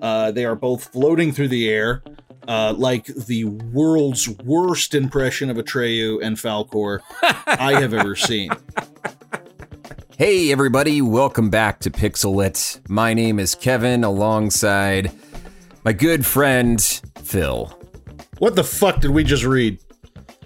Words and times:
Uh, 0.00 0.30
they 0.30 0.44
are 0.44 0.54
both 0.54 0.92
floating 0.92 1.32
through 1.32 1.48
the 1.48 1.68
air, 1.68 2.02
uh, 2.46 2.74
like 2.76 3.06
the 3.06 3.44
world's 3.44 4.28
worst 4.28 4.94
impression 4.94 5.50
of 5.50 5.56
Atreyu 5.56 6.22
and 6.22 6.36
Falkor 6.36 7.00
I 7.46 7.80
have 7.80 7.94
ever 7.94 8.14
seen. 8.16 8.50
Hey, 10.18 10.50
everybody, 10.50 11.00
welcome 11.00 11.48
back 11.48 11.78
to 11.78 11.92
Pixelit. 11.92 12.80
My 12.88 13.14
name 13.14 13.38
is 13.38 13.54
Kevin, 13.54 14.02
alongside 14.02 15.12
my 15.84 15.92
good 15.92 16.26
friend 16.26 16.82
Phil. 17.22 17.72
What 18.38 18.56
the 18.56 18.64
fuck 18.64 18.98
did 18.98 19.12
we 19.12 19.22
just 19.22 19.44
read? 19.44 19.78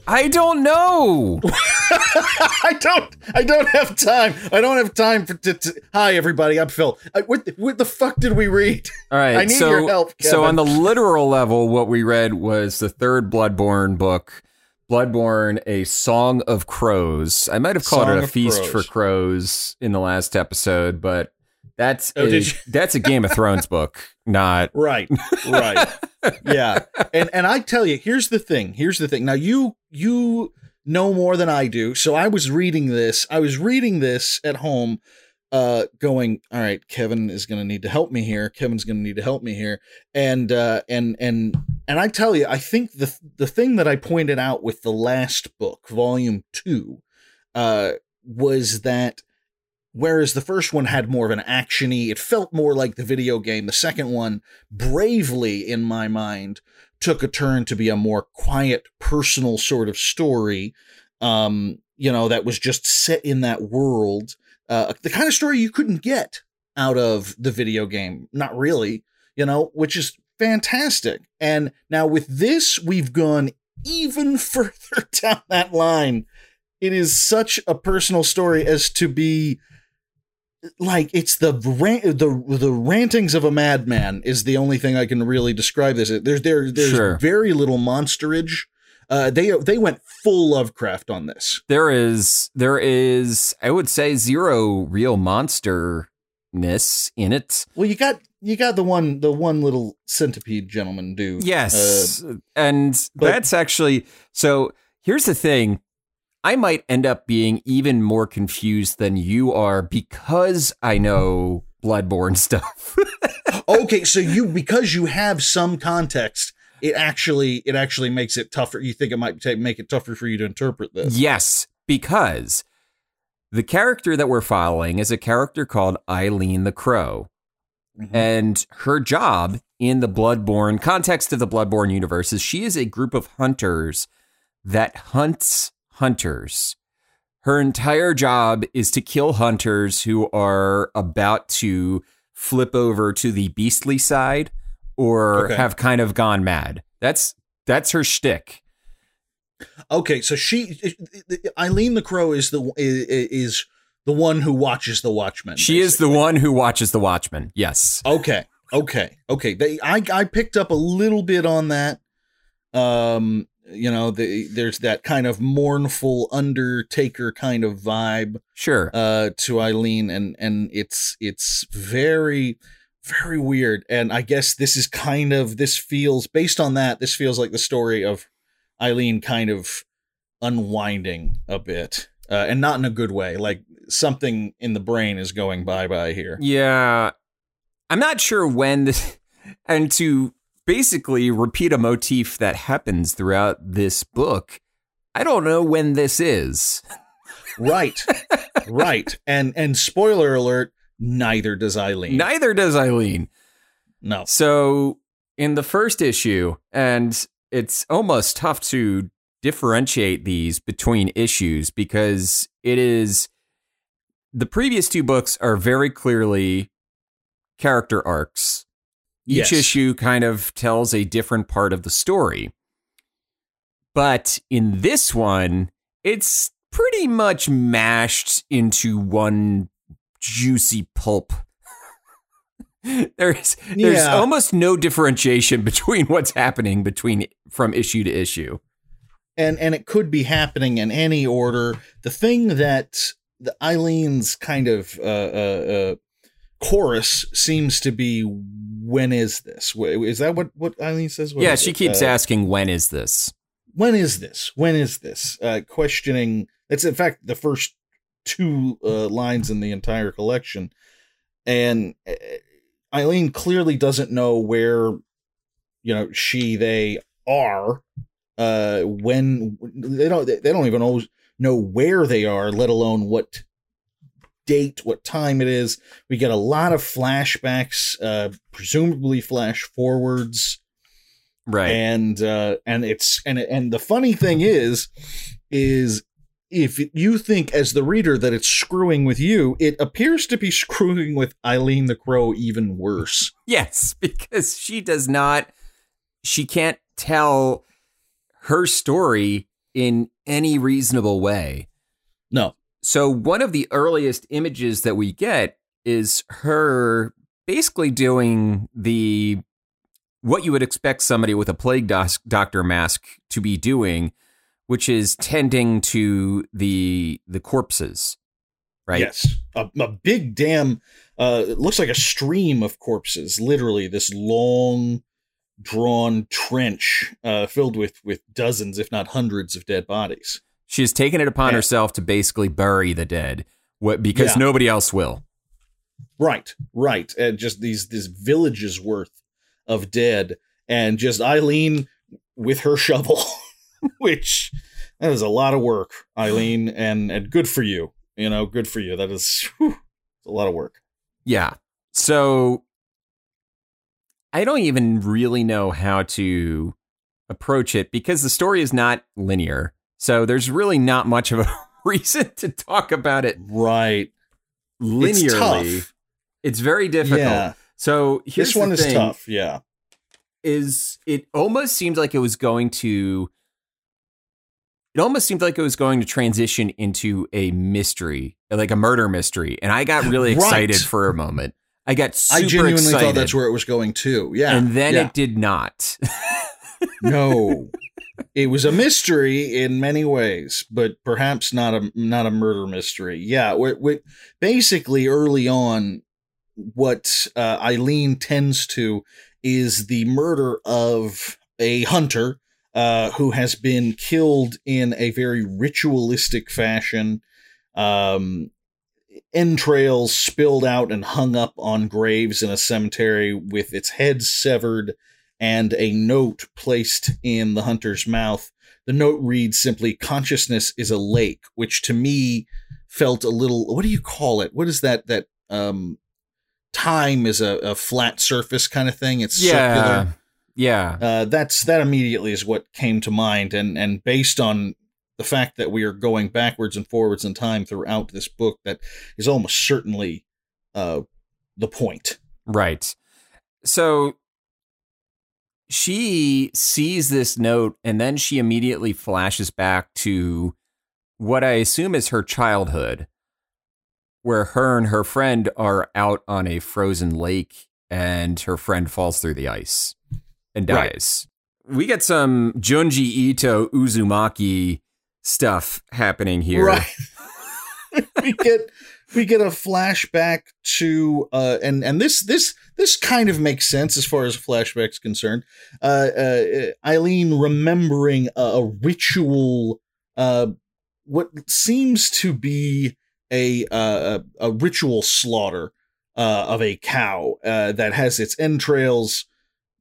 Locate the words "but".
21.00-21.32, 103.14-103.26, 223.94-224.38, 390.70-391.02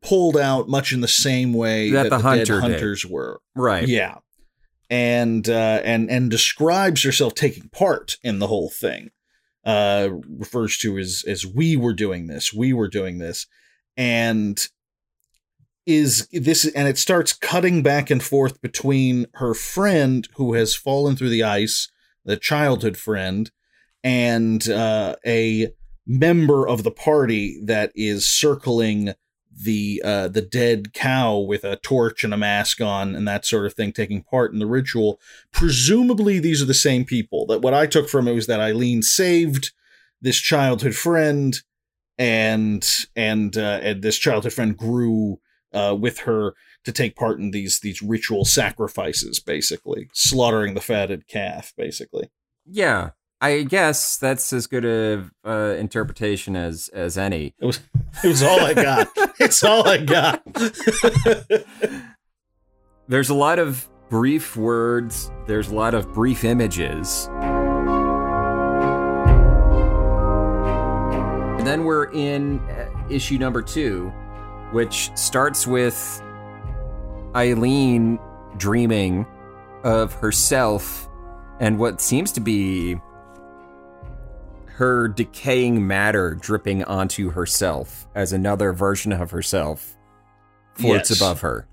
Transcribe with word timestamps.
pulled 0.02 0.36
out 0.36 0.68
much 0.68 0.92
in 0.92 1.02
the 1.02 1.08
same 1.08 1.54
way 1.54 1.92
That 1.92 2.04
the 2.10 2.18
dead 2.18 2.22
hunter 2.22 2.46
did. 2.56 2.62
hunters 2.62 3.06
were. 3.06 3.40
Right. 3.56 3.88
Yeah. 3.88 4.16
And 4.90 5.48
uh 5.48 5.82
and 5.86 6.10
and 6.10 6.30
describes 6.32 7.04
herself 7.04 7.34
taking 7.36 7.70
part 7.70 8.18
in 8.24 8.40
the 8.40 8.48
whole 8.48 8.70
thing. 8.70 9.12
Uh 9.64 10.10
refers 10.28 10.78
to 10.80 10.98
as 10.98 11.24
as 11.28 11.46
we 11.46 11.76
were 11.76 11.94
doing 11.94 12.28
this, 12.28 12.54
we 12.54 12.74
were 12.74 12.88
doing 12.88 13.20
this. 13.20 13.48
And 13.96 14.60
is 15.86 16.28
this 16.32 16.66
and 16.66 16.88
it 16.88 16.98
starts 16.98 17.34
cutting 17.34 17.84
back 17.84 18.10
and 18.10 18.24
forth 18.24 18.62
between 18.62 19.26
her 19.36 19.54
friend 19.54 20.28
who 20.36 20.54
has 20.54 20.76
fallen 20.76 21.16
through 21.16 21.30
the 21.30 21.44
ice, 21.44 21.90
the 22.24 22.38
childhood 22.38 22.98
friend, 22.98 23.52
and 24.04 24.68
uh 24.70 25.16
a 25.26 25.70
member 26.08 26.68
of 26.68 26.84
the 26.84 26.92
party 26.92 27.62
that 27.64 27.92
is 27.96 28.28
circling 28.28 29.14
the 29.54 30.02
uh 30.06 30.28
the 30.28 30.42
dead 30.42 30.94
cow 30.94 31.38
with 31.38 31.64
a 31.64 31.76
torch 31.78 32.24
and 32.24 32.34
a 32.34 32.38
mask 32.38 32.82
on 32.82 33.16
and 33.16 33.28
that 33.28 33.46
sort 33.46 33.66
of 33.66 33.74
thing 33.74 33.92
taking 33.92 34.24
part 34.24 34.54
in 34.54 34.60
the 34.60 34.66
ritual. 34.66 35.20
Presumably 35.52 36.40
these 36.40 36.62
are 36.62 36.66
the 36.66 36.74
same 36.74 37.06
people. 37.06 37.46
That 37.48 37.62
what 37.62 37.74
i 37.74 37.86
took 37.86 38.10
from 38.10 38.28
it 38.28 38.34
was 38.34 38.48
that 38.48 38.60
eileen 38.60 39.02
saved 39.02 39.72
this 40.22 40.38
childhood 40.38 40.96
friend 40.96 41.58
and 42.18 42.88
and 43.16 43.58
uh 43.58 43.80
and 43.82 44.02
this 44.02 44.18
childhood 44.18 44.54
friend 44.54 44.78
grew 44.78 45.40
uh 45.74 45.96
with 46.00 46.20
her 46.20 46.54
to 46.84 46.92
take 46.92 47.16
part 47.16 47.40
in 47.40 47.52
these 47.52 47.80
these 47.82 48.02
ritual 48.02 48.46
sacrifices 48.46 49.40
basically. 49.40 50.10
Slaughtering 50.14 50.74
the 50.74 50.82
fatted 50.82 51.28
calf 51.28 51.74
basically. 51.78 52.30
Yeah. 52.66 53.12
I 53.42 53.64
guess 53.64 54.18
that's 54.18 54.54
as 54.54 54.68
good 54.68 54.86
a 54.86 55.30
uh, 55.46 55.76
interpretation 55.80 56.56
as 56.56 56.90
as 56.94 57.18
any. 57.18 57.56
it 57.60 57.66
was 57.66 57.80
it 58.24 58.28
was 58.28 58.44
all 58.44 58.60
i 58.60 58.74
got 58.74 59.08
it's 59.40 59.64
all 59.64 59.88
i 59.88 59.98
got 59.98 60.44
There's 63.08 63.30
a 63.30 63.34
lot 63.34 63.60
of 63.60 63.90
brief 64.10 64.56
words, 64.56 65.32
there's 65.46 65.68
a 65.68 65.76
lot 65.76 65.94
of 65.94 66.14
brief 66.14 66.46
images. 66.46 67.28
And 71.58 71.68
then 71.68 71.84
we're 71.84 72.10
in 72.12 72.60
uh, 72.60 72.90
issue 73.10 73.38
number 73.38 73.62
two, 73.62 74.14
which 74.72 75.12
starts 75.16 75.68
with 75.68 76.22
Eileen 77.36 78.18
dreaming 78.56 79.26
of 79.84 80.14
herself 80.14 81.10
and 81.60 81.78
what 81.78 82.00
seems 82.00 82.32
to 82.32 82.40
be 82.40 82.96
her 84.82 85.08
decaying 85.08 85.86
matter 85.86 86.34
dripping 86.34 86.84
onto 86.86 87.30
herself 87.30 88.08
as 88.16 88.34
another 88.34 88.74
version 88.74 89.12
of 89.12 89.30
herself 89.30 89.96
floats 90.74 91.12
Yes. 91.12 91.20
above 91.22 91.42
her. 91.42 91.68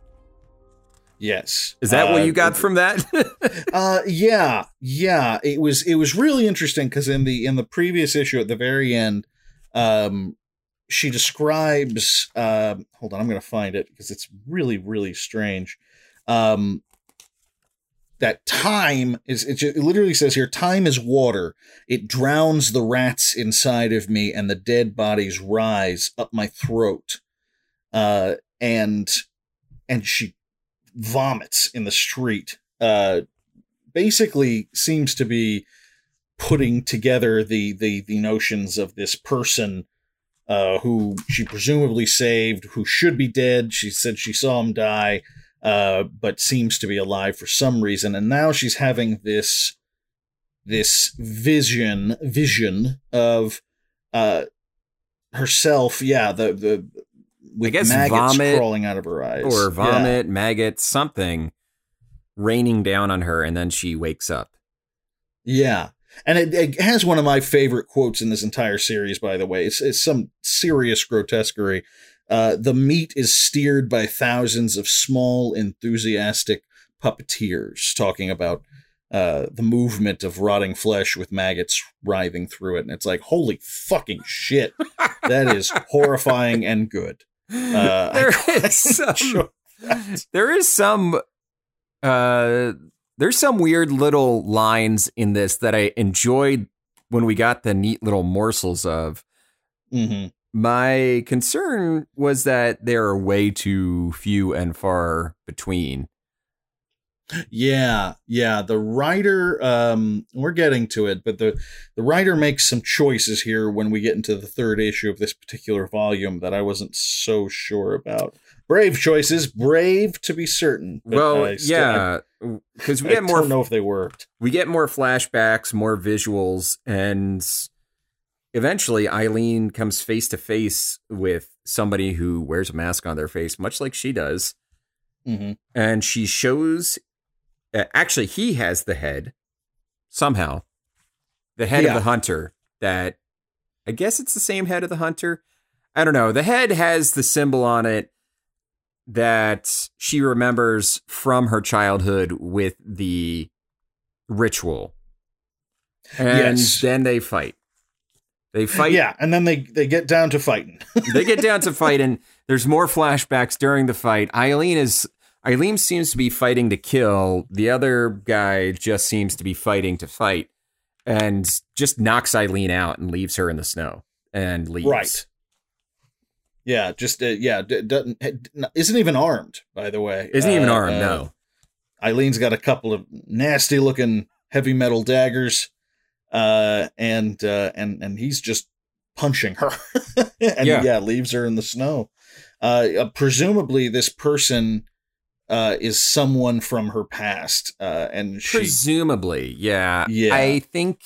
Yes. 1.19 1.75
Is 1.81 1.89
that 1.91 2.13
what 2.13 2.21
Uh, 2.21 2.25
you 2.27 2.33
got 2.33 2.55
from 2.55 2.75
that? 2.75 3.03
Uh, 3.73 4.01
yeah, 4.07 4.65
yeah. 4.81 5.39
It 5.43 5.59
was 5.61 5.83
it 5.87 5.95
was 5.97 6.15
really 6.15 6.47
interesting 6.47 6.89
because 6.89 7.09
in 7.09 7.25
the 7.25 7.45
in 7.47 7.57
the 7.57 7.65
previous 7.65 8.15
issue 8.15 8.39
at 8.41 8.49
the 8.49 8.57
very 8.57 8.95
end, 8.95 9.27
um, 9.75 10.37
she 10.91 11.11
describes. 11.11 12.29
Um, 12.37 12.85
hold 12.95 13.13
on, 13.15 13.21
I'm 13.21 13.29
going 13.29 13.41
to 13.41 13.47
find 13.47 13.75
it 13.75 13.89
because 13.89 14.11
it's 14.11 14.29
really 14.47 14.77
really 14.79 15.15
strange. 15.15 15.79
Um, 16.27 16.83
that 18.21 18.45
time 18.47 19.19
is 19.27 19.45
it, 19.45 19.57
ju- 19.57 19.73
it 19.75 19.83
literally 19.83 20.15
says 20.15 20.35
here 20.35 20.49
time 20.49 20.87
is 20.87 20.99
water. 20.99 21.55
It 21.87 22.09
drowns 22.09 22.73
the 22.73 22.83
rats 22.83 23.35
inside 23.37 23.93
of 23.93 24.09
me 24.09 24.33
and 24.33 24.51
the 24.51 24.55
dead 24.55 24.97
bodies 24.97 25.41
rise 25.41 26.11
up 26.19 26.33
my 26.33 26.47
throat. 26.47 27.21
Uh 27.93 28.35
and 28.61 29.09
and 29.89 30.07
she 30.07 30.35
vomits 30.95 31.69
in 31.69 31.85
the 31.85 31.91
street. 31.91 32.59
Uh 32.81 33.23
basically 33.95 34.69
seems 34.75 35.15
to 35.15 35.25
be 35.25 35.65
putting 36.39 36.83
together 36.83 37.45
the 37.45 37.73
the 37.73 38.03
the 38.03 38.19
notions 38.19 38.79
of 38.79 38.95
this 38.95 39.15
person 39.15 39.87
uh 40.49 40.79
who 40.79 41.17
she 41.29 41.45
presumably 41.45 42.07
saved 42.07 42.65
who 42.73 42.85
should 42.85 43.17
be 43.17 43.29
dead. 43.29 43.73
She 43.73 43.91
said 43.91 44.19
she 44.19 44.33
saw 44.33 44.61
him 44.61 44.73
die 44.73 45.23
uh 45.63 46.03
but 46.05 46.41
seems 46.41 46.79
to 46.79 46.87
be 46.87 46.97
alive 46.97 47.37
for 47.37 47.47
some 47.47 47.83
reason 47.83 48.15
and 48.15 48.29
now 48.29 48.53
she's 48.53 48.77
having 48.77 49.19
this 49.25 49.77
this 50.65 51.15
vision 51.19 52.17
vision 52.23 53.01
of 53.13 53.61
uh 54.13 54.45
herself 55.33 56.01
yeah 56.03 56.33
the 56.33 56.53
the 56.53 56.87
with 57.57 57.73
guess 57.73 57.89
maggots 57.89 58.37
vomit 58.37 58.57
crawling 58.57 58.85
out 58.85 58.97
of 58.97 59.05
her 59.05 59.23
eyes 59.25 59.45
or 59.45 59.65
Yeah. 59.65 59.71
vomit, 59.71 60.29
maggots, 60.29 60.85
something 60.85 61.51
raining 62.37 62.85
down 62.85 63.11
on 63.11 63.23
her, 63.23 63.43
and 63.43 63.57
then 63.57 63.69
she 63.71 63.97
wakes 63.97 64.31
up. 64.31 64.53
Yeah. 65.45 65.89
And 66.25 66.39
it, 66.39 66.55
it 66.55 66.81
has 66.81 67.05
one 67.05 67.19
of 67.19 67.25
my 67.25 67.41
favorite 67.41 67.89
quotes 67.89 68.21
in 68.21 68.31
this 68.31 68.45
entire 68.45 68.79
series, 68.79 69.19
by 69.19 69.37
the 69.37 69.47
way. 69.47 69.67
It's, 69.67 69.81
it's 69.81 70.01
some 70.03 70.31
serious 70.41 71.03
grotesquerie. 71.05 71.83
Uh, 72.29 72.57
the 72.57 72.75
meat 72.75 73.13
is 73.17 73.35
steered 73.35 73.89
by 73.89 74.07
thousands 74.07 74.77
of 74.77 74.87
small, 74.89 75.55
enthusiastic 75.55 76.63
puppeteers, 77.03 77.95
talking 77.97 78.29
about 78.31 78.63
uh, 79.11 79.47
the 79.51 79.63
movement 79.63 80.23
of 80.23 80.39
rotting 80.39 80.75
flesh 80.75 81.17
with 81.17 81.33
maggots 81.33 81.83
writhing 82.05 82.47
through 82.47 82.77
it. 82.77 82.81
And 82.81 82.91
it's 82.91 83.07
like, 83.07 83.21
holy 83.23 83.59
fucking 83.63 84.21
shit. 84.27 84.75
That 85.23 85.55
is 85.57 85.73
horrifying 85.91 86.67
and 86.67 86.91
good. 86.91 87.23
Uh, 87.51 88.13
there 88.13 88.33
is 88.49 88.75
some, 88.77 89.15
Sure. 89.15 89.51
there 90.33 90.51
is 90.53 90.69
some 90.69 91.19
uh 92.03 92.73
there's 93.17 93.39
some 93.39 93.59
weird 93.59 93.91
little 93.91 94.47
lines 94.47 95.11
in 95.17 95.33
this 95.33 95.57
that 95.57 95.75
I 95.75 95.93
enjoyed 95.97 96.69
when 97.09 97.25
we 97.25 97.35
got 97.35 97.63
the 97.63 97.75
neat 97.75 98.03
little 98.03 98.23
morsels 98.23 98.85
of. 98.87 99.25
Mhm. 99.93 100.33
My 100.53 101.23
concern 101.27 102.07
was 102.17 102.45
that 102.45 102.85
there 102.85 103.05
are 103.07 103.19
way 103.19 103.51
too 103.51 104.13
few 104.13 104.55
and 104.55 104.77
far 104.77 105.37
between. 105.47 106.09
Yeah, 107.51 108.15
yeah. 108.27 108.63
The 108.63 108.79
writer, 108.79 109.63
um, 109.63 110.25
we're 110.33 110.53
getting 110.53 110.87
to 110.89 111.07
it, 111.07 111.23
but 111.25 111.37
the 111.37 111.61
the 111.95 112.03
writer 112.03 112.35
makes 112.35 112.67
some 112.67 112.81
choices 112.81 113.43
here 113.43 113.69
when 113.71 113.91
we 113.91 114.01
get 114.01 114.17
into 114.17 114.35
the 114.35 114.47
third 114.47 114.81
issue 114.81 115.11
of 115.11 115.19
this 115.19 115.35
particular 115.35 115.87
volume 115.87 116.41
that 116.41 116.55
I 116.55 116.63
wasn't 116.63 116.97
so 116.97 117.47
sure 117.47 117.95
about. 117.95 118.39
Brave 118.67 118.99
choices, 118.99 119.47
brave 119.47 120.19
to 120.23 120.33
be 120.33 120.47
certain. 120.47 121.03
well, 121.05 121.55
still- 121.59 121.71
yeah, 121.79 122.19
because 122.79 123.03
we 123.03 123.11
I, 123.11 123.15
get 123.15 123.25
I 123.25 123.27
more 123.27 123.41
don't 123.41 123.51
know 123.51 123.61
if 123.61 123.69
they 123.69 123.81
worked. 123.81 124.27
we 124.41 124.51
get 124.51 124.67
more 124.67 124.87
flashbacks, 124.87 125.75
more 125.75 125.99
visuals, 125.99 126.79
and 126.87 127.47
eventually 128.59 129.09
Eileen 129.09 129.71
comes 129.71 130.03
face 130.03 130.29
to 130.29 130.37
face 130.37 130.99
with 131.09 131.57
somebody 131.65 132.13
who 132.15 132.41
wears 132.43 132.69
a 132.71 132.75
mask 132.77 133.07
on 133.07 133.17
their 133.17 133.29
face, 133.29 133.59
much 133.59 133.81
like 133.81 133.95
she 133.95 134.13
does. 134.13 134.55
hmm 135.25 135.53
And 135.75 136.05
she 136.05 136.27
shows, 136.27 136.99
uh, 137.75 137.85
actually, 137.95 138.27
he 138.27 138.55
has 138.55 138.85
the 138.85 138.95
head 138.95 139.33
somehow, 140.11 140.63
the 141.57 141.67
head 141.67 141.85
Yeah. 141.85 141.91
of 141.91 141.95
the 141.95 142.11
hunter. 142.11 142.53
That 142.81 143.19
I 143.87 143.93
guess 143.93 144.21
it's 144.21 144.35
the 144.35 144.41
same 144.41 144.67
head 144.67 144.83
of 144.85 144.89
the 144.91 144.97
hunter. 144.97 145.43
I 145.97 146.05
don't 146.05 146.15
know. 146.15 146.31
The 146.31 146.45
head 146.45 146.71
has 146.71 147.13
the 147.13 147.23
symbol 147.25 147.65
on 147.65 147.87
it 147.87 148.13
that 149.07 149.89
she 149.97 150.21
remembers 150.21 151.01
from 151.09 151.49
her 151.49 151.61
childhood 151.61 152.33
with 152.39 152.77
the 152.79 153.49
ritual. 154.29 154.95
And 156.19 156.57
Yes. 156.59 156.81
then 156.81 157.03
they 157.03 157.19
fight. 157.19 157.57
They 158.55 158.67
fight. 158.67 158.93
Yeah, 158.93 159.15
and 159.21 159.33
then 159.33 159.45
they 159.45 159.57
they 159.57 159.87
get 159.87 160.07
down 160.09 160.31
to 160.31 160.39
fighting. 160.39 160.81
they 161.13 161.25
get 161.25 161.41
down 161.43 161.61
to 161.61 161.73
fighting. 161.73 162.19
There's 162.47 162.67
more 162.67 162.87
flashbacks 162.87 163.59
during 163.59 163.87
the 163.87 163.95
fight. 163.95 164.35
Eileen 164.35 164.79
is 164.79 165.09
Eileen 165.47 165.77
seems 165.79 166.11
to 166.13 166.17
be 166.17 166.31
fighting 166.31 166.71
to 166.71 166.77
kill. 166.77 167.47
The 167.51 167.69
other 167.71 168.09
guy 168.25 168.73
just 168.73 169.07
seems 169.07 169.37
to 169.37 169.45
be 169.45 169.55
fighting 169.55 169.99
to 169.99 170.07
fight, 170.07 170.49
and 171.05 171.47
just 171.77 172.01
knocks 172.01 172.35
Eileen 172.35 172.71
out 172.71 172.99
and 172.99 173.11
leaves 173.11 173.37
her 173.37 173.51
in 173.51 173.57
the 173.57 173.65
snow 173.65 174.03
and 174.33 174.69
leaves. 174.69 174.87
Right. 174.87 175.27
yeah, 176.65 176.93
just 176.93 177.23
uh, 177.23 177.27
yeah, 177.27 177.63
d- 177.63 177.83
doesn't 177.83 178.19
isn't 178.75 178.97
even 178.97 179.15
armed. 179.17 179.61
By 179.75 179.91
the 179.91 180.01
way, 180.01 180.31
Isn't 180.33 180.51
even 180.51 180.69
Uh, 180.69 180.73
armed. 180.73 180.97
uh, 180.97 181.01
no. 181.01 181.33
Eileen's 182.03 182.39
got 182.39 182.53
a 182.53 182.59
couple 182.59 182.93
of 182.93 183.05
nasty 183.27 183.79
looking 183.79 184.27
heavy 184.51 184.73
metal 184.73 185.03
daggers, 185.03 185.71
uh, 186.33 186.89
and 186.99 187.43
uh, 187.45 187.73
and 187.75 188.03
and 188.03 188.19
he's 188.19 188.41
just 188.41 188.69
punching 189.17 189.57
her, 189.57 189.71
and 190.41 190.67
Yeah. 190.67 190.83
yeah. 190.83 190.99
leaves 191.01 191.33
her 191.33 191.45
in 191.45 191.55
the 191.57 191.63
snow. 191.63 192.11
Uh, 192.61 192.89
uh, 192.99 193.09
presumably, 193.11 193.89
this 193.89 194.09
person 194.09 194.85
uh, 195.49 195.77
is 195.81 196.01
someone 196.01 196.61
from 196.61 196.89
her 196.89 197.05
past, 197.05 197.73
uh, 197.81 198.09
and 198.13 198.43
she. 198.43 198.59
Presumably, 198.59 199.55
yeah. 199.59 200.07
Yeah. 200.09 200.35
I 200.35 200.61
think 200.61 201.01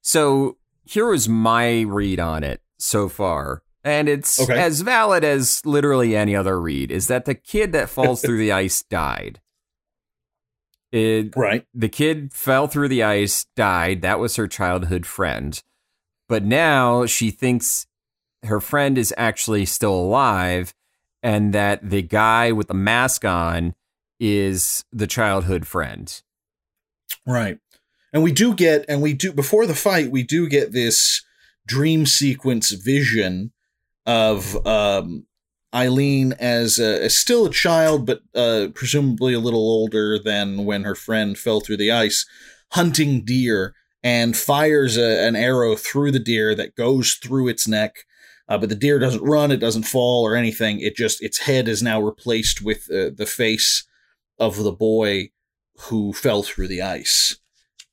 so. 0.00 0.56
Here 0.84 1.06
was 1.06 1.28
my 1.28 1.82
read 1.82 2.18
on 2.18 2.42
it 2.42 2.62
so 2.78 3.08
far, 3.08 3.62
and 3.84 4.08
it's 4.08 4.40
Okay. 4.40 4.58
as 4.58 4.80
valid 4.80 5.22
as 5.24 5.60
literally 5.66 6.16
any 6.16 6.34
other 6.34 6.58
read. 6.60 6.90
Is 6.90 7.06
that 7.08 7.24
the 7.26 7.34
kid 7.34 7.72
that 7.72 7.90
falls 7.90 8.22
through 8.24 8.38
the 8.38 8.52
ice 8.52 8.82
died? 8.82 9.40
It 10.90 11.36
right. 11.36 11.66
the 11.74 11.88
kid 11.88 12.32
fell 12.32 12.66
through 12.66 12.88
the 12.88 13.02
ice, 13.02 13.46
died. 13.56 14.02
That 14.02 14.18
was 14.18 14.36
her 14.36 14.48
childhood 14.48 15.04
friend. 15.04 15.62
But 16.28 16.44
now 16.44 17.06
she 17.06 17.30
thinks 17.30 17.86
her 18.44 18.60
friend 18.60 18.96
is 18.96 19.12
actually 19.16 19.66
still 19.66 19.94
alive 19.94 20.74
and 21.22 21.52
that 21.52 21.90
the 21.90 22.02
guy 22.02 22.52
with 22.52 22.68
the 22.68 22.74
mask 22.74 23.24
on 23.24 23.74
is 24.20 24.84
the 24.92 25.06
childhood 25.06 25.66
friend. 25.66 26.22
Right. 27.26 27.58
And 28.12 28.22
we 28.22 28.32
do 28.32 28.54
get, 28.54 28.84
and 28.88 29.02
we 29.02 29.12
do, 29.12 29.32
before 29.32 29.66
the 29.66 29.74
fight, 29.74 30.10
we 30.10 30.22
do 30.22 30.48
get 30.48 30.72
this 30.72 31.22
dream 31.66 32.06
sequence 32.06 32.70
vision 32.70 33.52
of 34.06 34.66
um, 34.66 35.26
Eileen 35.74 36.32
as, 36.38 36.78
a, 36.78 37.04
as 37.04 37.16
still 37.16 37.46
a 37.46 37.50
child, 37.50 38.06
but 38.06 38.20
uh, 38.34 38.68
presumably 38.74 39.34
a 39.34 39.40
little 39.40 39.60
older 39.60 40.18
than 40.18 40.64
when 40.64 40.84
her 40.84 40.94
friend 40.94 41.36
fell 41.36 41.60
through 41.60 41.76
the 41.76 41.92
ice, 41.92 42.26
hunting 42.72 43.24
deer 43.24 43.74
and 44.02 44.36
fires 44.36 44.96
a, 44.96 45.26
an 45.26 45.36
arrow 45.36 45.76
through 45.76 46.10
the 46.12 46.18
deer 46.18 46.54
that 46.54 46.74
goes 46.74 47.14
through 47.14 47.48
its 47.48 47.68
neck. 47.68 48.06
Uh, 48.48 48.56
but 48.56 48.70
the 48.70 48.74
deer 48.74 48.98
doesn't 48.98 49.22
run, 49.22 49.50
it 49.50 49.58
doesn't 49.58 49.82
fall 49.82 50.24
or 50.26 50.34
anything. 50.34 50.80
It 50.80 50.96
just, 50.96 51.22
its 51.22 51.40
head 51.40 51.68
is 51.68 51.82
now 51.82 52.00
replaced 52.00 52.62
with 52.62 52.90
uh, 52.90 53.10
the 53.14 53.26
face 53.26 53.86
of 54.38 54.56
the 54.56 54.72
boy 54.72 55.30
who 55.80 56.12
fell 56.14 56.42
through 56.42 56.68
the 56.68 56.80
ice. 56.80 57.36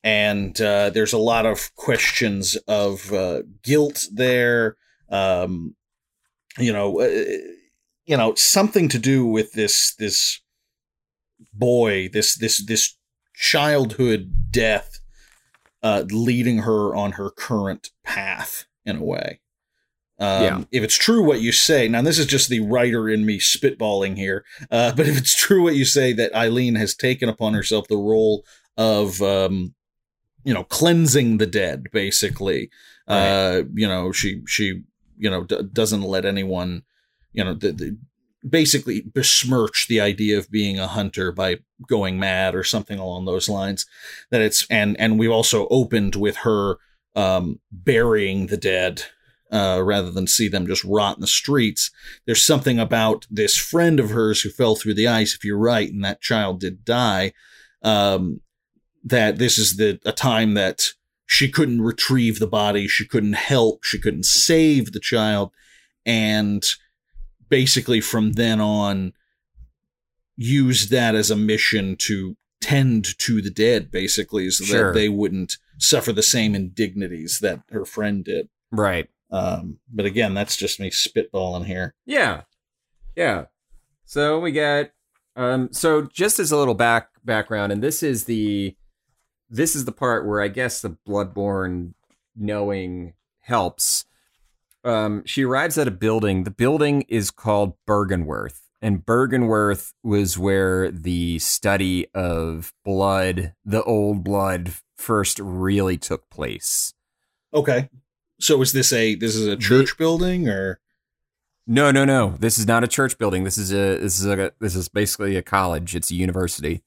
And 0.01 0.59
uh, 0.61 0.91
there's 0.91 1.13
a 1.13 1.17
lot 1.17 1.45
of 1.45 1.75
questions 1.75 2.55
of 2.67 3.11
uh, 3.11 3.41
guilt 3.63 4.05
there. 4.13 4.77
Um, 5.09 5.75
you 6.57 6.71
know, 6.71 7.01
uh, 7.01 7.37
you 8.05 8.17
know, 8.17 8.33
something 8.35 8.87
to 8.89 8.99
do 8.99 9.25
with 9.25 9.53
this 9.53 9.93
this 9.97 10.41
boy, 11.53 12.09
this 12.11 12.37
this 12.37 12.63
this 12.65 12.97
childhood 13.33 14.51
death, 14.51 14.99
uh, 15.83 16.03
leading 16.09 16.59
her 16.59 16.95
on 16.95 17.13
her 17.13 17.29
current 17.29 17.89
path 18.03 18.65
in 18.85 18.97
a 18.97 19.03
way. 19.03 19.39
Um, 20.17 20.43
Yeah. 20.43 20.63
If 20.71 20.83
it's 20.83 20.97
true 20.97 21.23
what 21.23 21.41
you 21.41 21.51
say, 21.51 21.87
now 21.87 22.01
this 22.01 22.17
is 22.19 22.25
just 22.25 22.47
the 22.49 22.61
writer 22.61 23.09
in 23.09 23.25
me 23.25 23.37
spitballing 23.39 24.15
here, 24.15 24.45
uh, 24.71 24.93
but 24.95 25.07
if 25.07 25.17
it's 25.17 25.35
true 25.35 25.63
what 25.63 25.75
you 25.75 25.83
say 25.85 26.13
that 26.13 26.33
Eileen 26.33 26.75
has 26.75 26.95
taken 26.95 27.27
upon 27.27 27.53
herself 27.53 27.87
the 27.87 27.97
role 27.97 28.45
of, 28.77 29.21
um, 29.21 29.73
you 30.45 30.53
know, 30.53 30.63
cleansing 30.63 31.37
the 31.37 31.47
dead, 31.47 31.87
basically, 31.91 32.69
Uh, 33.07 33.61
you 33.75 33.87
know, 33.87 34.11
she 34.11 34.41
she 34.47 34.81
you 35.17 35.29
know 35.29 35.43
d- 35.43 35.61
doesn't 35.71 36.01
let 36.01 36.25
anyone, 36.25 36.81
you 37.35 37.43
know, 37.43 37.53
the, 37.53 37.71
the, 37.71 37.97
basically 38.47 39.01
besmirch 39.01 39.87
the 39.87 39.99
idea 39.99 40.37
of 40.37 40.51
being 40.51 40.79
a 40.79 40.87
hunter 40.87 41.31
by 41.31 41.57
going 41.87 42.19
mad 42.19 42.55
or 42.55 42.63
something 42.63 42.99
along 42.99 43.25
those 43.25 43.49
lines. 43.49 43.85
That 44.31 44.41
it's 44.41 44.65
and 44.69 44.99
and 44.99 45.19
we've 45.19 45.31
also 45.31 45.67
opened 45.69 46.15
with 46.15 46.37
her 46.37 46.77
um, 47.15 47.59
burying 47.71 48.47
the 48.47 48.57
dead 48.57 49.03
uh, 49.51 49.81
rather 49.83 50.11
than 50.11 50.27
see 50.27 50.47
them 50.47 50.67
just 50.67 50.83
rot 50.83 51.17
in 51.17 51.21
the 51.21 51.27
streets. 51.27 51.91
There's 52.25 52.45
something 52.45 52.79
about 52.79 53.25
this 53.29 53.57
friend 53.57 53.99
of 53.99 54.09
hers 54.09 54.41
who 54.41 54.49
fell 54.49 54.75
through 54.75 54.95
the 54.95 55.07
ice, 55.07 55.33
if 55.33 55.43
you're 55.43 55.57
right, 55.57 55.91
and 55.91 56.03
that 56.03 56.21
child 56.21 56.59
did 56.59 56.83
die. 56.85 57.33
Um, 57.81 58.41
that 59.03 59.37
this 59.37 59.57
is 59.57 59.77
the 59.77 59.99
a 60.05 60.11
time 60.11 60.55
that 60.55 60.89
she 61.27 61.49
couldn't 61.49 61.81
retrieve 61.81 62.39
the 62.39 62.47
body, 62.47 62.87
she 62.87 63.05
couldn't 63.05 63.33
help, 63.33 63.83
she 63.83 63.99
couldn't 63.99 64.25
save 64.25 64.91
the 64.91 64.99
child, 64.99 65.51
and 66.05 66.63
basically 67.49 68.01
from 68.01 68.33
then 68.33 68.59
on 68.61 69.13
used 70.35 70.89
that 70.91 71.15
as 71.15 71.31
a 71.31 71.35
mission 71.35 71.95
to 71.97 72.35
tend 72.61 73.17
to 73.19 73.41
the 73.41 73.49
dead, 73.49 73.91
basically, 73.91 74.49
so 74.49 74.63
Sure. 74.65 74.87
that 74.91 74.93
they 74.99 75.07
wouldn't 75.09 75.57
suffer 75.77 76.11
the 76.11 76.23
same 76.23 76.55
indignities 76.55 77.39
that 77.39 77.61
her 77.69 77.85
friend 77.85 78.23
did. 78.25 78.49
Right. 78.71 79.09
Um, 79.31 79.79
but 79.91 80.05
again, 80.05 80.33
that's 80.33 80.55
just 80.55 80.79
me 80.79 80.89
spitballing 80.89 81.65
here. 81.65 81.93
Yeah. 82.05 82.41
Yeah. 83.15 83.45
So 84.05 84.39
we 84.39 84.51
get 84.51 84.93
um 85.37 85.69
so 85.73 86.03
just 86.03 86.39
as 86.39 86.51
a 86.51 86.57
little 86.57 86.73
back 86.75 87.09
background 87.25 87.71
and 87.73 87.83
this 87.83 88.01
is 88.01 88.23
the 88.25 88.75
this 89.49 89.75
is 89.75 89.83
the 89.85 89.91
part 89.91 90.25
where 90.25 90.41
I 90.41 90.47
guess 90.47 90.81
the 90.81 90.97
bloodborne 91.07 91.93
knowing 92.35 93.13
helps. 93.41 94.05
Um 94.85 95.23
she 95.25 95.43
arrives 95.43 95.77
at 95.77 95.87
a 95.87 95.91
building. 95.91 96.43
The 96.43 96.51
building 96.51 97.01
is 97.09 97.31
called 97.31 97.73
Byrgenwerth. 97.87 98.59
And 98.81 99.03
Byrgenwerth 99.05 99.93
was 100.03 100.37
where 100.37 100.91
the 100.91 101.39
study 101.39 102.07
of 102.13 102.73
blood, 102.83 103.53
the 103.65 103.81
old 103.83 104.23
blood 104.23 104.73
first 104.97 105.39
really 105.39 105.97
took 105.97 106.29
place. 106.29 106.93
Okay. 107.53 107.89
So 108.39 108.61
is 108.61 108.73
this 108.73 108.93
a 108.93 109.15
this 109.15 109.35
is 109.35 109.47
a 109.47 109.55
church 109.57 109.97
building 109.97 110.47
or 110.47 110.79
No, 111.65 111.89
no, 111.89 112.05
no. 112.05 112.35
This 112.39 112.59
is 112.59 112.67
not 112.67 112.83
a 112.83 112.87
church 112.87 113.17
building. 113.17 113.43
This 113.43 113.57
is 113.57 113.71
a 113.73 113.97
this 113.97 114.19
is 114.19 114.25
a 114.27 114.51
this 114.59 114.75
is 114.75 114.87
basically 114.87 115.35
a 115.35 115.41
college. 115.41 115.95
It's 115.95 116.11
a 116.11 116.15
university. 116.15 116.83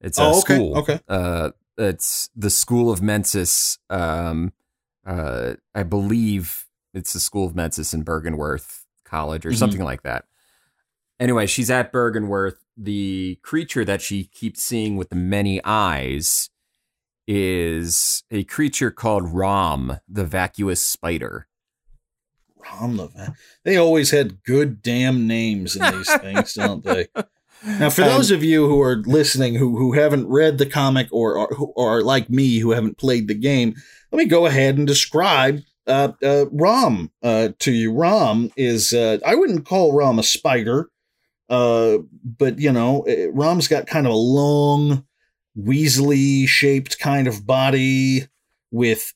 It's 0.00 0.18
a 0.18 0.22
Oh, 0.24 0.38
okay, 0.40 0.54
school. 0.56 0.78
okay. 0.78 1.00
Uh, 1.08 1.50
it's 1.78 2.28
the 2.34 2.50
School 2.50 2.90
of 2.90 3.00
Mensis. 3.02 3.78
Um, 3.88 4.52
uh, 5.06 5.54
I 5.74 5.82
believe 5.84 6.65
it's 6.96 7.12
the 7.12 7.20
School 7.20 7.46
of 7.46 7.54
Mensis 7.54 7.92
in 7.94 8.04
Byrgenwerth 8.04 8.80
College 9.04 9.44
or 9.46 9.50
Mhm. 9.50 9.56
something 9.58 9.82
like 9.84 10.02
that. 10.02 10.24
Anyway, 11.20 11.46
she's 11.46 11.70
at 11.70 11.92
Byrgenwerth. 11.92 12.56
The 12.76 13.38
creature 13.42 13.84
that 13.84 14.02
she 14.02 14.24
keeps 14.24 14.62
seeing 14.62 14.96
with 14.96 15.08
the 15.10 15.16
many 15.16 15.60
eyes 15.64 16.50
is 17.26 18.22
a 18.30 18.44
creature 18.44 18.90
called 18.90 19.28
Rom, 19.32 19.98
the 20.08 20.24
vacuous 20.24 20.84
spider. 20.84 21.48
Rom 22.58 22.96
the 22.96 23.08
Va- 23.08 23.34
They 23.64 23.76
always 23.76 24.10
had 24.10 24.42
good 24.44 24.82
damn 24.82 25.26
names 25.26 25.76
in 25.76 25.82
these 25.96 26.12
things, 26.20 26.54
don't 26.54 26.84
they? 26.84 27.06
Now, 27.64 27.90
for 27.90 28.02
those 28.02 28.30
of 28.30 28.44
you 28.44 28.68
who 28.68 28.80
are 28.82 28.96
listening 28.96 29.54
who 29.54 29.76
who 29.78 29.92
haven't 29.94 30.28
read 30.28 30.58
the 30.58 30.66
comic 30.66 31.08
or 31.10 31.36
or, 31.38 31.48
who 31.56 31.72
are 31.76 32.02
like 32.02 32.28
me 32.28 32.58
who 32.58 32.72
haven't 32.72 32.98
played 32.98 33.28
the 33.28 33.34
game, 33.34 33.74
let 34.12 34.18
me 34.18 34.26
go 34.26 34.46
ahead 34.46 34.76
and 34.78 34.86
describe 34.86 35.62
uh, 35.86 36.12
uh, 36.22 36.46
Rom 36.50 37.10
uh, 37.22 37.50
to 37.60 37.72
you. 37.72 37.92
Rom 37.92 38.50
is 38.56 38.92
uh, 38.92 39.18
I 39.24 39.34
wouldn't 39.34 39.64
call 39.66 39.92
Rom 39.92 40.18
a 40.18 40.22
spider, 40.22 40.88
uh, 41.48 41.98
but 42.24 42.58
you 42.58 42.72
know, 42.72 43.02
eh, 43.02 43.26
Rom's 43.32 43.68
got 43.68 43.86
kind 43.86 44.06
of 44.06 44.12
a 44.12 44.16
long, 44.16 45.04
weaselly 45.58 46.46
shaped 46.46 46.98
kind 46.98 47.26
of 47.28 47.46
body 47.46 48.26
with 48.70 49.12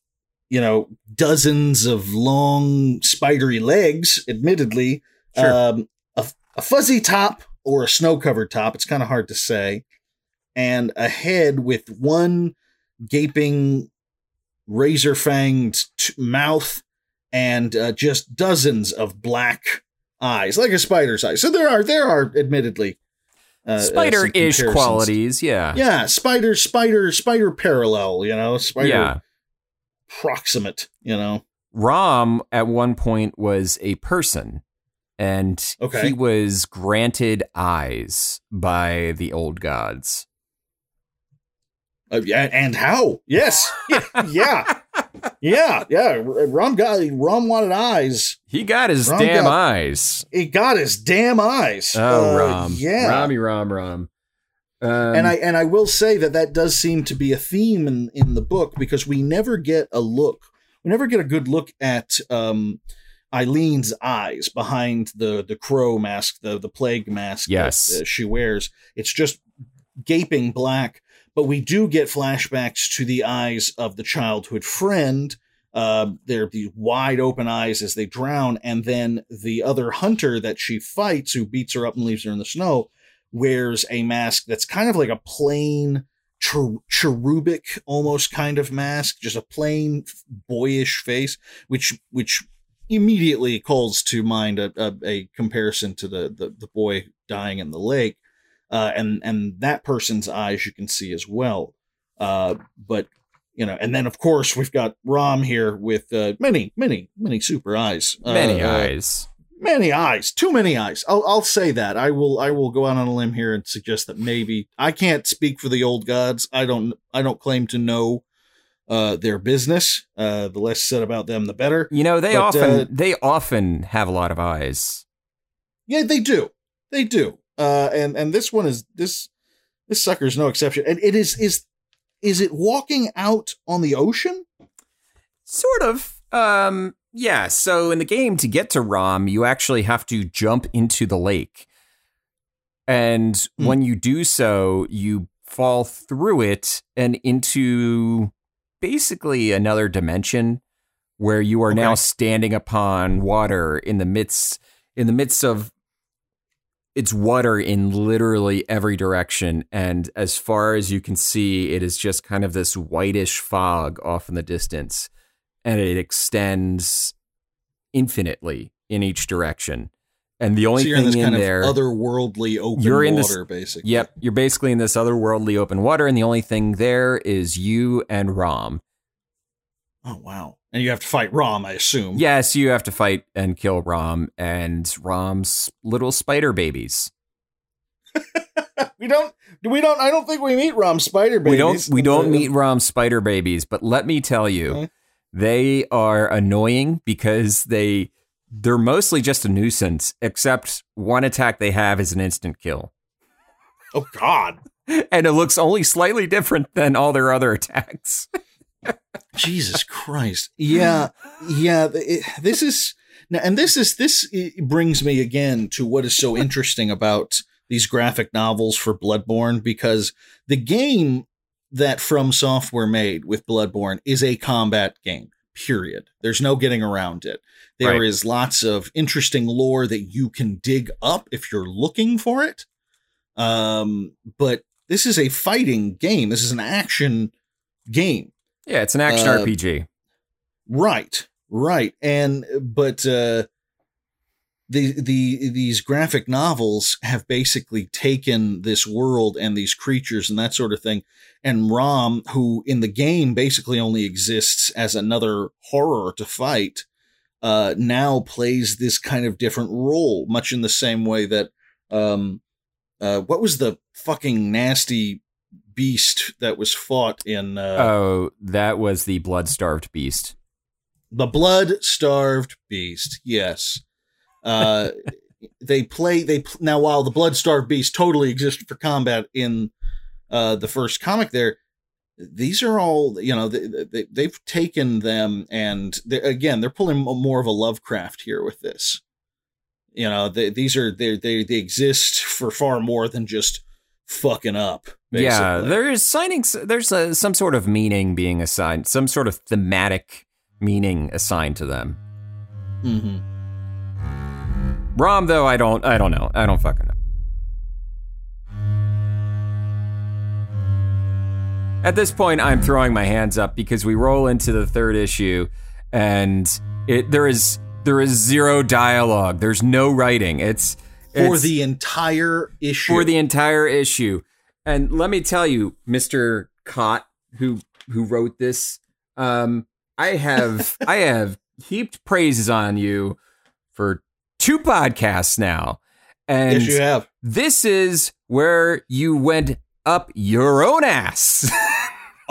you 0.49 0.61
know 0.61 0.89
dozens 1.15 1.87
of 1.87 2.13
long 2.13 3.01
spidery 3.03 3.61
legs. 3.61 4.25
Admittedly, 4.29 5.03
Sure. 5.37 5.53
um, 5.53 5.89
a, 6.17 6.27
a 6.57 6.63
fuzzy 6.63 7.01
top 7.01 7.43
or 7.65 7.85
a 7.85 7.89
snow 7.89 8.17
covered 8.17 8.51
top. 8.51 8.75
It's 8.75 8.85
kind 8.87 9.03
of 9.03 9.09
hard 9.09 9.29
to 9.29 9.35
say. 9.35 9.85
And 10.57 10.93
a 10.97 11.09
head 11.09 11.61
with 11.61 11.89
one 11.89 12.57
gaping, 13.09 13.91
razor 14.71 15.15
fanged 15.15 15.89
t- 15.99 16.15
mouth 16.17 16.83
and 17.33 17.75
uh, 17.77 17.93
just 17.93 18.35
dozens 18.35 18.93
of 18.93 19.21
black 19.21 19.83
eyes, 20.21 20.57
like 20.57 20.71
a 20.71 20.79
spider's 20.79 21.25
eyes. 21.25 21.41
So 21.43 21.51
there 21.51 21.69
are, 21.69 21.83
there 21.83 22.07
are 22.07 22.33
admittedly 22.37 22.99
uh, 23.67 23.73
uh, 23.73 23.79
Spider-ish 23.81 24.57
comparisons. 24.59 24.73
qualities, 24.73 25.43
yeah. 25.43 25.75
Yeah, 25.77 26.07
spider, 26.07 26.55
spider, 26.55 27.13
spider 27.13 27.51
parallel, 27.51 28.25
you 28.25 28.35
know, 28.35 28.57
spider 28.59 28.89
Yeah. 28.89 29.19
proximate, 30.09 30.89
you 31.03 31.17
know. 31.17 31.45
Rom 31.73 32.43
at 32.51 32.67
one 32.67 32.95
point 32.95 33.39
was 33.39 33.79
a 33.81 33.95
person, 33.97 34.63
and 35.19 35.77
Okay. 35.81 36.09
he 36.09 36.13
was 36.13 36.65
granted 36.65 37.43
eyes 37.55 38.41
by 38.51 39.13
the 39.17 39.33
old 39.33 39.61
gods. 39.61 40.27
Uh, 42.13 42.21
yeah, 42.25 42.49
and 42.53 42.75
how? 42.75 43.21
Yes, 43.27 43.71
yeah, 43.89 44.01
yeah, 44.29 44.65
yeah, 45.41 45.85
yeah. 45.89 46.23
Rom 46.25 46.75
got 46.75 47.01
Rom 47.13 47.47
wanted 47.49 47.73
eyes. 47.73 48.39
He 48.47 48.65
got 48.65 48.91
his 48.91 49.09
Rom 49.09 49.21
damn 49.21 49.45
got- 49.45 49.53
eyes. 49.53 50.25
He 50.33 50.47
got 50.47 50.77
his 50.77 50.97
damn 50.97 51.39
eyes. 51.39 51.95
Oh, 51.97 52.35
Uh, 52.35 52.39
Rom. 52.39 52.75
yeah. 52.77 53.09
Romy 53.09 53.39
Rom 53.39 53.73
Rom. 53.73 54.09
Um, 54.83 54.91
and 54.91 55.27
I 55.29 55.35
and 55.35 55.57
I 55.57 55.65
will 55.65 55.87
say 55.87 56.17
that 56.17 56.33
that 56.33 56.53
does 56.53 56.75
seem 56.77 57.05
to 57.05 57.15
be 57.15 57.33
a 57.33 57.37
theme 57.37 57.87
in 57.87 58.11
in 58.15 58.35
the 58.35 58.41
book 58.43 58.75
because 58.79 59.07
we 59.07 59.23
never 59.23 59.57
get 59.59 59.87
a 59.93 60.01
look, 60.01 60.47
we 60.83 60.91
never 60.91 61.07
get 61.07 61.21
a 61.21 61.25
good 61.25 61.47
look 61.49 61.73
at 61.81 62.19
um, 62.31 62.81
Eileen's 63.33 63.93
eyes 64.03 64.49
behind 64.49 65.13
the 65.15 65.45
the 65.47 65.55
crow 65.55 65.99
mask, 65.99 66.39
the 66.41 66.59
the 66.59 66.71
plague 66.71 67.09
mask 67.09 67.49
Yes. 67.49 67.87
that 67.89 68.03
uh, 68.03 68.05
she 68.05 68.25
wears. 68.25 68.71
It's 68.97 69.13
just 69.13 69.39
gaping 70.03 70.51
black, 70.53 71.03
but 71.41 71.47
we 71.47 71.63
do 71.63 71.89
get 71.89 72.07
flashbacks 72.07 72.87
to 72.97 73.03
the 73.03 73.25
eyes 73.25 73.73
of 73.79 73.97
the 73.97 74.03
childhood 74.03 74.63
friend. 74.63 75.37
Uh, 75.73 76.11
they're 76.27 76.47
these 76.47 76.69
wide 76.77 77.19
open 77.19 77.49
eyes 77.49 77.81
as 77.81 77.95
they 77.95 78.05
drown, 78.05 78.59
and 78.63 78.85
then 78.85 79.25
the 79.31 79.63
other 79.63 79.91
hunter 79.91 80.39
that 80.39 80.59
she 80.59 80.79
fights, 80.79 81.33
who 81.33 81.47
beats 81.47 81.73
her 81.73 81.87
up 81.87 81.97
and 81.97 82.05
leaves 82.05 82.25
her 82.25 82.31
in 82.31 82.37
the 82.37 82.45
snow, 82.45 82.91
wears 83.33 83.87
a 83.89 84.03
mask 84.03 84.45
that's 84.49 84.67
kind 84.67 84.91
of 84.91 84.97
like 84.97 85.09
a 85.09 85.17
plain 85.17 86.05
cher- 86.39 86.77
cherubic 86.91 87.81
almost 87.87 88.31
kind 88.31 88.59
of 88.59 88.71
mask, 88.71 89.21
just 89.23 89.35
a 89.35 89.41
plain 89.41 90.05
boyish 90.47 91.03
face, 91.03 91.39
which 91.69 91.99
which 92.11 92.45
immediately 92.91 93.59
calls 93.59 94.03
to 94.03 94.23
mind 94.23 94.59
a, 94.59 94.75
a, 94.77 94.95
a 95.03 95.29
comparison 95.35 95.95
to 95.95 96.07
the, 96.07 96.29
the 96.29 96.55
the 96.59 96.69
boy 96.75 97.07
dying 97.29 97.61
in 97.61 97.71
the 97.71 97.79
lake, 97.79 98.19
uh, 98.71 98.93
and 98.97 99.21
and 99.25 99.61
that 99.61 99.85
person's 99.85 100.29
eyes 100.29 100.67
you 100.67 100.73
can 100.73 100.89
see 100.89 101.13
as 101.13 101.27
well. 101.29 101.75
Uh, 102.19 102.55
but 102.77 103.09
you 103.55 103.67
know, 103.67 103.77
and 103.81 103.95
then 103.95 104.07
of 104.07 104.19
course 104.19 104.57
we've 104.57 104.73
got 104.73 104.97
Rom 105.05 105.43
here 105.43 105.77
with 105.77 106.13
uh, 106.13 106.35
many, 106.39 106.73
many, 106.77 107.11
many 107.19 107.41
super 107.41 107.77
eyes. 107.77 108.17
Many 108.25 108.63
uh, 108.63 108.71
eyes. 108.79 109.29
many 109.59 109.93
eyes 109.93 110.33
too 110.33 110.51
many 110.51 110.75
eyes 110.79 111.05
I'll, 111.07 111.23
I'll 111.27 111.43
say 111.43 111.71
that 111.73 111.95
i 111.99 112.11
will 112.11 112.39
i 112.41 112.51
will 112.51 112.71
go 112.71 112.87
out 112.87 112.97
on 112.97 113.07
a 113.07 113.13
limb 113.13 113.35
here 113.35 113.53
and 113.53 113.67
suggest 113.67 114.07
that 114.07 114.17
maybe 114.19 114.69
i 114.79 114.91
can't 114.91 115.27
speak 115.27 115.61
for 115.61 115.69
the 115.69 115.85
old 115.85 116.07
gods 116.07 116.49
i 116.51 116.65
don't 116.65 116.95
i 117.13 117.21
don't 117.21 117.39
claim 117.39 117.67
to 117.67 117.77
know 117.77 118.25
uh 118.89 119.17
their 119.17 119.39
business 119.39 120.07
uh 120.17 120.49
the 120.49 120.59
less 120.61 120.83
said 120.83 121.03
about 121.03 121.27
them 121.27 121.45
the 121.45 121.53
better 121.53 121.89
You 121.91 122.05
know, 122.05 122.21
they 122.21 122.33
but, 122.37 122.41
often 122.43 122.71
uh, 122.71 122.87
they 122.89 123.15
often 123.21 123.83
have 123.83 124.09
a 124.09 124.13
lot 124.13 124.31
of 124.33 124.39
eyes. 124.39 125.05
yeah 125.87 126.05
they 126.05 126.21
do 126.21 126.53
they 126.91 127.05
do 127.05 127.40
uh 127.61 127.91
and 127.93 128.17
and 128.17 128.33
this 128.33 128.53
one 128.53 128.67
is 128.67 128.85
this 128.95 129.29
this 129.89 130.03
sucker 130.03 130.25
is 130.27 130.37
no 130.37 130.49
exception 130.49 130.83
and 130.87 130.99
it 131.03 131.15
is 131.15 131.39
is 131.39 131.65
is 132.23 132.41
it 132.41 132.53
walking 132.53 133.11
out 133.15 133.55
on 133.69 133.81
the 133.83 133.95
ocean 133.95 134.45
Sort 135.53 135.83
of. 135.83 136.21
Um, 136.31 136.95
yeah. 137.13 137.49
So 137.49 137.91
in 137.91 137.99
the 137.99 138.05
game, 138.05 138.37
to 138.37 138.47
get 138.47 138.71
to 138.71 138.81
Rom, 138.81 139.27
you 139.27 139.45
actually 139.45 139.83
have 139.83 140.07
to 140.07 140.23
jump 140.23 140.69
into 140.73 141.07
the 141.07 141.19
lake. 141.19 141.67
And 142.87 143.37
Hmm. 143.59 143.67
when 143.67 143.83
you 143.83 143.97
do 143.97 144.23
so, 144.23 144.87
you 144.91 145.27
fall 145.45 145.83
through 145.83 146.43
it 146.43 146.83
and 146.97 147.17
into 147.25 148.31
basically 148.81 149.51
another 149.51 149.89
dimension 149.89 150.61
where 151.17 151.41
you 151.41 151.61
are 151.63 151.75
now 151.75 151.97
standing 151.97 152.55
upon 152.55 153.21
water 153.21 153.77
in 153.79 153.99
the 153.99 154.07
midst 154.07 154.61
in 154.95 155.09
the 155.09 155.13
midst 155.13 155.45
of 155.45 155.73
it's 156.95 157.13
water 157.13 157.59
in 157.59 157.91
literally 157.91 158.69
every 158.69 158.97
direction 158.97 159.65
and 159.71 160.11
as 160.17 160.37
far 160.37 160.75
as 160.75 160.91
you 160.91 161.01
can 161.01 161.15
see 161.17 161.73
it 161.73 161.83
is 161.83 161.97
just 161.97 162.23
kind 162.25 162.45
of 162.45 162.53
this 162.53 162.77
whitish 162.77 163.39
fog 163.39 163.99
off 164.05 164.29
in 164.29 164.35
the 164.35 164.43
distance 164.43 165.09
and 165.65 165.79
it 165.81 165.97
extends 165.97 167.15
infinitely 167.93 168.73
in 168.89 169.03
each 169.03 169.27
direction. 169.27 169.91
And 170.43 170.57
the 170.57 170.67
only 170.67 170.83
so 170.85 170.89
you're 170.89 170.97
thing 170.99 171.07
in 171.07 171.13
this 171.13 171.23
kind 171.23 171.35
there, 171.37 171.63
of 171.63 171.77
otherworldly 171.77 172.59
open 172.59 172.83
You're 172.83 173.05
in 173.05 173.15
this- 173.15 173.29
water, 173.29 173.45
basically. 173.45 173.91
yep, 173.91 174.11
you're 174.19 174.33
basically 174.33 174.73
in 174.73 174.79
this 174.79 174.95
otherworldly 174.97 175.57
open 175.59 175.83
water, 175.83 176.07
and 176.07 176.17
the 176.17 176.23
only 176.23 176.41
thing 176.41 176.73
there 176.73 177.19
is 177.19 177.59
you 177.59 178.03
and 178.09 178.35
Rom. 178.35 178.81
Oh 180.03 180.17
wow! 180.17 180.57
And 180.73 180.83
you 180.83 180.91
have 180.91 181.01
to 181.01 181.07
fight 181.07 181.33
Rom, 181.33 181.67
I 181.67 181.73
assume. 181.73 182.17
Yes, 182.19 182.55
you 182.55 182.69
have 182.69 182.85
to 182.85 182.93
fight 182.93 183.25
and 183.35 183.57
kill 183.57 183.83
Rom 183.83 184.29
and 184.39 184.93
Rom's 185.03 185.69
little 185.83 186.13
spider 186.13 186.53
babies. 186.53 187.11
we 188.99 189.07
don't. 189.09 189.35
We 189.65 189.81
don't. 189.81 190.01
I 190.01 190.11
don't 190.11 190.27
think 190.27 190.41
we 190.43 190.57
meet 190.57 190.75
Rom 190.75 191.01
Spider 191.01 191.39
Babies. 191.41 191.51
We 191.53 191.57
don't 191.59 191.89
we 191.91 192.03
don't 192.25 192.31
meet 192.31 192.51
Rom's 192.51 192.85
spider 192.85 193.21
babies, 193.21 193.65
but 193.65 193.83
let 193.83 194.07
me 194.07 194.21
tell 194.21 194.49
you, 194.49 194.71
Okay. 194.75 194.91
they 195.33 195.85
are 195.91 196.29
annoying 196.33 197.01
because 197.05 197.65
they 197.65 198.11
they're 198.51 198.79
mostly 198.79 199.21
just 199.21 199.45
a 199.45 199.49
nuisance, 199.49 200.15
except 200.23 200.83
one 200.95 201.25
attack 201.25 201.59
they 201.59 201.71
have 201.73 202.01
is 202.01 202.13
an 202.13 202.21
instant 202.21 202.59
kill. 202.59 202.93
Oh 203.95 204.07
God! 204.13 204.59
And 205.13 205.25
it 205.25 205.33
looks 205.33 205.57
only 205.57 205.85
slightly 205.85 206.27
different 206.27 206.75
than 206.75 206.97
all 206.97 207.13
their 207.13 207.33
other 207.33 207.53
attacks. 207.53 208.29
Jesus 209.37 209.83
Christ! 209.85 210.51
Yeah, 210.57 211.09
yeah. 211.49 211.89
it- 211.93 212.25
this 212.43 212.63
is 212.63 212.95
now, 213.31 213.41
and 213.43 213.57
this 213.57 213.77
is 213.77 213.97
this 213.97 214.29
brings 214.63 215.03
me 215.05 215.21
again 215.21 215.69
to 215.71 215.87
what 215.87 216.05
is 216.05 216.17
so 216.17 216.37
interesting 216.37 216.91
about 216.91 217.41
these 217.69 217.87
graphic 217.87 218.33
novels 218.35 218.77
for 218.77 218.93
Bloodborne 218.97 219.63
because 219.63 220.13
the 220.49 220.57
game 220.57 221.27
that 221.71 221.99
FromSoftware 221.99 222.91
made 222.91 223.25
with 223.25 223.47
Bloodborne 223.47 224.01
is 224.05 224.25
a 224.25 224.35
combat 224.37 224.97
game. 225.05 225.31
Period. 225.55 226.09
There's 226.21 226.41
no 226.41 226.57
getting 226.57 226.83
around 226.83 227.25
it. 227.25 227.41
There 227.79 228.03
is 228.03 228.25
Right. 228.25 228.29
lots 228.29 228.65
of 228.65 228.91
interesting 228.95 229.47
lore 229.47 229.87
that 229.87 230.01
you 230.01 230.31
can 230.31 230.57
dig 230.57 230.91
up 231.01 231.29
if 231.31 231.53
you're 231.53 231.69
looking 231.69 232.19
for 232.19 232.43
it. 232.43 232.67
Um, 233.37 234.13
but 234.39 234.63
this 234.89 235.07
is 235.07 235.19
a 235.19 235.29
fighting 235.29 235.95
game. 235.95 236.29
This 236.31 236.43
is 236.43 236.51
an 236.53 236.61
action 236.61 237.33
game. 237.91 238.33
Yeah, 238.67 238.83
it's 238.83 238.95
an 238.95 239.01
action 239.01 239.29
Uh, 239.29 239.39
RPG. 239.39 239.87
Right, 240.69 241.27
right, 241.49 241.95
and 242.01 242.45
but 242.61 243.05
uh, 243.05 243.47
the 244.69 244.93
the 244.93 245.51
these 245.51 245.81
graphic 245.81 246.29
novels 246.29 246.97
have 247.03 247.27
basically 247.27 247.87
taken 247.87 248.63
this 248.63 248.87
world 248.87 249.37
and 249.37 249.57
these 249.57 249.75
creatures 249.75 250.31
and 250.31 250.39
that 250.39 250.55
sort 250.55 250.73
of 250.73 250.81
thing, 250.81 251.03
and 251.43 251.71
Rom, 251.71 252.23
who 252.31 252.63
in 252.67 252.81
the 252.81 252.89
game 252.89 253.35
basically 253.35 253.81
only 253.81 254.05
exists 254.05 254.71
as 254.71 254.95
another 254.95 255.49
horror 255.71 256.13
to 256.17 256.25
fight, 256.25 256.85
uh, 257.43 257.75
now 257.77 258.21
plays 258.21 258.77
this 258.77 258.99
kind 258.99 259.27
of 259.27 259.39
different 259.39 259.71
role, 259.71 260.27
much 260.29 260.53
in 260.53 260.61
the 260.61 260.69
same 260.69 261.05
way 261.05 261.27
that 261.27 261.51
um, 261.91 262.41
uh, 263.01 263.21
what 263.23 263.41
was 263.41 263.59
the 263.59 263.79
fucking 263.93 264.53
nasty 264.53 265.21
beast 265.75 266.35
that 266.41 266.59
was 266.59 266.75
fought 266.75 267.21
in 267.27 267.59
uh, 267.59 267.77
oh, 267.81 268.31
that 268.41 268.79
was 268.79 269.05
the 269.05 269.19
blood 269.19 269.49
starved 269.49 269.91
beast. 269.93 270.37
the 271.11 271.27
blood 271.27 271.83
starved 271.83 272.57
beast 272.69 273.21
yes 273.25 273.83
uh 274.45 274.91
they 275.61 275.83
play 275.83 276.23
they 276.23 276.41
pl- 276.41 276.61
now 276.61 276.79
while 276.79 277.03
the 277.03 277.11
blood 277.11 277.37
starved 277.37 277.69
beast 277.69 277.95
totally 277.95 278.31
existed 278.31 278.69
for 278.69 278.75
combat 278.75 279.27
in 279.35 279.71
uh 280.31 280.55
the 280.57 280.69
first 280.69 281.01
comic 281.01 281.31
there 281.31 281.57
these 282.19 282.63
are 282.63 282.79
all 282.79 283.21
you 283.21 283.35
know 283.35 283.49
they, 283.49 283.85
they, 283.85 284.07
they've 284.11 284.45
taken 284.45 285.01
them 285.01 285.47
and 285.51 286.01
they, 286.05 286.21
again 286.21 286.61
they're 286.61 286.71
pulling 286.71 286.99
more 286.99 287.41
of 287.41 287.47
a 287.47 287.51
lovecraft 287.51 288.23
here 288.23 288.45
with 288.45 288.61
this 288.61 289.01
you 289.93 290.09
know 290.09 290.29
they, 290.29 290.51
these 290.51 290.77
are 290.77 290.95
they, 290.95 291.17
they 291.17 291.43
they 291.45 291.55
exist 291.55 292.21
for 292.21 292.51
far 292.51 292.81
more 292.81 293.09
than 293.09 293.27
just 293.27 293.65
fucking 294.11 294.57
up 294.57 294.89
Yeah, 295.13 295.59
there 295.59 295.89
is 295.89 296.03
signing. 296.03 296.43
There's 296.65 296.91
a, 296.93 297.15
some 297.15 297.33
sort 297.33 297.55
of 297.55 297.69
meaning 297.69 298.15
being 298.15 298.43
assigned, 298.43 298.87
some 298.87 299.07
sort 299.07 299.29
of 299.29 299.37
thematic 299.37 300.27
meaning 300.61 301.11
assigned 301.13 301.57
to 301.57 301.67
them. 301.67 301.97
Mhm. 302.83 303.23
Rom, 304.97 305.27
though, 305.27 305.47
I 305.47 305.57
don't. 305.57 305.85
I 305.85 305.97
don't 305.97 306.11
know. 306.11 306.31
I 306.35 306.45
don't 306.47 306.61
fucking 306.61 306.87
know. 306.87 306.95
At 311.83 311.97
this 311.97 312.11
point, 312.13 312.41
I'm 312.43 312.61
throwing 312.61 312.93
my 312.93 313.05
hands 313.05 313.39
up 313.39 313.57
because 313.57 313.87
we 313.87 313.95
roll 313.95 314.27
into 314.27 314.53
the 314.53 314.67
third 314.67 314.97
issue, 314.97 315.49
and 315.93 316.47
it 316.87 317.11
there 317.11 317.27
is 317.27 317.59
there 317.85 318.01
is 318.01 318.11
zero 318.11 318.63
dialogue. 318.63 319.41
There's 319.41 319.63
no 319.63 319.91
writing. 319.91 320.41
It's 320.41 320.77
for 321.13 321.21
it's- 321.21 321.43
the 321.43 321.63
entire 321.63 322.51
issue 322.61 322.93
for 322.93 323.05
the 323.05 323.17
entire 323.17 323.67
issue. 323.67 324.23
And 324.67 324.93
let 324.93 325.11
me 325.11 325.21
tell 325.21 325.47
you, 325.47 325.77
Mister 325.87 326.51
Kot, 326.65 327.07
who 327.39 327.61
who 327.91 328.05
wrote 328.05 328.39
this, 328.39 328.79
um, 329.17 329.67
I 329.99 330.17
have 330.17 330.77
I 330.87 330.97
have 330.97 331.39
heaped 331.65 332.05
praises 332.05 332.49
on 332.51 332.77
you 332.77 333.17
for 333.73 334.03
two 334.39 334.59
podcasts 334.59 335.39
now, 335.39 335.81
and 336.29 336.61
yes 336.61 336.69
you 336.69 336.81
have 336.81 337.09
this 337.23 337.65
is 337.65 338.13
where 338.27 338.83
you 338.89 339.17
went 339.17 339.59
up 339.87 340.11
your 340.15 340.63
own 340.63 340.85
ass. 340.85 341.51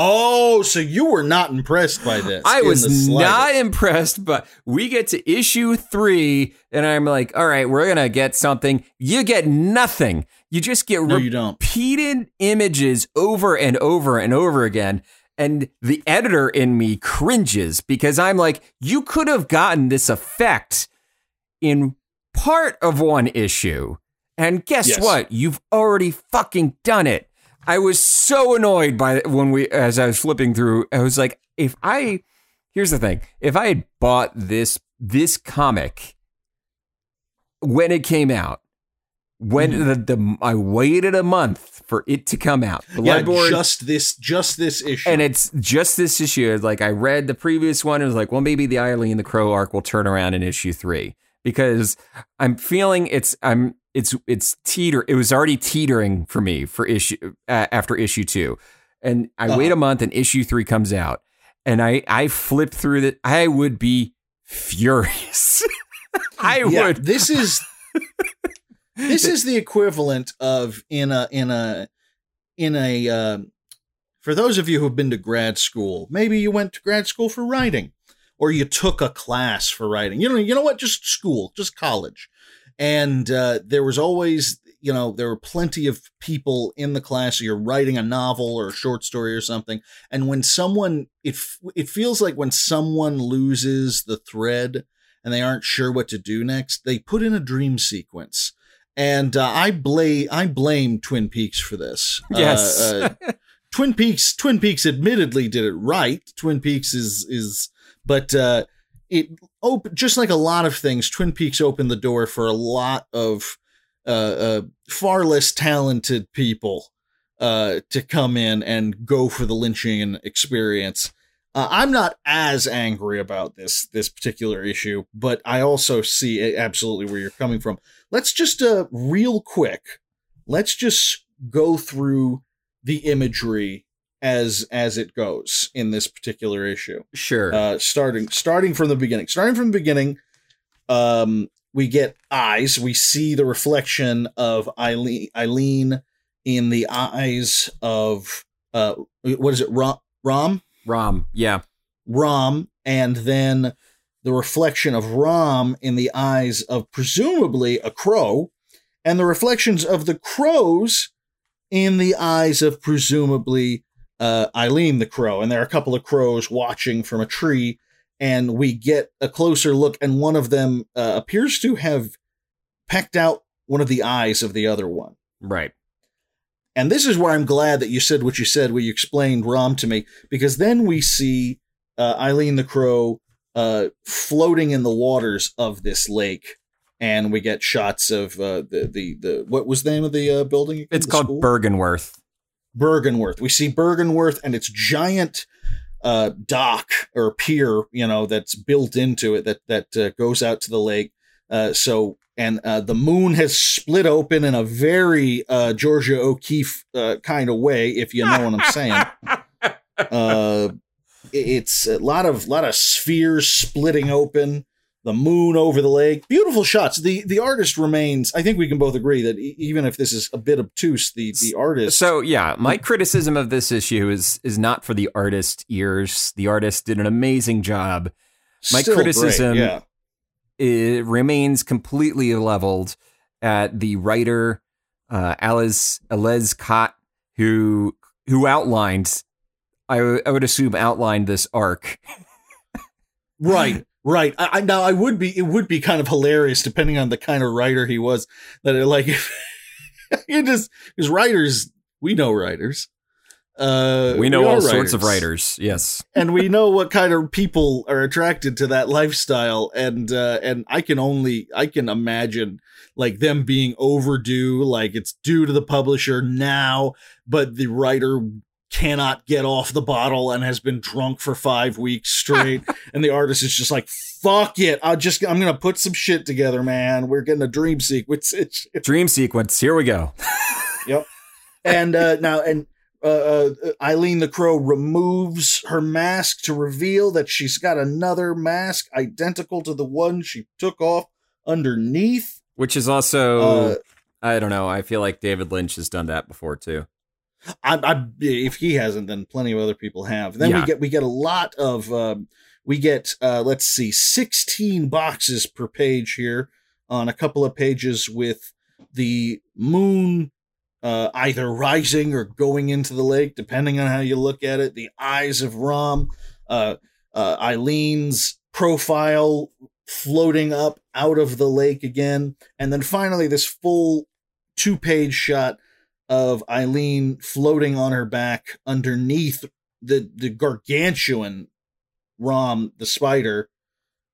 Oh, 0.02 0.62
so 0.62 0.80
you 0.80 1.12
were 1.12 1.24
not 1.24 1.50
impressed 1.50 2.06
by 2.06 2.22
this? 2.22 2.42
I 2.46 2.62
was 2.62 3.10
not 3.10 3.54
impressed, 3.54 4.24
but 4.24 4.48
we 4.66 4.88
get 4.88 5.08
to 5.08 5.30
issue 5.30 5.76
three, 5.76 6.56
and 6.72 6.86
I'm 6.86 7.04
like, 7.04 7.36
all 7.38 7.46
right, 7.46 7.70
we're 7.70 7.86
gonna 7.88 8.08
get 8.08 8.34
something. 8.34 8.84
You 8.98 9.24
get 9.24 9.46
nothing. 9.46 10.26
You 10.50 10.62
just 10.62 10.88
get 10.88 11.04
No, 11.04 11.18
you 11.18 11.30
don't. 11.30 11.52
repeated 11.62 12.30
images 12.40 13.08
over 13.16 13.58
and 13.58 13.76
over 13.78 14.18
and 14.18 14.34
over 14.34 14.64
again. 14.64 15.04
And 15.38 15.70
the 15.82 16.02
editor 16.08 16.50
in 16.50 16.78
me 16.78 16.96
cringes 16.98 17.80
because 17.82 18.18
I'm 18.20 18.36
like, 18.38 18.62
you 18.82 19.02
could 19.02 19.28
have 19.28 19.48
gotten 19.48 19.90
this 19.90 20.10
effect 20.10 20.88
in 21.62 21.96
part 22.34 22.78
of 22.82 23.00
one 23.00 23.28
issue. 23.28 23.98
And 24.38 24.66
guess 24.66 24.88
Yes. 24.90 25.02
what? 25.02 25.32
You've 25.32 25.60
already 25.72 26.12
fucking 26.12 26.76
done 26.84 27.08
it. 27.08 27.29
I 27.68 27.78
was 27.78 28.00
so 28.00 28.56
annoyed 28.56 28.98
by 28.98 29.22
when 29.26 29.52
we, 29.52 29.68
as 29.70 30.00
I 30.00 30.08
was 30.08 30.18
flipping 30.20 30.54
through, 30.54 30.86
I 30.92 31.00
was 31.00 31.18
like, 31.18 31.40
if 31.58 31.76
I, 31.84 32.24
here's 32.72 32.92
the 32.92 33.00
thing, 33.00 33.22
if 33.42 33.56
I 33.56 33.68
had 33.68 33.84
bought 34.00 34.32
this, 34.36 34.80
this 35.00 35.38
comic 35.38 36.16
when 37.62 37.92
it 37.92 38.04
came 38.04 38.32
out, 38.32 38.62
when 39.40 39.72
Mm-hmm. 39.72 39.88
the, 39.88 39.96
the, 40.16 40.38
I 40.42 40.54
waited 40.56 41.16
a 41.16 41.24
month 41.24 41.82
for 41.86 42.04
it 42.08 42.26
to 42.28 42.38
come 42.38 42.64
out, 42.64 42.84
Yeah, 42.98 43.22
just 43.50 43.88
this, 43.88 44.16
just 44.16 44.58
this 44.58 44.84
issue. 44.84 45.10
and 45.10 45.22
it's 45.22 45.50
just 45.60 45.96
this 45.98 46.20
issue. 46.20 46.58
Like 46.62 46.82
I 46.82 46.90
read 46.90 47.28
the 47.28 47.34
previous 47.34 47.86
one, 47.86 48.02
and 48.02 48.08
was 48.08 48.16
like, 48.16 48.32
well, 48.34 48.42
maybe 48.42 48.66
the 48.66 48.80
Eileen 48.80 49.16
the 49.18 49.24
Crow 49.24 49.52
arc 49.54 49.74
will 49.74 49.82
turn 49.82 50.08
around 50.08 50.34
in 50.34 50.44
issue 50.44 50.74
three 50.74 51.16
because 51.44 51.96
I'm 52.38 52.58
feeling 52.58 53.08
it's 53.08 53.36
I'm 53.42 53.76
it's 53.94 54.16
it's 54.28 54.56
teeter. 54.66 55.04
It 55.08 55.16
was 55.16 55.32
already 55.34 55.58
teetering 55.58 56.26
for 56.26 56.42
me 56.42 56.66
for 56.66 56.86
issue 56.86 57.34
uh, 57.48 57.68
after 57.72 57.96
issue 57.96 58.24
two, 58.24 58.58
and 59.02 59.30
I 59.38 59.56
wait 59.58 59.66
Uh-huh. 59.68 59.74
a 59.74 59.78
month, 59.78 60.02
and 60.02 60.14
issue 60.14 60.44
three 60.44 60.64
comes 60.66 60.94
out, 60.94 61.22
and 61.66 61.82
I 61.82 62.04
I 62.08 62.28
flip 62.28 62.72
through 62.72 63.02
that. 63.02 63.20
I 63.24 63.48
would 63.48 63.80
be 63.80 64.14
furious. 64.44 65.64
I 66.40 66.64
yeah, 66.64 66.88
would. 66.88 67.06
This 67.06 67.30
is 67.30 67.62
this 68.96 69.26
is 69.26 69.44
the 69.44 69.56
equivalent 69.58 70.34
of 70.40 70.84
in 70.90 71.12
a 71.12 71.28
in 71.32 71.52
a 71.52 71.88
in 72.58 72.76
a. 72.76 73.10
Uh, 73.10 73.38
for 74.22 74.36
those 74.36 74.58
of 74.58 74.68
you 74.68 74.80
who've 74.80 74.96
been 74.96 75.10
to 75.12 75.18
grad 75.18 75.58
school, 75.58 76.08
maybe 76.10 76.40
you 76.40 76.52
went 76.52 76.74
to 76.74 76.82
grad 76.82 77.08
school 77.08 77.30
for 77.30 77.46
writing, 77.46 77.94
or 78.38 78.52
you 78.52 78.66
took 78.66 79.02
a 79.02 79.10
class 79.10 79.70
for 79.70 79.88
writing. 79.88 80.20
You 80.20 80.30
know, 80.30 80.36
you 80.36 80.54
know 80.54 80.62
what? 80.62 80.78
Just 80.78 81.06
school, 81.08 81.54
just 81.56 81.76
college, 81.78 82.30
and 82.80 83.30
uh, 83.30 83.60
there 83.64 83.84
was 83.84 84.00
always. 84.00 84.60
You 84.82 84.94
know, 84.94 85.12
there 85.12 85.28
were 85.28 85.36
plenty 85.38 85.88
of 85.88 86.00
people 86.22 86.72
in 86.78 86.94
the 86.94 87.02
class. 87.02 87.42
You're 87.42 87.62
writing 87.62 87.98
a 87.98 88.02
novel 88.02 88.56
or 88.56 88.70
a 88.70 88.72
short 88.74 89.04
story 89.04 89.36
or 89.36 89.42
something, 89.42 89.82
and 90.10 90.26
when 90.30 90.42
someone, 90.42 91.08
it 91.22 91.36
it 91.76 91.90
feels 91.90 92.22
like 92.22 92.36
when 92.36 92.52
someone 92.52 93.18
loses 93.18 94.04
the 94.04 94.16
thread 94.16 94.86
and 95.22 95.34
they 95.34 95.42
aren't 95.42 95.66
sure 95.66 95.92
what 95.92 96.08
to 96.08 96.18
do 96.18 96.46
next, 96.46 96.86
they 96.86 96.98
put 96.98 97.22
in 97.22 97.34
a 97.34 97.42
dream 97.42 97.78
sequence. 97.78 98.54
And 98.96 99.36
uh, 99.36 99.48
I 99.54 99.72
blame 99.72 100.30
I 100.32 100.48
blame 100.48 101.02
Twin 101.02 101.28
Peaks 101.28 101.60
for 101.60 101.76
this. 101.76 102.22
Uh, 102.34 102.40
Yes. 102.40 102.80
uh, 102.82 103.16
Twin 103.74 103.94
Peaks 103.94 104.34
Twin 104.34 104.62
Peaks 104.62 104.86
admittedly 104.86 105.50
did 105.50 105.66
it 105.66 105.74
right. 105.74 106.22
Twin 106.38 106.62
Peaks 106.62 106.94
is 106.94 107.26
is 107.30 107.70
but 108.06 108.34
uh 108.34 108.64
it 109.10 109.30
op- 109.62 109.94
just 109.94 110.18
like 110.18 110.30
a 110.30 110.36
lot 110.36 110.66
of 110.66 110.76
things 110.76 111.10
Twin 111.10 111.32
Peaks 111.32 111.62
opened 111.62 111.92
the 111.92 111.96
door 111.96 112.28
for 112.28 112.48
a 112.48 112.54
lot 112.54 113.08
of 113.14 113.58
uh, 114.06 114.10
uh 114.10 114.62
far 114.90 115.24
less 115.26 115.52
talented 115.52 116.32
people 116.32 116.88
uh 117.40 117.82
to 117.90 118.02
come 118.02 118.38
in 118.38 118.64
and 118.64 119.06
go 119.06 119.30
for 119.30 119.46
the 119.46 119.56
lynching 119.56 120.18
experience. 120.24 121.14
Uh, 121.56 121.68
I'm 121.72 121.92
not 121.92 122.16
as 122.26 122.68
angry 122.68 123.20
about 123.20 123.56
this 123.56 123.88
this 123.88 124.10
particular 124.10 124.64
issue, 124.64 125.06
but 125.14 125.42
I 125.46 125.62
also 125.62 126.02
see 126.02 126.56
absolutely 126.56 127.06
where 127.12 127.20
you're 127.20 127.32
coming 127.32 127.60
from. 127.60 127.80
Let's 128.12 128.34
just 128.34 128.62
uh 128.62 128.86
real 128.92 129.42
quick. 129.42 129.82
Let's 130.48 130.76
just 130.76 131.26
go 131.50 131.78
through 131.78 132.44
the 132.84 132.98
imagery 132.98 133.86
as 134.22 134.66
as 134.72 134.98
it 134.98 135.14
goes 135.14 135.70
in 135.74 135.92
this 135.92 136.08
particular 136.08 136.66
issue. 136.66 137.04
Sure. 137.14 137.54
Uh, 137.54 137.80
starting 137.80 138.28
starting 138.30 138.74
from 138.74 138.90
the 138.90 138.96
beginning. 138.96 139.28
Starting 139.28 139.56
from 139.56 139.72
the 139.72 139.78
beginning, 139.80 140.18
um, 140.88 141.50
we 141.74 141.88
get 141.88 142.16
eyes. 142.32 142.80
We 142.80 142.94
see 142.94 143.36
the 143.36 143.46
reflection 143.46 144.28
of 144.38 144.70
Eileen, 144.78 145.30
Eileen 145.36 146.02
in 146.46 146.70
the 146.70 146.88
eyes 146.90 147.70
of 147.82 148.46
uh, 148.74 148.96
what 149.24 149.54
is 149.54 149.62
it? 149.62 149.70
Rom. 149.70 149.98
Rom. 150.24 150.62
Rom. 150.86 151.28
Yeah. 151.34 151.62
Rom, 152.08 152.70
and 152.86 153.18
then 153.18 153.74
the 154.24 154.34
reflection 154.34 154.96
of 154.96 155.12
Rom 155.12 155.78
in 155.82 155.96
the 155.96 156.12
eyes 156.14 156.62
of 156.64 156.92
presumably 156.92 157.80
a 157.80 157.92
crow, 157.92 158.52
and 159.06 159.20
the 159.20 159.26
reflections 159.26 159.86
of 159.86 160.06
the 160.06 160.16
crows 160.18 161.12
in 161.72 161.98
the 161.98 162.16
eyes 162.16 162.62
of 162.62 162.82
presumably 162.82 163.84
uh, 164.20 164.48
Eileen 164.56 165.00
the 165.00 165.06
crow, 165.06 165.42
and 165.42 165.52
there 165.52 165.60
are 165.60 165.66
a 165.66 165.70
couple 165.70 165.96
of 165.96 166.04
crows 166.04 166.52
watching 166.52 167.04
from 167.04 167.22
a 167.22 167.26
tree, 167.26 167.80
and 168.20 168.56
we 168.56 168.74
get 168.74 169.12
a 169.22 169.30
closer 169.30 169.74
look, 169.74 169.98
and 170.02 170.20
one 170.20 170.36
of 170.36 170.50
them 170.50 170.86
uh, 170.96 171.14
appears 171.16 171.60
to 171.60 171.76
have 171.76 172.18
pecked 172.88 173.16
out 173.16 173.44
one 173.68 173.82
of 173.82 173.88
the 173.88 174.04
eyes 174.04 174.44
of 174.44 174.54
the 174.54 174.68
other 174.68 174.88
one. 174.88 175.16
Right. 175.40 175.72
And 176.76 176.92
this 176.92 177.06
is 177.06 177.18
where 177.18 177.34
I'm 177.34 177.46
glad 177.46 177.80
that 177.80 177.90
you 177.90 178.00
said 178.00 178.24
what 178.24 178.40
you 178.40 178.46
said, 178.46 178.72
where 178.72 178.82
you 178.82 178.92
explained 178.92 179.46
Rom 179.46 179.76
to 179.78 179.88
me, 179.88 180.06
because 180.30 180.58
then 180.58 180.86
we 180.86 181.02
see 181.02 181.60
uh, 181.98 182.16
Eileen 182.18 182.56
the 182.56 182.64
crow 182.64 183.20
uh, 183.56 183.88
floating 184.06 184.72
in 184.72 184.84
the 184.84 184.94
waters 184.94 185.54
of 185.58 185.84
this 185.84 186.08
lake, 186.08 186.58
and 187.00 187.32
we 187.32 187.42
get 187.42 187.64
shots 187.64 188.12
of 188.12 188.40
uh, 188.40 188.62
the 188.62 188.90
the 188.92 189.16
the 189.20 189.46
what 189.48 189.68
was 189.68 189.84
the 189.84 189.92
name 189.92 190.04
of 190.04 190.12
the 190.12 190.30
uh, 190.30 190.44
building? 190.44 190.88
It's 190.92 191.06
the 191.06 191.12
called 191.12 191.26
school? 191.26 191.42
Byrgenwerth. 191.42 192.19
Byrgenwerth. 192.78 193.42
We 193.42 193.50
see 193.50 193.72
Byrgenwerth 193.72 194.40
and 194.44 194.56
its 194.56 194.70
giant 194.70 195.46
uh, 196.04 196.32
dock 196.46 196.92
or 197.14 197.34
pier, 197.34 197.84
you 197.92 198.08
know, 198.08 198.26
that's 198.26 198.56
built 198.56 198.96
into 198.96 199.36
it 199.36 199.46
that 199.46 199.60
that 199.68 199.98
uh, 199.98 200.10
goes 200.18 200.42
out 200.42 200.62
to 200.62 200.70
the 200.70 200.80
lake. 200.80 201.12
Uh, 201.50 201.74
so 201.74 202.18
and 202.38 202.60
uh, 202.64 202.80
the 202.80 202.96
moon 202.96 203.34
has 203.34 203.58
split 203.58 204.06
open 204.06 204.46
in 204.46 204.56
a 204.56 204.64
very 204.64 205.44
uh, 205.50 205.74
Georgia 205.74 206.22
O'Keeffe 206.22 206.86
uh, 206.94 207.18
kind 207.22 207.50
of 207.50 207.58
way, 207.58 207.90
if 207.90 208.14
you 208.14 208.24
know 208.24 208.50
what 208.50 208.62
I'm 208.62 208.72
saying. 208.72 209.04
Uh, 210.12 210.70
it's 211.34 211.86
a 211.86 211.98
lot 211.98 212.26
of 212.26 212.48
lot 212.48 212.64
of 212.64 212.74
spheres 212.74 213.50
splitting 213.50 214.10
open 214.10 214.66
the 215.04 215.14
moon 215.14 215.56
over 215.56 215.82
the 215.82 215.90
lake. 215.90 216.28
Beautiful 216.28 216.64
shots. 216.64 216.98
The 216.98 217.24
the 217.26 217.40
artist 217.40 217.78
remains. 217.78 218.34
I 218.34 218.42
think 218.42 218.58
we 218.58 218.68
can 218.68 218.78
both 218.78 218.96
agree 218.96 219.22
that 219.22 219.38
e- 219.38 219.56
even 219.58 219.86
if 219.86 219.98
this 219.98 220.12
is 220.12 220.30
a 220.34 220.38
bit 220.38 220.60
obtuse, 220.60 221.12
the 221.12 221.34
the 221.42 221.56
artist. 221.56 221.98
So 221.98 222.22
yeah, 222.22 222.56
my 222.58 222.78
criticism 222.78 223.38
of 223.38 223.50
this 223.50 223.72
issue 223.72 224.10
is 224.10 224.40
is 224.44 224.60
not 224.60 224.84
for 224.84 224.94
the 224.94 225.10
artist 225.16 225.66
ears. 225.70 226.34
The 226.36 226.48
artist 226.48 226.86
did 226.86 227.00
an 227.00 227.06
amazing 227.06 227.62
job. 227.62 228.12
My 228.74 228.82
still 228.82 228.96
great, 228.96 229.04
criticism 229.06 229.56
yeah. 229.56 229.82
it 230.58 231.06
remains 231.06 231.64
completely 231.64 232.36
leveled 232.36 232.98
at 233.42 233.80
the 233.80 233.96
writer 233.96 234.62
uh, 235.10 235.36
Alice 235.40 236.00
Aleš 236.10 236.58
Kot, 236.58 236.94
who 237.38 237.96
who 238.28 238.46
outlined, 238.46 239.24
I, 239.88 239.98
w- 239.98 240.22
I 240.26 240.32
would 240.32 240.44
assume 240.44 240.76
outlined 240.76 241.28
this 241.28 241.48
arc. 241.54 241.98
Right, 243.40 243.86
right. 244.10 244.34
I, 244.38 244.50
I, 244.54 244.62
now 244.62 244.82
I 244.82 244.92
would 244.92 245.20
be. 245.20 245.38
It 245.38 245.44
would 245.44 245.68
be 245.68 245.80
kind 245.80 246.02
of 246.02 246.08
hilarious, 246.08 246.64
depending 246.64 246.98
on 246.98 247.10
the 247.10 247.18
kind 247.18 247.44
of 247.44 247.52
writer 247.52 247.86
he 247.86 248.00
was. 248.00 248.28
That 248.64 248.76
it, 248.76 248.86
like, 248.86 249.08
you 250.28 250.44
just 250.44 250.70
because 250.96 251.10
writers, 251.10 251.72
we 252.02 252.16
know 252.16 252.32
writers. 252.32 252.88
Uh, 253.58 254.16
we 254.18 254.30
know 254.30 254.46
are 254.46 254.56
all 254.56 254.62
sorts 254.62 254.94
of 254.94 255.04
writers. 255.04 255.58
Yes, 255.62 256.04
and 256.16 256.34
we 256.34 256.48
know 256.48 256.70
what 256.70 256.92
kind 256.92 257.12
of 257.12 257.30
people 257.32 257.84
are 257.90 258.02
attracted 258.02 258.56
to 258.58 258.68
that 258.68 258.88
lifestyle 258.88 259.70
and 259.76 260.12
uh 260.12 260.40
and 260.42 260.64
i 260.68 260.82
can 260.82 260.98
only 260.98 261.48
i 261.54 261.66
can 261.66 261.90
imagine 261.90 262.60
like 262.96 263.20
them 263.20 263.44
being 263.44 263.76
overdue 263.78 264.64
like 264.64 264.96
it's 264.96 265.14
due 265.24 265.46
to 265.46 265.52
the 265.52 265.62
publisher 265.62 266.22
now 266.22 266.94
but 267.28 267.56
the 267.56 267.68
writer 267.68 268.22
cannot 268.72 269.26
get 269.26 269.46
off 269.46 269.74
the 269.74 269.82
bottle 269.82 270.32
and 270.32 270.44
has 270.44 270.60
been 270.60 270.80
drunk 270.80 271.20
for 271.20 271.34
five 271.36 271.78
weeks 271.78 272.10
straight 272.12 272.62
and 272.94 273.04
the 273.04 273.10
artist 273.10 273.42
is 273.44 273.54
just 273.54 273.72
like 273.72 273.88
fuck 273.88 274.60
it 274.60 274.80
i'll 274.84 274.96
just 274.96 275.26
i'm 275.26 275.40
gonna 275.40 275.54
put 275.58 275.78
some 275.78 275.94
shit 275.94 276.26
together 276.26 276.62
man 276.62 277.08
we're 277.08 277.22
getting 277.22 277.42
a 277.42 277.48
dream 277.48 277.80
sequence 277.80 278.34
dream 278.84 279.08
sequence. 279.08 279.60
Here 279.60 279.76
we 279.76 279.84
go. 279.84 280.14
Yep. 280.88 281.06
And 281.66 281.96
uh, 281.96 282.16
now, 282.16 282.42
and 282.42 282.66
uh, 283.04 283.08
uh, 283.08 283.50
Eileen 283.82 284.20
the 284.20 284.28
Crow 284.28 284.56
removes 284.56 285.62
her 285.68 285.82
mask 285.82 286.42
to 286.44 286.54
reveal 286.54 287.12
that 287.12 287.30
she's 287.30 287.58
got 287.60 287.78
another 287.78 288.34
mask 288.34 288.88
identical 288.96 289.62
to 289.62 289.74
the 289.76 289.86
one 289.86 290.24
she 290.24 290.48
took 290.58 290.82
off 290.82 291.06
underneath. 291.46 292.42
Which 292.56 292.76
is 292.76 292.90
also, 292.90 293.40
Uh, 293.40 293.76
I 294.22 294.40
don't 294.40 294.50
know. 294.50 294.68
I 294.68 294.82
feel 294.82 295.00
like 295.02 295.20
David 295.20 295.52
Lynch 295.52 295.76
has 295.76 295.90
done 295.90 296.08
that 296.08 296.28
before 296.28 296.56
too. 296.56 296.88
I, 297.64 297.76
I, 297.78 298.06
if 298.20 298.58
he 298.58 298.76
hasn't, 298.76 299.08
then 299.08 299.26
plenty 299.26 299.52
of 299.52 299.60
other 299.60 299.74
people 299.74 300.06
have. 300.06 300.38
Then 300.38 300.52
Yeah. 300.52 300.60
we 300.62 300.66
get 300.66 300.80
we 300.80 300.90
get 300.90 301.04
a 301.04 301.08
lot 301.08 301.56
of 301.56 301.92
um, 301.94 302.28
we 302.66 302.78
get 302.78 303.16
uh, 303.22 303.42
let's 303.42 303.66
see, 303.66 303.92
sixteen 303.92 304.90
boxes 304.90 305.46
per 305.48 305.68
page 305.68 306.14
here 306.16 306.50
on 306.90 307.08
a 307.08 307.14
couple 307.14 307.46
of 307.46 307.56
pages 307.56 308.10
with 308.10 308.54
the 308.94 309.42
moon 309.56 310.32
uh, 310.82 311.10
either 311.14 311.52
rising 311.52 312.14
or 312.14 312.24
going 312.24 312.70
into 312.70 312.94
the 312.94 313.04
lake, 313.04 313.36
depending 313.36 313.80
on 313.80 313.88
how 313.88 314.00
you 314.00 314.16
look 314.16 314.44
at 314.44 314.60
it. 314.60 314.76
The 314.76 314.90
eyes 314.98 315.42
of 315.42 315.56
Rom, 315.56 316.10
uh, 316.48 316.76
uh, 317.14 317.38
Eileen's 317.38 318.40
profile 318.54 319.52
floating 319.88 320.54
up 320.54 320.80
out 320.96 321.18
of 321.18 321.38
the 321.38 321.50
lake 321.50 321.84
again, 321.84 322.36
and 322.58 322.72
then 322.72 322.82
finally 322.82 323.28
this 323.28 323.46
full 323.46 324.08
two 324.56 324.78
page 324.78 325.14
shot 325.14 325.58
of 326.10 326.44
Eileen 326.50 327.18
floating 327.18 327.78
on 327.78 327.92
her 327.92 328.06
back 328.06 328.60
underneath 328.66 329.46
the 329.82 330.10
the 330.14 330.30
gargantuan 330.30 331.48
Rom 332.18 332.74
the 332.78 332.86
spider. 332.86 333.50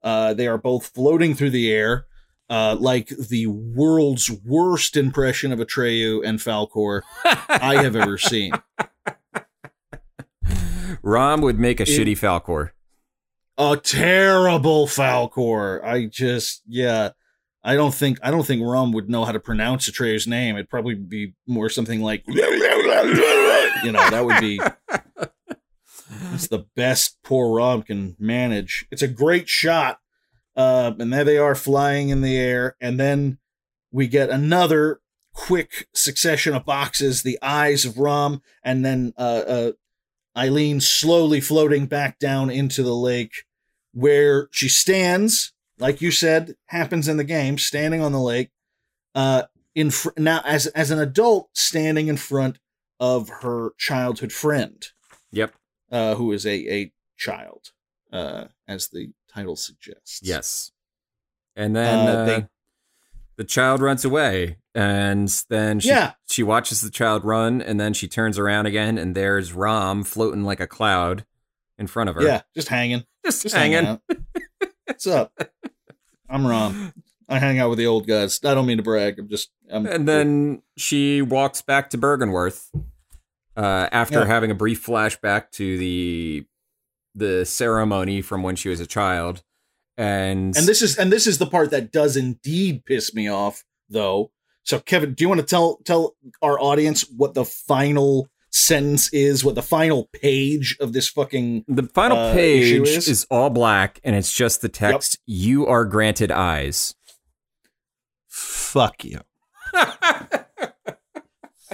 Uh, 0.03 0.33
they 0.35 0.45
are 0.47 0.59
both 0.59 0.87
floating 0.93 1.33
through 1.33 1.49
the 1.49 1.71
air, 1.71 2.05
uh, 2.49 2.75
like 2.79 3.07
the 3.07 3.47
world's 3.47 4.29
worst 4.29 4.95
impression 4.95 5.51
of 5.51 5.57
Atreyu 5.57 6.21
and 6.23 6.37
Falkor 6.37 7.01
I 7.49 7.81
have 7.81 7.95
ever 7.95 8.19
seen. 8.19 8.51
Rom 11.01 11.41
would 11.41 11.59
make 11.59 11.79
a 11.79 11.83
It- 11.83 11.89
shitty 11.89 12.17
Falkor. 12.17 12.71
A 13.57 13.77
terrible 13.77 14.85
Falkor. 14.85 15.81
I 15.83 16.05
just 16.07 16.61
yeah. 16.67 17.11
I 17.65 17.75
don't 17.75 17.93
think 17.93 18.19
I 18.23 18.31
don't 18.31 18.45
think 18.45 18.61
Rom 18.63 18.91
would 18.93 19.09
know 19.09 19.25
how 19.25 19.31
to 19.31 19.39
pronounce 19.39 19.89
Atreyu's 19.89 20.27
name. 20.27 20.55
It'd 20.55 20.69
probably 20.69 20.95
be 20.95 21.33
more 21.47 21.69
something 21.69 22.01
like 22.01 22.23
you 22.27 23.91
know, 23.91 24.09
that 24.09 24.23
would 24.23 24.39
be 24.39 24.59
It's 26.33 26.47
the 26.47 26.65
best 26.75 27.17
poor 27.23 27.55
Rom 27.57 27.83
can 27.83 28.15
manage. 28.19 28.85
It's 28.91 29.01
a 29.01 29.07
great 29.07 29.49
shot. 29.49 29.99
Uh, 30.55 30.93
and 30.99 31.11
there 31.11 31.23
they 31.23 31.37
are 31.37 31.55
flying 31.55 32.09
in 32.09 32.21
the 32.21 32.37
air. 32.37 32.75
And 32.79 32.99
then 32.99 33.39
we 33.91 34.07
get 34.07 34.29
another 34.29 34.99
quick 35.33 35.87
succession 35.93 36.53
of 36.53 36.65
boxes, 36.65 37.23
the 37.23 37.39
eyes 37.41 37.83
of 37.85 37.97
Rom, 37.97 38.41
and 38.63 38.85
then 38.85 39.13
uh, 39.17 39.43
uh, 39.47 39.71
Eileen 40.37 40.79
slowly 40.79 41.41
floating 41.41 41.87
back 41.87 42.19
down 42.19 42.49
into 42.49 42.83
the 42.83 42.95
lake 42.95 43.43
where 43.91 44.47
she 44.51 44.69
stands, 44.69 45.53
like 45.79 46.01
you 46.01 46.11
said, 46.11 46.55
happens 46.67 47.07
in 47.07 47.17
the 47.17 47.23
game, 47.23 47.57
standing 47.57 48.01
on 48.01 48.11
the 48.11 48.19
lake. 48.19 48.51
Uh, 49.13 49.43
in 49.73 49.91
fr- 49.91 50.09
now 50.17 50.41
as 50.45 50.67
as 50.67 50.91
an 50.91 50.99
adult, 50.99 51.49
standing 51.53 52.07
in 52.07 52.17
front 52.17 52.59
of 52.99 53.29
her 53.41 53.71
childhood 53.77 54.31
friend 54.31 54.87
Yep. 55.31 55.53
uh, 55.91 56.15
who 56.15 56.31
is 56.31 56.45
a 56.45 56.55
a 56.73 56.93
child, 57.17 57.71
uh, 58.11 58.45
as 58.67 58.87
the 58.89 59.11
title 59.33 59.55
suggests. 59.57 60.21
Yes. 60.23 60.71
And 61.55 61.75
then 61.75 62.07
Uh, 62.07 62.11
uh, 62.11 62.25
they- 62.25 62.47
the 63.37 63.43
child 63.43 63.81
runs 63.81 64.05
away, 64.05 64.57
and 64.73 65.27
then 65.49 65.81
she 65.81 65.89
Yeah. 65.89 66.13
she 66.29 66.41
watches 66.41 66.79
the 66.81 66.89
child 66.89 67.25
run, 67.25 67.61
and 67.61 67.77
then 67.79 67.93
she 67.93 68.07
turns 68.07 68.39
around 68.39 68.65
again, 68.65 68.97
and 68.97 69.13
there's 69.13 69.51
Rom 69.51 70.03
floating 70.05 70.43
like 70.45 70.61
a 70.61 70.67
cloud 70.67 71.25
in 71.77 71.87
front 71.87 72.09
of 72.09 72.15
her. 72.15 72.21
yeah, 72.23 72.41
just 72.55 72.69
hanging, 72.69 73.03
just, 73.25 73.43
just 73.43 73.55
hanging. 73.55 73.83
hanging. 73.83 74.01
What's 74.85 75.07
up? 75.07 75.33
I'm 76.29 76.45
Rom. 76.45 76.93
I 77.27 77.39
hang 77.39 77.59
out 77.59 77.69
with 77.69 77.79
the 77.79 77.87
old 77.87 78.07
guys. 78.07 78.39
I 78.43 78.53
don't 78.53 78.65
mean 78.65 78.77
to 78.77 78.83
brag. 78.83 79.17
I'm 79.19 79.27
just. 79.29 79.49
I'm, 79.71 79.85
And 79.85 80.07
then 80.07 80.61
she 80.77 81.21
walks 81.21 81.61
back 81.61 81.89
to 81.91 81.97
Byrgenwerth 81.97 82.69
uh, 83.57 83.89
after 83.91 84.19
Yeah. 84.19 84.25
having 84.25 84.51
a 84.51 84.55
brief 84.55 84.85
flashback 84.85 85.51
to 85.53 85.77
the 85.77 86.45
the 87.15 87.45
ceremony 87.45 88.21
from 88.21 88.43
when 88.43 88.55
she 88.55 88.69
was 88.69 88.79
a 88.79 88.85
child, 88.85 89.41
and 89.97 90.55
And 90.55 90.67
this 90.67 90.81
is 90.81 90.97
and 90.97 91.11
this 91.11 91.25
is 91.27 91.37
the 91.37 91.45
part 91.47 91.71
that 91.71 91.91
does 91.91 92.17
indeed 92.17 92.85
piss 92.85 93.13
me 93.13 93.27
off, 93.29 93.63
though. 93.89 94.31
So, 94.63 94.79
Kevin, 94.79 95.13
do 95.13 95.23
you 95.23 95.29
want 95.29 95.39
to 95.41 95.45
tell 95.47 95.77
tell 95.85 96.15
our 96.41 96.59
audience 96.59 97.03
what 97.09 97.33
the 97.33 97.45
final 97.45 98.27
sentence 98.55 99.11
is? 99.13 99.43
What 99.43 99.55
the 99.55 99.61
final 99.61 100.09
page 100.13 100.77
of 100.79 100.93
this 100.93 101.09
fucking 101.09 101.65
the 101.67 101.83
final 101.83 102.17
uh, 102.17 102.33
page 102.33 102.87
is? 102.87 103.07
is? 103.07 103.27
all 103.29 103.49
black, 103.49 103.99
and 104.03 104.15
it's 104.15 104.33
just 104.33 104.61
the 104.61 104.69
text: 104.69 105.19
"You 105.25 105.65
are 105.67 105.85
granted 105.85 106.31
eyes." 106.31 106.95
fuck 108.75 109.05
you, 109.05 109.21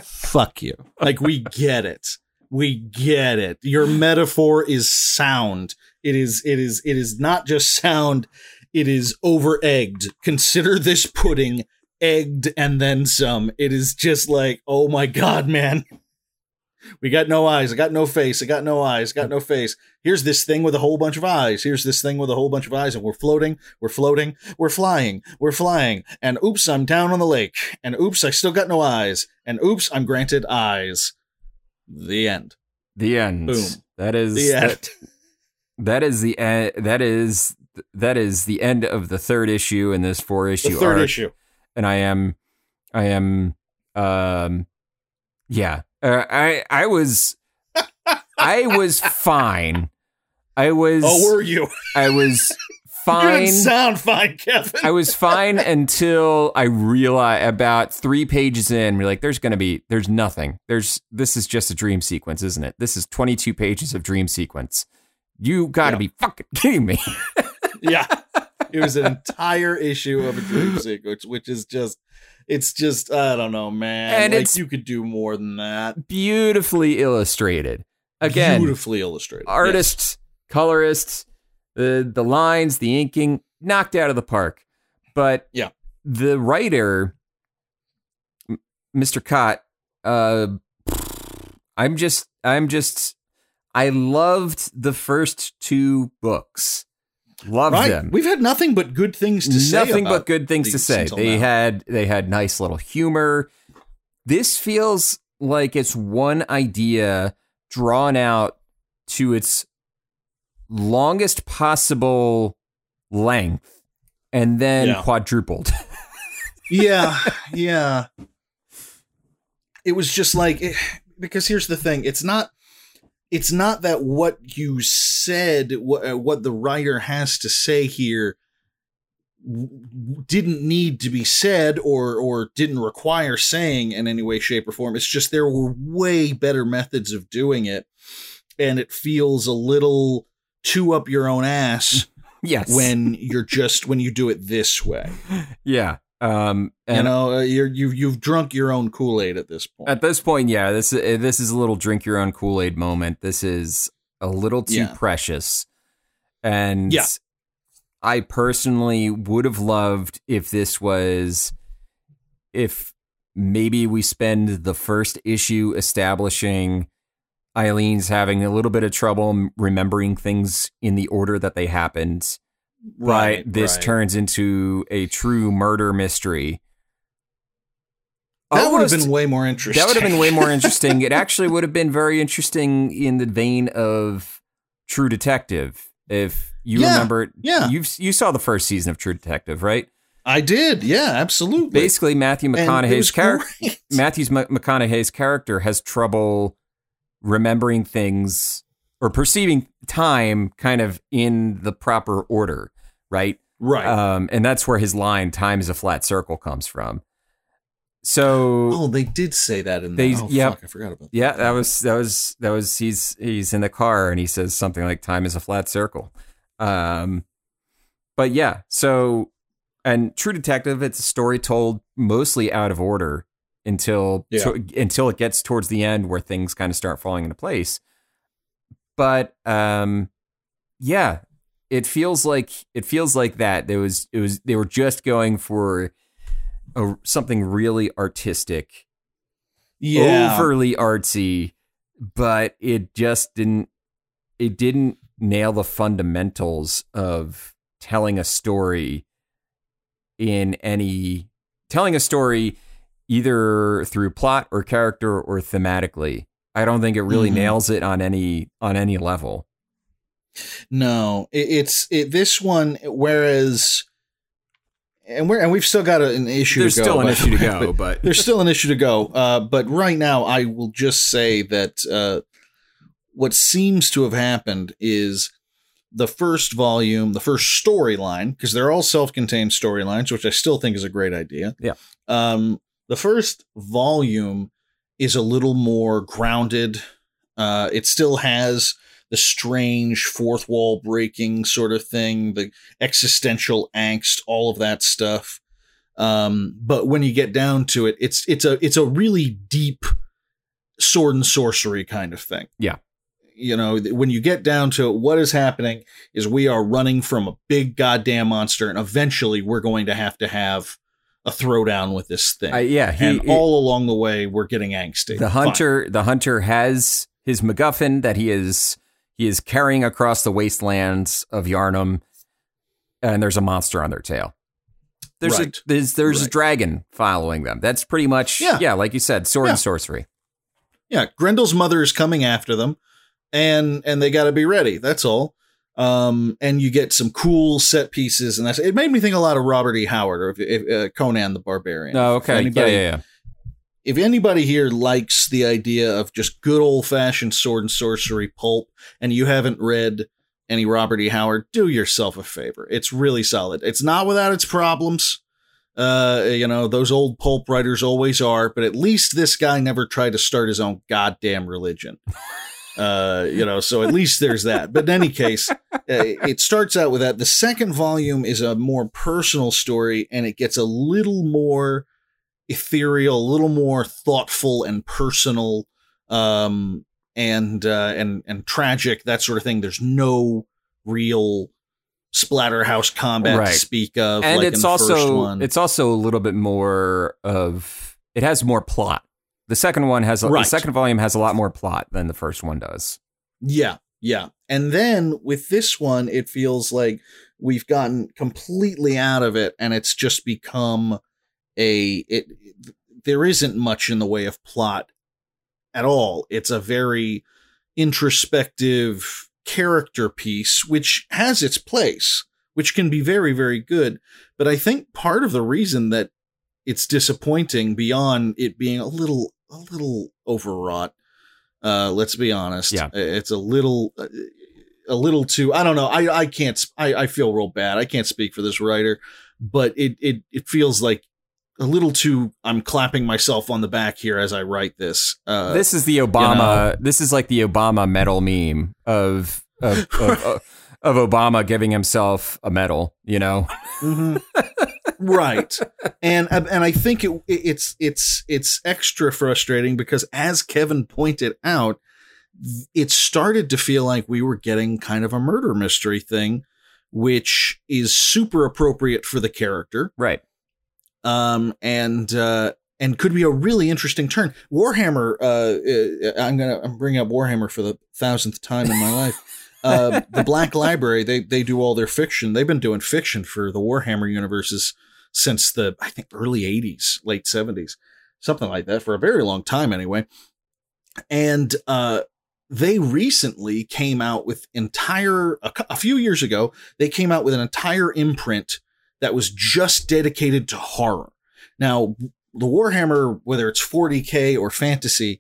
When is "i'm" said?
26.68-26.86, 29.94-30.06, 91.78-91.96, 92.44-92.68, 432.44-432.62, 466.28-466.38, 466.64-466.78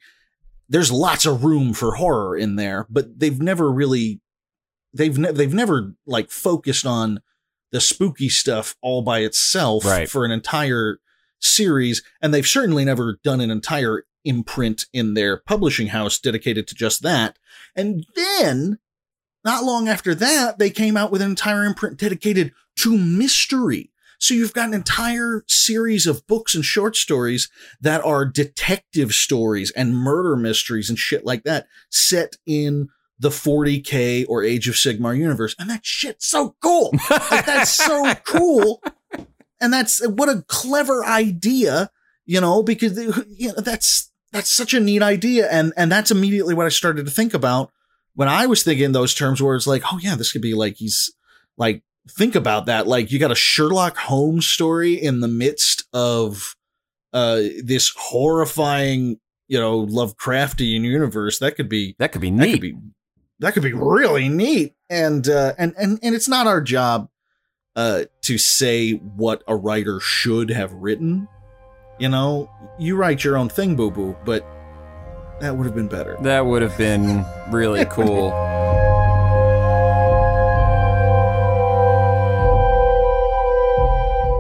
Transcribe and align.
there's 0.69 0.91
lots 0.91 1.25
of 1.25 1.43
room 1.43 1.73
for 1.73 1.95
horror 1.95 2.37
in 2.37 2.55
there, 2.55 2.85
but 2.89 3.19
they've 3.19 3.41
never 3.41 3.71
really 3.71 4.21
they've 4.93 5.17
ne- 5.17 5.31
they've 5.31 5.53
never 5.53 5.93
like 6.05 6.29
focused 6.29 6.85
on 6.85 7.21
the 7.71 7.81
spooky 7.81 8.29
stuff 8.29 8.75
all 8.81 9.01
by 9.01 9.19
itself 9.19 9.85
Right. 9.85 10.09
for 10.09 10.25
an 10.25 10.31
entire 10.31 10.99
series, 11.39 12.03
and 12.21 12.33
they've 12.33 12.47
certainly 12.47 12.85
never 12.85 13.19
done 13.23 13.41
an 13.41 13.49
entire 13.51 14.03
imprint 14.23 14.85
in 14.93 15.13
their 15.15 15.37
publishing 15.37 15.87
house 15.87 16.19
dedicated 16.19 16.67
to 16.67 16.75
just 16.75 17.01
that. 17.01 17.37
And 17.75 18.05
then, 18.15 18.77
not 19.43 19.63
long 19.63 19.87
after 19.87 20.13
that, 20.13 20.59
they 20.59 20.69
came 20.69 20.95
out 20.95 21.11
with 21.11 21.21
an 21.21 21.29
entire 21.31 21.63
imprint 21.65 21.97
dedicated 21.97 22.51
to 22.77 22.95
mystery. 22.97 23.91
So 24.19 24.35
you've 24.35 24.53
got 24.53 24.67
an 24.67 24.75
entire 24.75 25.43
series 25.47 26.05
of 26.05 26.27
books 26.27 26.53
and 26.53 26.63
short 26.63 26.95
stories 26.95 27.49
that 27.79 28.05
are 28.05 28.23
detective 28.23 29.15
stories 29.15 29.71
and 29.71 29.97
murder 29.97 30.35
mysteries 30.35 30.89
and 30.89 30.99
shit 30.99 31.25
like 31.25 31.43
that 31.45 31.65
set 31.89 32.35
in 32.45 32.89
the 33.21 33.29
40k 33.29 34.25
or 34.27 34.43
Age 34.43 34.67
of 34.67 34.73
Sigmar 34.73 35.15
universe. 35.15 35.55
And 35.59 35.69
that 35.69 35.85
shit's 35.85 36.25
so 36.25 36.55
cool. 36.61 36.91
Like, 37.09 37.45
that's 37.45 37.69
so 37.69 38.13
cool. 38.25 38.81
And 39.61 39.71
that's 39.71 40.05
what 40.07 40.27
a 40.27 40.43
clever 40.47 41.05
idea, 41.05 41.91
you 42.25 42.41
know, 42.41 42.63
because 42.63 42.97
you 42.97 43.49
know, 43.49 43.61
that's 43.61 44.11
that's 44.31 44.49
such 44.49 44.73
a 44.73 44.79
neat 44.79 45.03
idea. 45.03 45.47
And 45.51 45.71
and 45.77 45.91
that's 45.91 46.09
immediately 46.09 46.55
what 46.55 46.65
I 46.65 46.69
started 46.69 47.05
to 47.05 47.11
think 47.11 47.35
about 47.35 47.71
when 48.15 48.27
I 48.27 48.47
was 48.47 48.63
thinking 48.63 48.91
those 48.91 49.13
terms 49.13 49.39
where 49.41 49.55
it's 49.55 49.67
like, 49.67 49.83
oh 49.93 49.99
yeah, 50.01 50.15
this 50.15 50.31
could 50.31 50.41
be 50.41 50.55
like 50.55 50.77
he's 50.77 51.13
like 51.57 51.83
think 52.09 52.33
about 52.33 52.65
that. 52.65 52.87
Like 52.87 53.11
you 53.11 53.19
got 53.19 53.31
a 53.31 53.35
Sherlock 53.35 53.97
Holmes 53.97 54.47
story 54.47 54.95
in 54.95 55.19
the 55.19 55.27
midst 55.27 55.83
of 55.93 56.55
uh 57.13 57.41
this 57.63 57.93
horrifying, 57.95 59.19
you 59.47 59.59
know, 59.59 59.85
Lovecraftian 59.85 60.81
universe. 60.81 61.37
That 61.37 61.55
could 61.55 61.69
be 61.69 61.95
That 61.99 62.11
could 62.13 62.21
be 62.21 62.31
that 62.31 62.37
neat. 62.37 62.51
could 62.53 62.61
be 62.61 62.77
that 63.41 63.53
could 63.53 63.63
be 63.63 63.73
really 63.73 64.29
neat. 64.29 64.75
And 64.89 65.27
uh 65.27 65.53
and 65.57 65.73
and 65.77 65.99
and 66.01 66.15
it's 66.15 66.27
not 66.27 66.47
our 66.47 66.61
job 66.61 67.09
uh 67.75 68.03
to 68.21 68.37
say 68.37 68.91
what 68.93 69.43
a 69.47 69.55
writer 69.55 69.99
should 69.99 70.49
have 70.51 70.71
written. 70.73 71.27
You 71.99 72.09
know, 72.09 72.49
you 72.79 72.95
write 72.95 73.23
your 73.23 73.37
own 73.37 73.49
thing, 73.49 73.75
boo 73.75 73.91
boo, 73.91 74.15
but 74.25 74.45
That 75.41 75.57
would 75.57 75.65
have 75.65 75.75
been 75.75 75.87
better. 75.87 76.17
That 76.21 76.45
would 76.45 76.61
have 76.61 76.77
been 76.77 77.25
really 77.49 77.85
cool. 77.89 78.31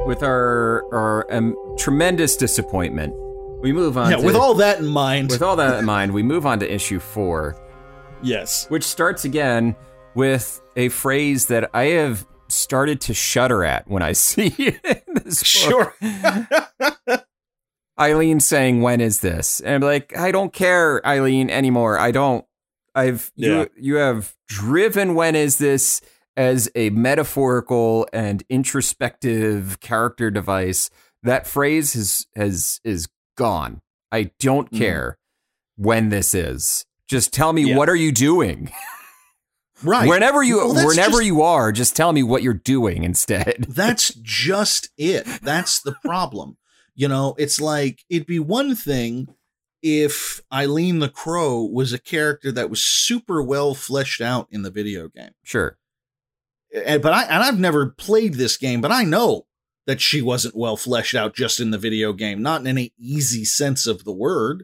With 0.05 0.23
our 0.23 0.83
our 0.93 1.25
um, 1.31 1.55
tremendous 1.77 2.35
disappointment, 2.35 3.13
we 3.61 3.71
move 3.71 3.97
on. 3.97 4.11
Yeah, 4.11 4.17
to, 4.17 4.23
with 4.25 4.35
all 4.35 4.55
that 4.55 4.79
in 4.79 4.87
mind. 4.87 5.29
with 5.29 5.41
all 5.41 5.55
that 5.55 5.79
in 5.79 5.85
mind, 5.97 6.11
we 6.13 6.21
move 6.23 6.45
on 6.45 6.59
to 6.59 6.73
issue 6.73 6.99
four, 6.99 7.55
yes. 8.23 8.65
which 8.69 8.83
starts 8.83 9.25
again 9.25 9.75
with 10.15 10.61
a 10.75 10.89
phrase 10.89 11.47
that 11.47 11.69
I 11.73 11.83
have 11.85 12.25
started 12.49 12.99
to 13.01 13.13
shudder 13.13 13.63
at 13.63 13.87
when 13.87 14.01
I 14.03 14.11
see 14.27 14.53
it 14.57 14.79
in 15.07 15.13
this. 15.23 15.41
Sure. 15.43 15.93
Eileen 17.99 18.39
saying, 18.39 18.81
"When 18.81 18.99
is 19.01 19.19
this?" 19.19 19.59
And 19.59 19.75
I'm 19.75 19.81
like, 19.81 20.17
"I 20.17 20.31
don't 20.31 20.51
care, 20.53 21.05
Eileen, 21.05 21.49
anymore. 21.49 21.99
I 21.99 22.11
don't. 22.11 22.45
I've 22.95 23.31
Yeah. 23.35 23.49
you 23.61 23.69
you 23.77 23.95
have 23.95 24.35
driven 24.47 25.13
when 25.15 25.35
is 25.35 25.57
this 25.59 26.01
as 26.35 26.69
a 26.75 26.89
metaphorical 26.91 28.07
and 28.11 28.43
introspective 28.49 29.79
character 29.81 30.31
device. 30.31 30.89
That 31.23 31.45
phrase 31.47 31.93
has 31.93 32.25
has 32.35 32.79
is 32.83 33.07
gone. 33.37 33.81
I 34.11 34.31
don't 34.39 34.71
Mhm. 34.71 34.77
care 34.77 35.17
when 35.77 36.09
this 36.09 36.33
is. 36.33 36.85
Just 37.11 37.33
tell 37.33 37.51
me 37.51 37.63
Yeah. 37.71 37.75
what 37.75 37.89
are 37.89 37.95
you 37.95 38.13
doing? 38.13 38.71
right. 39.83 40.07
Whenever 40.07 40.41
you 40.41 40.57
Well, 40.59 40.85
whenever 40.87 41.17
just- 41.17 41.25
you 41.25 41.41
are, 41.41 41.73
just 41.73 41.93
tell 41.93 42.13
me 42.13 42.23
what 42.23 42.41
you're 42.41 42.53
doing 42.53 43.03
instead. 43.03 43.65
That's 43.69 44.13
just 44.13 44.87
it. 44.97 45.25
That's 45.41 45.81
the 45.81 45.93
problem. 46.05 46.57
You 46.95 47.09
know, 47.09 47.35
it's 47.37 47.59
like 47.59 48.05
it'd 48.09 48.27
be 48.27 48.39
one 48.39 48.75
thing 48.75 49.27
if 49.81 50.39
Eileen 50.53 50.99
the 50.99 51.09
Crow 51.09 51.63
was 51.65 51.91
a 51.91 51.99
character 51.99 52.49
that 52.53 52.69
was 52.69 52.81
super 52.81 53.43
well 53.43 53.73
fleshed 53.75 54.21
out 54.21 54.47
in 54.49 54.61
the 54.61 54.71
video 54.71 55.09
game. 55.09 55.31
Sure. 55.43 55.77
And 56.73 57.01
but 57.01 57.11
I 57.11 57.23
and 57.23 57.43
I've 57.43 57.59
never 57.59 57.87
played 57.87 58.35
this 58.35 58.55
game, 58.55 58.79
but 58.79 58.91
I 58.93 59.03
know 59.03 59.47
that 59.85 59.99
she 59.99 60.21
wasn't 60.21 60.55
well 60.55 60.77
fleshed 60.77 61.13
out 61.15 61.35
just 61.35 61.59
in 61.59 61.71
the 61.71 61.77
video 61.77 62.13
game, 62.13 62.41
not 62.41 62.61
in 62.61 62.67
any 62.67 62.93
easy 62.97 63.43
sense 63.43 63.85
of 63.85 64.05
the 64.05 64.13
word. 64.13 64.63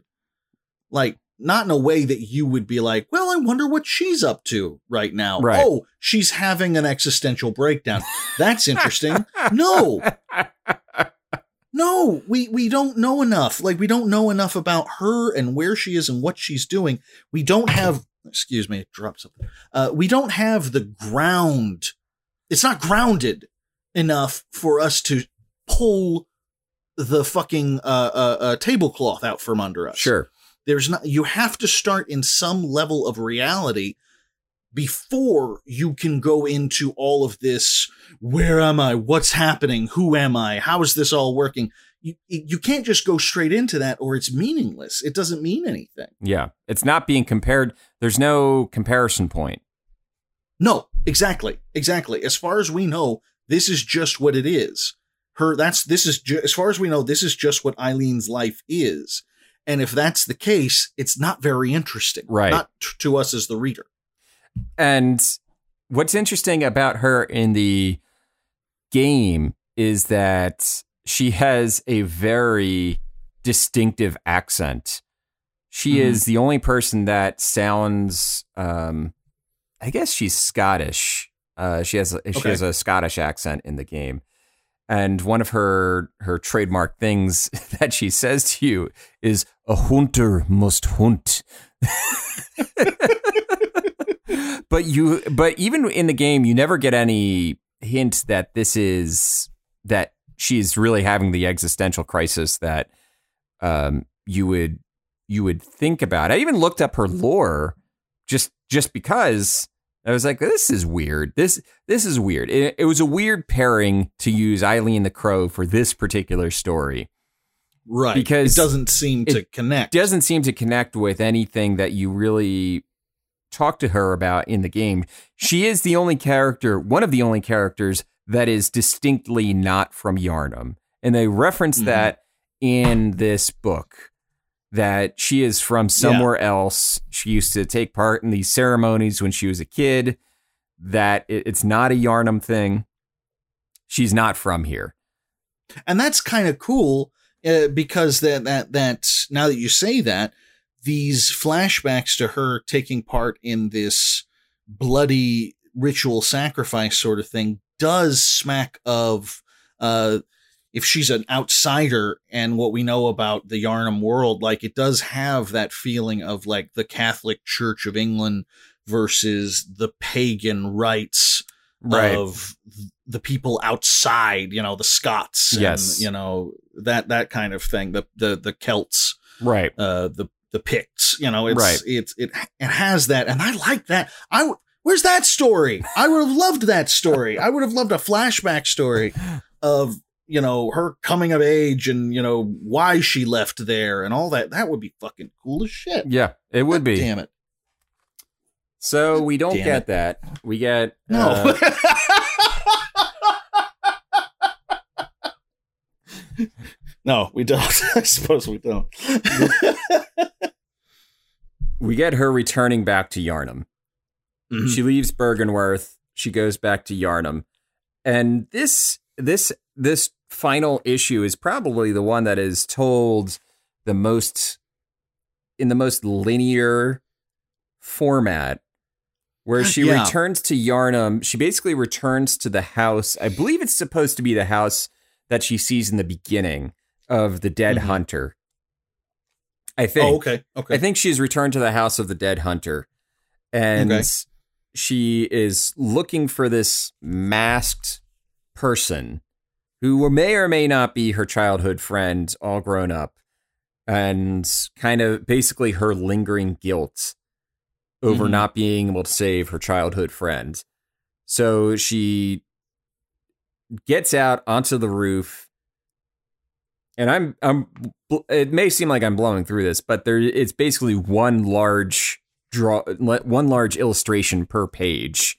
Like 0.90 1.18
not 1.38 1.64
in 1.64 1.70
a 1.70 1.76
way 1.76 2.04
that 2.04 2.20
you 2.20 2.46
would 2.46 2.66
be 2.66 2.80
like, 2.80 3.06
well, 3.12 3.30
I 3.30 3.36
wonder 3.36 3.66
what 3.68 3.86
she's 3.86 4.24
up 4.24 4.44
to 4.44 4.80
right 4.88 5.14
now. 5.14 5.40
Right. 5.40 5.64
Oh, 5.64 5.86
she's 5.98 6.32
having 6.32 6.76
an 6.76 6.84
existential 6.84 7.52
breakdown. 7.52 8.02
That's 8.38 8.66
interesting. 8.66 9.24
no, 9.52 10.02
no, 11.72 12.22
we 12.26 12.48
we 12.48 12.68
don't 12.68 12.96
know 12.96 13.22
enough. 13.22 13.62
Like 13.62 13.78
we 13.78 13.86
don't 13.86 14.10
know 14.10 14.30
enough 14.30 14.56
about 14.56 14.86
her 14.98 15.34
and 15.34 15.54
where 15.54 15.76
she 15.76 15.94
is 15.94 16.08
and 16.08 16.22
what 16.22 16.38
she's 16.38 16.66
doing. 16.66 17.00
We 17.32 17.42
don't 17.42 17.70
have. 17.70 18.04
Excuse 18.26 18.68
me, 18.68 18.84
drop 18.92 19.18
something. 19.18 19.48
Uh, 19.72 19.90
we 19.92 20.06
don't 20.06 20.32
have 20.32 20.72
the 20.72 20.80
ground. 20.80 21.86
It's 22.50 22.64
not 22.64 22.80
grounded 22.80 23.46
enough 23.94 24.44
for 24.52 24.80
us 24.80 25.00
to 25.02 25.22
pull 25.66 26.26
the 26.96 27.24
fucking 27.24 27.78
uh, 27.84 28.10
uh, 28.12 28.36
uh, 28.40 28.56
tablecloth 28.56 29.22
out 29.22 29.40
from 29.40 29.60
under 29.60 29.88
us. 29.88 29.96
Sure. 29.96 30.30
There's 30.68 30.90
not. 30.90 31.06
You 31.06 31.22
have 31.22 31.56
to 31.58 31.66
start 31.66 32.10
in 32.10 32.22
some 32.22 32.62
level 32.62 33.06
of 33.06 33.18
reality 33.18 33.94
before 34.74 35.60
you 35.64 35.94
can 35.94 36.20
go 36.20 36.44
into 36.44 36.92
all 36.94 37.24
of 37.24 37.38
this. 37.38 37.90
Where 38.20 38.60
am 38.60 38.78
I? 38.78 38.94
What's 38.94 39.32
happening? 39.32 39.86
Who 39.92 40.14
am 40.14 40.36
I? 40.36 40.58
How 40.58 40.82
is 40.82 40.92
this 40.92 41.10
all 41.10 41.34
working? 41.34 41.72
You 42.02 42.16
you 42.26 42.58
can't 42.58 42.84
just 42.84 43.06
go 43.06 43.16
straight 43.16 43.50
into 43.50 43.78
that, 43.78 43.96
or 43.98 44.14
it's 44.14 44.30
meaningless. 44.30 45.02
It 45.02 45.14
doesn't 45.14 45.40
mean 45.40 45.66
anything. 45.66 46.08
Yeah. 46.20 46.50
It's 46.66 46.84
not 46.84 47.06
being 47.06 47.24
compared. 47.24 47.72
There's 48.02 48.18
no 48.18 48.66
comparison 48.66 49.30
point. 49.30 49.62
No, 50.60 50.88
exactly, 51.06 51.60
exactly. 51.74 52.22
As 52.24 52.36
far 52.36 52.58
as 52.58 52.70
we 52.70 52.86
know, 52.86 53.22
this 53.48 53.70
is 53.70 53.82
just 53.82 54.20
what 54.20 54.36
it 54.36 54.44
is. 54.44 54.96
Her. 55.36 55.56
That's 55.56 55.84
this 55.84 56.04
is 56.04 56.20
ju- 56.20 56.42
as 56.44 56.52
far 56.52 56.68
as 56.68 56.78
we 56.78 56.90
know. 56.90 57.02
This 57.02 57.22
is 57.22 57.34
just 57.34 57.64
what 57.64 57.74
Eileen's 57.78 58.28
life 58.28 58.62
is. 58.68 59.22
And 59.68 59.80
if 59.82 59.92
that's 59.92 60.24
the 60.24 60.34
case, 60.34 60.90
it's 60.96 61.20
not 61.20 61.40
very 61.42 61.72
interesting, 61.74 62.24
Right. 62.26 62.50
Not 62.50 62.70
t- 62.80 62.88
to 63.00 63.16
us 63.18 63.34
as 63.34 63.46
the 63.46 63.56
reader. 63.56 63.86
And 64.78 65.20
what's 65.88 66.14
interesting 66.14 66.64
about 66.64 66.96
her 66.96 67.22
in 67.22 67.52
the 67.52 68.00
game 68.90 69.54
is 69.76 70.04
that 70.06 70.82
she 71.04 71.30
has 71.32 71.82
a 71.86 72.02
very 72.02 72.98
distinctive 73.42 74.16
accent. 74.26 75.02
She 75.70 75.96
Mhm. 75.96 76.00
is 76.00 76.24
the 76.24 76.38
only 76.38 76.58
person 76.58 77.04
that 77.04 77.40
sounds 77.40 78.44
um 78.56 79.12
I 79.80 79.90
guess 79.90 80.12
she's 80.12 80.36
Scottish. 80.36 81.30
Uh 81.56 81.82
she 81.82 81.98
has 81.98 82.14
a, 82.14 82.20
she 82.32 82.38
Okay. 82.40 82.48
has 82.50 82.62
a 82.62 82.72
Scottish 82.72 83.18
accent 83.18 83.60
in 83.64 83.76
the 83.76 83.84
game. 83.84 84.22
And 84.88 85.20
one 85.20 85.40
of 85.40 85.50
her 85.50 86.10
her 86.20 86.38
trademark 86.38 86.98
things 86.98 87.48
that 87.78 87.92
she 87.92 88.10
says 88.10 88.58
to 88.58 88.66
you 88.66 88.90
is 89.22 89.44
a 89.66 89.74
hunter 89.76 90.44
must 90.48 90.84
hunt. 90.86 91.42
but 94.68 94.84
you 94.84 95.22
but 95.30 95.58
even 95.58 95.90
in 95.90 96.06
the 96.06 96.12
game 96.12 96.44
you 96.44 96.54
never 96.54 96.76
get 96.76 96.92
any 96.94 97.58
hint 97.80 98.24
that 98.26 98.52
this 98.54 98.76
is 98.76 99.48
that 99.84 100.12
she's 100.36 100.76
really 100.76 101.02
having 101.02 101.30
the 101.30 101.46
existential 101.46 102.02
crisis 102.02 102.58
that 102.58 102.90
um 103.60 104.04
you 104.26 104.46
would 104.46 104.78
you 105.28 105.44
would 105.44 105.62
think 105.62 106.02
about. 106.02 106.32
I 106.32 106.38
even 106.38 106.56
looked 106.56 106.80
up 106.80 106.96
her 106.96 107.06
lore 107.06 107.76
just 108.26 108.50
just 108.70 108.92
because 108.92 109.68
I 110.08 110.12
was 110.12 110.24
like 110.24 110.38
this 110.38 110.70
is 110.70 110.86
weird. 110.86 111.34
This 111.36 111.60
this 111.86 112.04
is 112.06 112.18
weird. 112.18 112.50
It, 112.50 112.74
it 112.78 112.86
was 112.86 112.98
a 113.00 113.04
weird 113.04 113.46
pairing 113.46 114.10
to 114.20 114.30
use 114.30 114.62
Eileen 114.62 115.02
the 115.02 115.10
Crow 115.10 115.48
for 115.48 115.66
this 115.66 115.92
particular 115.92 116.50
story. 116.50 117.10
Right. 117.86 118.14
Because 118.14 118.56
it 118.56 118.60
doesn't 118.60 118.88
seem 118.88 119.24
to 119.26 119.44
connect. 119.44 119.92
doesn't 119.92 120.22
seem 120.22 120.42
to 120.42 120.52
connect 120.52 120.96
with 120.96 121.20
anything 121.20 121.76
that 121.76 121.92
you 121.92 122.10
really 122.10 122.84
talk 123.50 123.78
to 123.78 123.88
her 123.88 124.12
about 124.12 124.46
in 124.48 124.62
the 124.62 124.68
game. 124.68 125.04
She 125.36 125.66
is 125.66 125.82
the 125.82 125.96
only 125.96 126.16
character, 126.16 126.78
one 126.78 127.02
of 127.02 127.10
the 127.10 127.22
only 127.22 127.40
characters 127.40 128.04
that 128.26 128.48
is 128.48 128.68
distinctly 128.68 129.54
not 129.54 129.94
from 129.94 130.18
Yharnam. 130.18 130.76
And 131.02 131.14
they 131.14 131.28
reference 131.28 131.80
Mhm. 131.80 131.84
that 131.86 132.18
in 132.60 133.12
this 133.12 133.50
book 133.50 134.07
that 134.72 135.18
she 135.18 135.42
is 135.42 135.60
from 135.60 135.88
somewhere 135.88 136.36
else. 136.38 137.00
She 137.10 137.30
used 137.30 137.52
to 137.54 137.64
take 137.64 137.94
part 137.94 138.22
in 138.22 138.30
these 138.30 138.50
ceremonies 138.50 139.22
when 139.22 139.30
she 139.32 139.46
was 139.46 139.60
a 139.60 139.64
kid, 139.64 140.18
that 140.78 141.24
it- 141.28 141.46
it's 141.46 141.64
not 141.64 141.90
a 141.90 141.94
Yharnam 141.94 142.42
thing. 142.42 142.84
She's 143.86 144.12
not 144.12 144.36
from 144.36 144.64
here. 144.64 144.94
and 145.86 145.98
that's 146.00 146.20
kind 146.22 146.48
of 146.48 146.58
cool 146.58 147.12
uh, 147.44 147.68
because 147.68 148.20
that 148.20 148.44
that 148.44 148.72
that 148.72 149.06
now 149.30 149.46
that 149.48 149.56
you 149.58 149.68
say 149.68 150.00
that 150.00 150.32
these 150.82 151.30
flashbacks 151.30 152.16
to 152.16 152.28
her 152.28 152.60
taking 152.60 153.02
part 153.02 153.38
in 153.42 153.68
this 153.70 154.24
bloody 154.66 155.54
ritual 155.74 156.22
sacrifice 156.22 156.96
sort 156.96 157.18
of 157.18 157.28
thing 157.28 157.60
does 157.78 158.22
smack 158.22 158.78
of 158.86 159.42
uh 159.80 160.18
if 160.72 160.84
she's 160.84 161.10
an 161.10 161.24
outsider 161.30 162.20
and 162.30 162.56
what 162.58 162.72
we 162.72 162.82
know 162.82 163.06
about 163.06 163.48
the 163.48 163.62
Yharnam 163.62 164.00
world 164.00 164.42
like 164.42 164.62
it 164.62 164.74
does 164.74 165.00
have 165.00 165.50
that 165.52 165.72
feeling 165.72 166.22
of 166.22 166.46
like 166.46 166.74
the 166.74 166.84
Catholic 166.84 167.44
Church 167.44 167.86
of 167.86 167.96
England 167.96 168.44
versus 168.86 169.66
the 169.76 169.88
pagan 170.00 170.66
rites 170.68 171.42
of 172.20 172.56
the 173.06 173.20
people 173.20 173.60
outside, 173.62 174.52
you 174.52 174.62
know, 174.62 174.74
the 174.76 174.84
Scots, 174.84 175.52
and, 175.52 175.62
Yes. 175.62 176.00
you 176.00 176.10
know 176.10 176.52
that 176.74 177.08
that 177.08 177.30
kind 177.30 177.54
of 177.54 177.62
thing, 177.62 177.92
the 177.92 178.06
the 178.16 178.36
the 178.36 178.52
Celts, 178.52 179.16
right. 179.40 179.72
uh, 179.78 180.08
the 180.08 180.26
the 180.52 180.58
Picts, 180.58 181.16
you 181.20 181.30
know, 181.30 181.46
it's 181.46 181.60
Right. 181.60 181.78
it's 181.86 182.14
it 182.18 182.30
it 182.58 182.66
has 182.66 183.06
that, 183.08 183.28
and 183.28 183.40
I 183.42 183.52
like 183.52 183.86
that. 183.86 184.10
I 184.30 184.38
w- 184.38 184.56
where's 184.82 185.02
that 185.02 185.24
story? 185.26 185.84
I 185.96 186.08
would 186.08 186.26
have 186.26 186.36
loved 186.36 186.62
that 186.62 186.88
story. 186.90 187.38
I 187.38 187.48
would 187.48 187.62
have 187.62 187.72
loved 187.72 187.92
a 187.92 187.96
flashback 187.98 188.66
story 188.66 189.12
of 189.62 189.96
you 190.28 190.40
know 190.40 190.70
her 190.72 190.94
coming 191.02 191.32
of 191.32 191.42
age 191.42 191.88
and 191.88 192.14
you 192.14 192.22
know 192.22 192.44
why 192.44 193.00
she 193.00 193.24
left 193.24 193.66
there 193.66 194.04
and 194.04 194.14
all 194.14 194.30
that. 194.30 194.50
That 194.50 194.68
would 194.68 194.78
be 194.80 194.94
fucking 195.00 195.30
cool 195.42 195.64
as 195.64 195.70
shit. 195.70 196.06
Yeah, 196.06 196.34
it 196.50 196.62
would 196.64 196.84
be. 196.84 196.96
Damn 196.96 197.18
it. 197.18 197.30
So 198.78 199.20
we 199.20 199.36
don't 199.38 199.54
Damn 199.56 199.64
get 199.64 199.82
it. 199.82 199.86
that. 199.88 200.20
We 200.44 200.58
get 200.58 200.96
No. 201.08 201.30
uh, 201.30 201.70
no, 207.04 207.30
we 207.32 207.44
don't. 207.44 207.60
I 207.96 208.02
suppose 208.02 208.46
we 208.48 208.58
don't. 208.58 208.86
we 211.80 211.94
get 211.96 212.14
her 212.14 212.30
returning 212.30 212.84
back 212.84 213.10
to 213.10 213.20
Yharnam. 213.20 213.64
Mhm. 214.52 214.68
She 214.74 214.82
leaves 214.82 215.12
Byrgenwerth. 215.12 215.96
She 216.14 216.30
goes 216.30 216.56
back 216.56 216.84
to 216.86 216.94
Yharnam, 216.94 217.44
and 218.04 218.46
this 218.50 218.98
this 219.16 219.52
this 219.76 220.10
final 220.28 220.80
issue 220.84 221.22
is 221.22 221.34
probably 221.36 221.92
the 221.92 222.02
one 222.02 222.24
that 222.24 222.38
is 222.38 222.66
told 222.66 223.38
the 223.84 223.94
most 223.94 224.58
in 225.58 225.68
the 225.68 225.74
most 225.74 226.04
linear 226.04 227.02
format 227.80 228.60
where 229.44 229.64
she 229.64 229.82
Yeah. 229.82 230.04
returns 230.04 230.42
to 230.42 230.54
Yharnam. 230.54 231.24
She 231.24 231.36
basically 231.36 231.74
returns 231.74 232.36
to 232.38 232.50
the 232.50 232.60
house. 232.62 233.16
I 233.20 233.28
believe 233.28 233.62
it's 233.62 233.74
supposed 233.74 234.16
to 234.18 234.22
be 234.22 234.34
the 234.34 234.44
house 234.44 234.88
that 235.30 235.42
she 235.42 235.56
sees 235.58 235.90
in 235.90 235.96
the 235.96 236.04
beginning 236.04 236.72
of 237.08 237.40
the 237.40 237.50
dead 237.50 237.76
Mhm. 237.78 237.80
hunter. 237.80 238.36
I 239.76 239.86
think. 239.86 240.04
Oh, 240.12 240.16
okay. 240.16 240.44
Okay. 240.56 240.74
I 240.74 240.78
think 240.78 240.96
she's 240.96 241.18
returned 241.18 241.52
to 241.54 241.58
the 241.60 241.72
house 241.72 241.98
of 241.98 242.08
the 242.08 242.14
dead 242.14 242.40
hunter. 242.40 242.88
And 243.52 243.90
Okay. 243.92 244.02
she 244.74 245.24
is 245.30 245.72
looking 245.76 246.28
for 246.28 246.48
this 246.48 246.92
masked 247.00 248.00
person 248.54 249.22
who 249.80 250.08
may 250.10 250.34
or 250.34 250.48
may 250.48 250.66
not 250.66 250.94
be 250.94 251.12
her 251.12 251.24
childhood 251.24 251.80
friend, 251.80 252.34
all 252.40 252.60
grown 252.60 252.90
up, 252.90 253.14
and 253.86 254.50
kind 254.76 255.00
of 255.00 255.26
basically 255.26 255.72
her 255.72 255.94
lingering 255.94 256.58
guilt 256.60 257.14
over 258.02 258.26
Mhm. 258.26 258.30
not 258.30 258.54
being 258.54 258.88
able 258.90 259.02
to 259.02 259.12
save 259.12 259.48
her 259.48 259.58
childhood 259.58 260.12
friend. 260.12 260.62
So 261.26 261.76
she 261.76 262.44
gets 263.86 264.14
out 264.14 264.42
onto 264.46 264.78
the 264.78 264.88
roof 264.88 265.46
and 266.96 267.10
I'm 267.10 267.36
I'm 267.42 267.66
it 268.28 268.52
may 268.52 268.70
seem 268.70 268.88
like 268.88 269.02
I'm 269.02 269.16
blowing 269.16 269.44
through 269.44 269.64
this, 269.64 269.80
but 269.80 270.04
there 270.04 270.18
it's 270.18 270.52
basically 270.52 270.94
one 270.94 271.42
large 271.44 272.20
draw 272.50 272.82
one 272.98 273.48
large 273.48 273.76
illustration 273.76 274.46
per 274.46 274.66
page. 274.66 275.38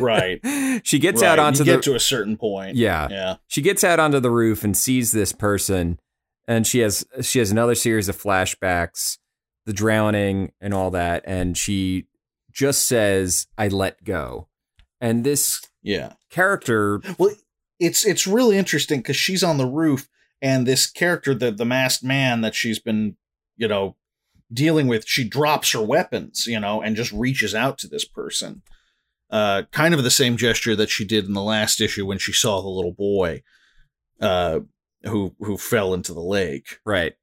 Right. 0.00 0.40
She 0.84 0.98
gets 0.98 1.22
Right, 1.22 1.28
out 1.28 1.38
onto 1.38 1.60
you 1.60 1.64
the 1.64 1.72
get 1.76 1.82
to 1.84 1.94
a 1.94 2.00
certain 2.00 2.36
point. 2.36 2.76
yeah. 2.76 3.08
Yeah. 3.10 3.36
She 3.48 3.62
gets 3.62 3.82
out 3.84 3.98
onto 4.00 4.20
the 4.20 4.30
roof 4.30 4.64
and 4.64 4.76
sees 4.76 5.12
this 5.12 5.32
person 5.32 5.98
and 6.46 6.66
she 6.66 6.78
has 6.80 7.04
she 7.22 7.38
has 7.40 7.50
another 7.50 7.74
series 7.74 8.08
of 8.08 8.16
flashbacks, 8.20 9.18
the 9.66 9.72
drowning 9.72 10.52
and 10.60 10.72
all 10.72 10.90
that 10.92 11.22
and 11.26 11.56
she 11.58 12.06
just 12.52 12.86
says 12.86 13.46
I 13.56 13.68
let 13.68 14.04
go. 14.04 14.48
And 15.00 15.24
this 15.24 15.62
Yeah. 15.82 16.12
character 16.30 17.00
Well, 17.18 17.34
it's 17.80 18.04
it's 18.06 18.26
really 18.26 18.56
interesting 18.56 19.00
because 19.00 19.16
she's 19.16 19.42
on 19.44 19.56
the 19.58 19.66
roof, 19.66 20.08
and 20.42 20.66
this 20.66 20.86
character, 20.90 21.34
the 21.34 21.50
the 21.50 21.64
masked 21.66 22.02
man 22.04 22.40
that 22.42 22.54
she's 22.54 22.78
been, 22.78 23.16
you 23.56 23.68
know, 23.68 23.96
dealing 24.52 24.86
with, 24.88 25.06
she 25.06 25.28
drops 25.28 25.72
her 25.72 25.82
weapons, 25.82 26.46
you 26.46 26.58
know, 26.58 26.80
and 26.82 26.96
just 26.96 27.12
reaches 27.12 27.54
out 27.54 27.78
to 27.78 27.86
this 27.88 28.04
person. 28.04 28.62
Uh, 29.30 29.62
kind 29.72 29.92
of 29.94 30.02
the 30.02 30.10
same 30.10 30.36
gesture 30.36 30.74
that 30.74 30.88
she 30.88 31.04
did 31.04 31.26
in 31.26 31.34
the 31.34 31.42
last 31.42 31.80
issue 31.80 32.06
when 32.06 32.18
she 32.18 32.32
saw 32.32 32.62
the 32.62 32.68
little 32.68 32.92
boy, 32.94 33.42
uh, 34.20 34.60
who 35.04 35.34
who 35.40 35.56
fell 35.58 35.92
into 35.94 36.14
the 36.14 36.20
lake. 36.20 36.78
Right. 36.86 37.14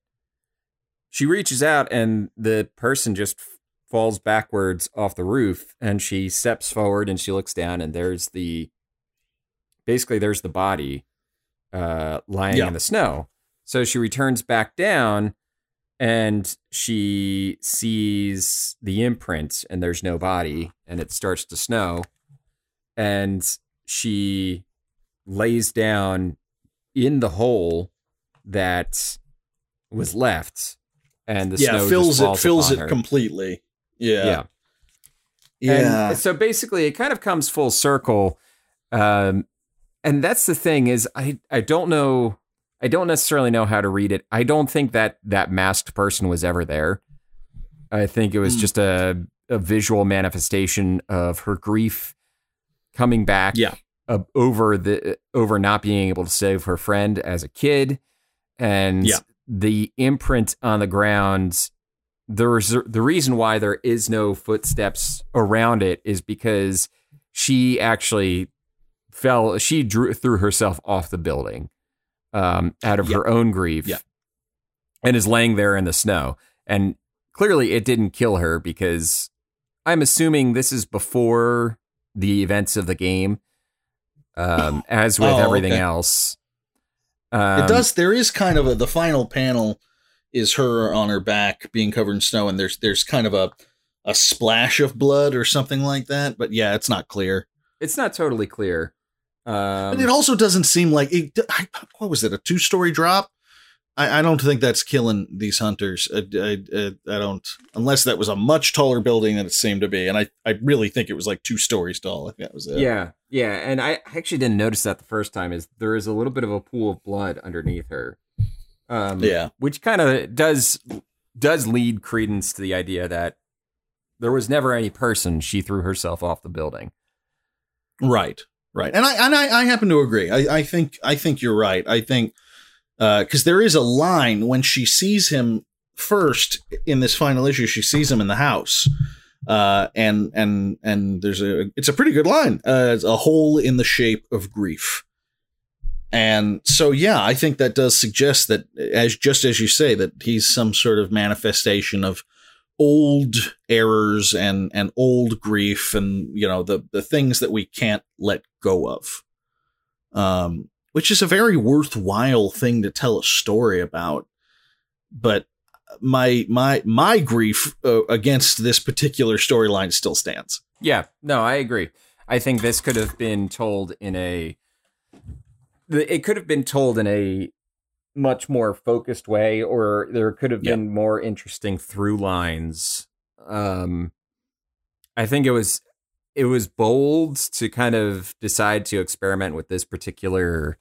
She 1.10 1.26
reaches 1.26 1.64
out 1.64 1.88
and 1.92 2.30
the 2.38 2.70
person 2.76 3.16
just 3.16 3.40
falls 3.90 4.20
backwards 4.20 4.90
off 4.96 5.16
the 5.16 5.24
roof 5.24 5.74
and 5.80 6.02
she 6.02 6.28
steps 6.30 6.72
forward 6.72 7.08
and 7.10 7.20
she 7.20 7.32
looks 7.32 7.54
down 7.54 7.80
and 7.82 7.94
there's 7.94 8.28
the 8.30 8.70
basically 9.86 10.20
there's 10.20 10.42
the 10.42 10.50
body 10.50 11.06
uh 11.72 12.20
lying 12.28 12.58
Yeah. 12.58 12.68
in 12.68 12.74
the 12.74 12.80
snow. 12.80 13.30
So 13.64 13.84
she 13.84 13.98
returns 13.98 14.42
back 14.42 14.76
down 14.76 15.34
and 16.00 16.58
she 16.72 17.58
sees 17.62 18.76
the 18.82 19.04
imprint 19.04 19.64
and 19.70 19.82
there's 19.82 20.04
no 20.04 20.18
body 20.18 20.72
and 20.86 21.00
it 21.00 21.12
starts 21.12 21.46
to 21.46 21.56
snow 21.56 22.04
and 22.98 23.58
she 23.86 24.64
lays 25.26 25.72
down 25.72 26.38
in 26.94 27.20
the 27.20 27.30
hole 27.30 27.92
that 28.44 29.18
was 29.90 30.14
left 30.14 30.78
and 31.28 31.52
the 31.52 31.62
yeah, 31.62 31.72
snow 31.72 31.90
fills 31.90 32.22
it 32.22 32.38
fills 32.38 32.72
it 32.72 32.80
her. 32.80 32.88
completely. 32.88 33.62
Yeah. 33.98 34.26
yeah 34.26 34.44
Yeah. 35.60 36.10
and 36.10 36.18
so 36.18 36.34
basically, 36.34 36.86
it 36.86 36.92
kind 36.92 37.12
of 37.12 37.22
comes 37.22 37.50
full 37.50 37.72
circle. 37.72 38.38
Um, 38.92 39.48
and 40.04 40.24
that's 40.24 40.46
the 40.46 40.56
thing 40.56 40.88
is, 40.88 41.08
I 41.16 41.40
I 41.50 41.62
don't 41.62 41.90
know, 41.90 42.38
I 42.82 42.88
don't 42.88 43.08
necessarily 43.08 43.52
know 43.52 43.66
how 43.66 43.82
to 43.82 43.90
read 43.90 44.12
it. 44.12 44.26
I 44.32 44.44
don't 44.44 44.70
think 44.70 44.92
that 44.92 45.18
that 45.24 45.52
masked 45.52 45.94
person 45.96 46.28
was 46.28 46.44
ever 46.44 46.66
there. 46.66 47.02
I 47.92 48.06
think 48.08 48.34
it 48.36 48.40
was 48.40 48.56
Hmm. 48.56 48.60
just 48.60 48.78
a 48.78 49.26
a 49.48 49.60
visual 49.60 50.06
manifestation 50.06 51.02
of 51.08 51.40
her 51.42 51.56
grief 51.56 52.16
coming 52.96 53.26
back. 53.26 53.56
Yeah. 53.58 53.76
uh, 54.08 54.20
over 54.36 54.78
the 54.78 55.18
over 55.34 55.58
not 55.58 55.82
being 55.82 56.10
able 56.10 56.24
to 56.26 56.30
save 56.30 56.66
her 56.66 56.78
friend 56.78 57.18
as 57.20 57.42
a 57.44 57.48
kid, 57.48 58.00
and 58.60 59.06
Yeah. 59.08 59.18
the 59.48 59.92
imprint 59.98 60.56
on 60.62 60.80
the 60.80 60.88
ground 60.88 61.70
the 62.28 62.48
res- 62.48 62.76
the 62.88 63.02
reason 63.04 63.36
why 63.38 63.60
there 63.60 63.80
is 63.84 64.10
no 64.10 64.34
footsteps 64.34 65.24
around 65.36 65.84
it 65.84 66.02
is 66.04 66.22
because 66.22 66.90
she 67.32 67.80
actually 67.80 68.48
fell 69.12 69.58
she 69.60 69.84
drew 69.84 70.12
threw 70.14 70.38
herself 70.38 70.80
off 70.86 71.10
the 71.12 71.18
building 71.20 71.70
um, 72.36 72.76
out 72.84 73.00
of 73.00 73.10
Yeah. 73.10 73.18
her 73.18 73.28
own 73.28 73.52
grief 73.52 73.88
Yeah. 73.88 73.98
and 75.04 75.16
is 75.16 75.28
laying 75.28 75.56
there 75.56 75.76
in 75.78 75.86
the 75.86 75.94
snow 75.94 76.38
and 76.68 76.96
clearly 77.34 77.72
it 77.74 77.86
didn't 77.86 78.12
kill 78.12 78.38
her 78.38 78.60
because 78.60 79.30
i'm 79.86 80.02
assuming 80.02 80.54
this 80.54 80.72
is 80.72 80.86
before 80.86 81.78
the 82.14 82.42
events 82.44 82.76
of 82.78 82.88
the 82.88 82.96
game 82.96 83.40
um, 84.38 84.84
as 84.90 85.20
with 85.20 85.30
Oh, 85.30 85.38
everything 85.46 85.74
okay. 85.74 85.82
else 85.82 86.38
um, 87.32 87.64
it 87.64 87.68
does. 87.68 87.92
There 87.94 88.14
is 88.14 88.32
kind 88.32 88.58
of 88.58 88.66
a 88.68 88.76
the 88.76 88.88
final 88.88 89.26
panel 89.26 89.80
is 90.32 90.54
her 90.56 90.94
on 90.94 91.10
her 91.10 91.20
back 91.20 91.70
being 91.74 91.92
covered 91.92 92.14
in 92.14 92.22
snow, 92.22 92.48
and 92.48 92.58
there's 92.60 92.78
there's 92.78 93.04
kind 93.04 93.26
of 93.28 93.34
a 93.34 93.52
a 94.06 94.14
splash 94.16 94.80
of 94.80 94.96
blood 94.98 95.36
or 95.36 95.44
something 95.44 95.82
like 95.82 96.06
that. 96.08 96.38
But 96.38 96.54
yeah, 96.54 96.76
it's 96.76 96.88
not 96.90 97.08
clear. 97.10 97.48
it's 97.82 97.98
not 97.98 98.14
totally 98.14 98.48
clear 98.48 98.94
um, 99.46 99.96
But 99.96 100.00
it 100.02 100.10
also 100.10 100.36
doesn't 100.36 100.64
seem 100.66 100.92
like 100.92 101.12
it. 101.12 101.38
I, 101.50 101.68
what 102.00 102.10
was 102.10 102.24
it? 102.24 102.34
A 102.34 102.38
two 102.38 102.58
story 102.58 102.92
drop? 102.92 103.30
I, 103.98 104.20
I 104.20 104.22
don't 104.22 104.42
think 104.42 104.60
that's 104.60 104.84
killing 104.84 105.26
these 105.32 105.60
hunters. 105.60 106.10
I, 106.14 106.28
I, 106.38 106.58
I, 106.76 106.88
I 107.16 107.20
don't, 107.20 107.48
unless 107.76 108.04
that 108.04 108.18
was 108.18 108.28
a 108.28 108.36
much 108.36 108.74
taller 108.74 109.00
building 109.00 109.38
than 109.38 109.46
it 109.46 109.54
seemed 109.54 109.80
to 109.82 109.88
be. 109.88 110.06
And 110.08 110.18
I, 110.18 110.28
I 110.46 110.56
really 110.62 110.90
think 110.90 111.10
it 111.10 111.14
was 111.14 111.28
like 111.28 111.44
two 111.44 111.58
stories 111.58 112.00
tall. 112.02 112.28
I 112.28 112.32
think 112.32 112.50
that 112.50 112.54
was 112.54 112.68
it. 112.68 112.80
Yeah, 112.80 113.12
yeah, 113.30 113.54
and 113.54 113.80
I 113.80 114.00
actually 114.14 114.40
didn't 114.40 114.58
notice 114.58 114.84
that 114.84 114.98
the 114.98 115.06
first 115.06 115.32
time. 115.34 115.54
Is 115.54 115.70
there 115.78 115.96
is 115.96 116.08
a 116.08 116.14
little 116.14 116.34
bit 116.34 116.44
of 116.44 116.52
a 116.52 116.60
pool 116.60 116.92
of 116.92 117.04
blood 117.04 117.38
underneath 117.40 117.88
her, 117.90 118.18
um, 118.90 119.24
Yeah. 119.24 119.50
which 119.60 119.82
kind 119.82 120.02
of 120.02 120.36
does 120.36 120.78
does 121.38 121.66
lead 121.68 122.02
credence 122.02 122.52
to 122.54 122.62
the 122.62 122.74
idea 122.74 123.08
that 123.08 123.38
there 124.20 124.32
was 124.32 124.50
never 124.50 124.74
any 124.74 124.90
person 124.90 125.40
she 125.40 125.62
threw 125.62 125.82
herself 125.84 126.22
off 126.24 126.42
the 126.42 126.50
building. 126.50 126.92
Right. 128.02 128.42
Right. 128.76 128.94
And 128.94 129.06
I 129.06 129.26
and 129.26 129.34
I, 129.34 129.62
I 129.62 129.64
happen 129.64 129.88
to 129.88 130.02
agree. 130.02 130.30
I, 130.30 130.58
I 130.58 130.64
think 130.64 131.00
I 131.02 131.16
think 131.16 131.42
you're 131.42 131.56
right. 131.56 131.88
I 131.88 132.02
think 132.02 132.34
because 132.98 133.46
there 133.46 133.62
is 133.62 133.74
a 133.74 133.82
line 133.82 134.48
when 134.48 134.62
she 134.62 134.86
sees 134.86 135.30
him 135.30 135.66
first 135.96 136.60
in 136.86 137.00
this 137.00 137.16
final 137.16 137.46
issue, 137.46 137.68
she 137.68 137.82
sees 137.82 138.12
him 138.12 138.20
in 138.20 138.28
the 138.28 138.36
house. 138.36 138.88
Uh, 139.48 139.88
and 139.96 140.32
and 140.34 140.78
and 140.84 141.22
there's 141.22 141.42
a 141.42 141.72
it's 141.78 141.88
a 141.88 141.94
pretty 141.94 142.12
good 142.12 142.28
line. 142.28 142.60
Uh, 142.66 142.92
it's 142.94 143.04
a 143.06 143.16
hole 143.16 143.58
in 143.58 143.78
the 143.78 143.84
shape 143.84 144.26
of 144.32 144.52
grief. 144.52 145.06
And 146.12 146.60
so 146.66 146.92
yeah, 146.92 147.24
I 147.24 147.34
think 147.34 147.58
that 147.58 147.76
does 147.76 147.98
suggest 147.98 148.50
that 148.50 148.66
as 148.78 149.16
just 149.16 149.46
as 149.46 149.60
you 149.60 149.68
say 149.68 149.96
that 149.96 150.12
he's 150.22 150.54
some 150.54 150.74
sort 150.74 151.00
of 151.00 151.12
manifestation 151.12 152.04
of 152.04 152.24
old 152.78 153.36
errors 153.70 154.34
and 154.34 154.72
and 154.74 154.92
old 154.96 155.40
grief 155.40 155.94
and 155.94 156.30
you 156.38 156.48
know 156.48 156.64
the 156.64 156.84
the 156.92 157.02
things 157.02 157.40
that 157.40 157.52
we 157.52 157.66
can't 157.66 158.04
let 158.20 158.44
go 158.62 158.88
of. 158.88 159.24
Um 160.14 160.70
which 160.96 161.12
is 161.12 161.22
a 161.22 161.28
very 161.28 161.58
worthwhile 161.58 162.50
thing 162.50 162.82
to 162.82 162.90
tell 162.90 163.20
a 163.20 163.24
story 163.24 163.82
about. 163.82 164.28
But 165.12 165.46
my 166.00 166.46
my 166.48 166.82
my 166.86 167.20
grief 167.20 167.76
uh, 167.84 168.06
against 168.06 168.64
this 168.64 168.80
particular 168.80 169.38
storyline 169.38 169.92
still 169.92 170.16
stands. 170.16 170.62
Yeah, 170.80 171.06
no, 171.22 171.42
I 171.42 171.56
agree. 171.56 171.90
I 172.28 172.40
think 172.40 172.62
this 172.62 172.82
could 172.82 172.96
have 172.96 173.18
been 173.18 173.50
told 173.50 173.94
in 174.00 174.16
a 174.16 174.58
it 175.90 176.24
could 176.24 176.38
have 176.38 176.48
been 176.48 176.64
told 176.64 176.98
in 176.98 177.08
a 177.08 177.52
much 178.16 178.48
more 178.48 178.74
focused 178.74 179.28
way 179.28 179.62
or 179.62 180.08
there 180.12 180.32
could 180.32 180.52
have 180.52 180.64
Yeah. 180.64 180.72
been 180.72 180.90
more 180.94 181.20
interesting 181.22 181.78
through 181.78 182.18
lines. 182.18 183.08
Um 183.46 184.12
I 185.18 185.26
think 185.26 185.46
it 185.46 185.52
was 185.52 185.82
it 186.34 186.46
was 186.46 186.68
bold 186.68 187.38
to 187.38 187.70
kind 187.70 187.96
of 187.96 188.36
decide 188.42 188.86
to 188.88 189.00
experiment 189.00 189.56
with 189.56 189.68
this 189.70 189.86
particular 189.86 190.78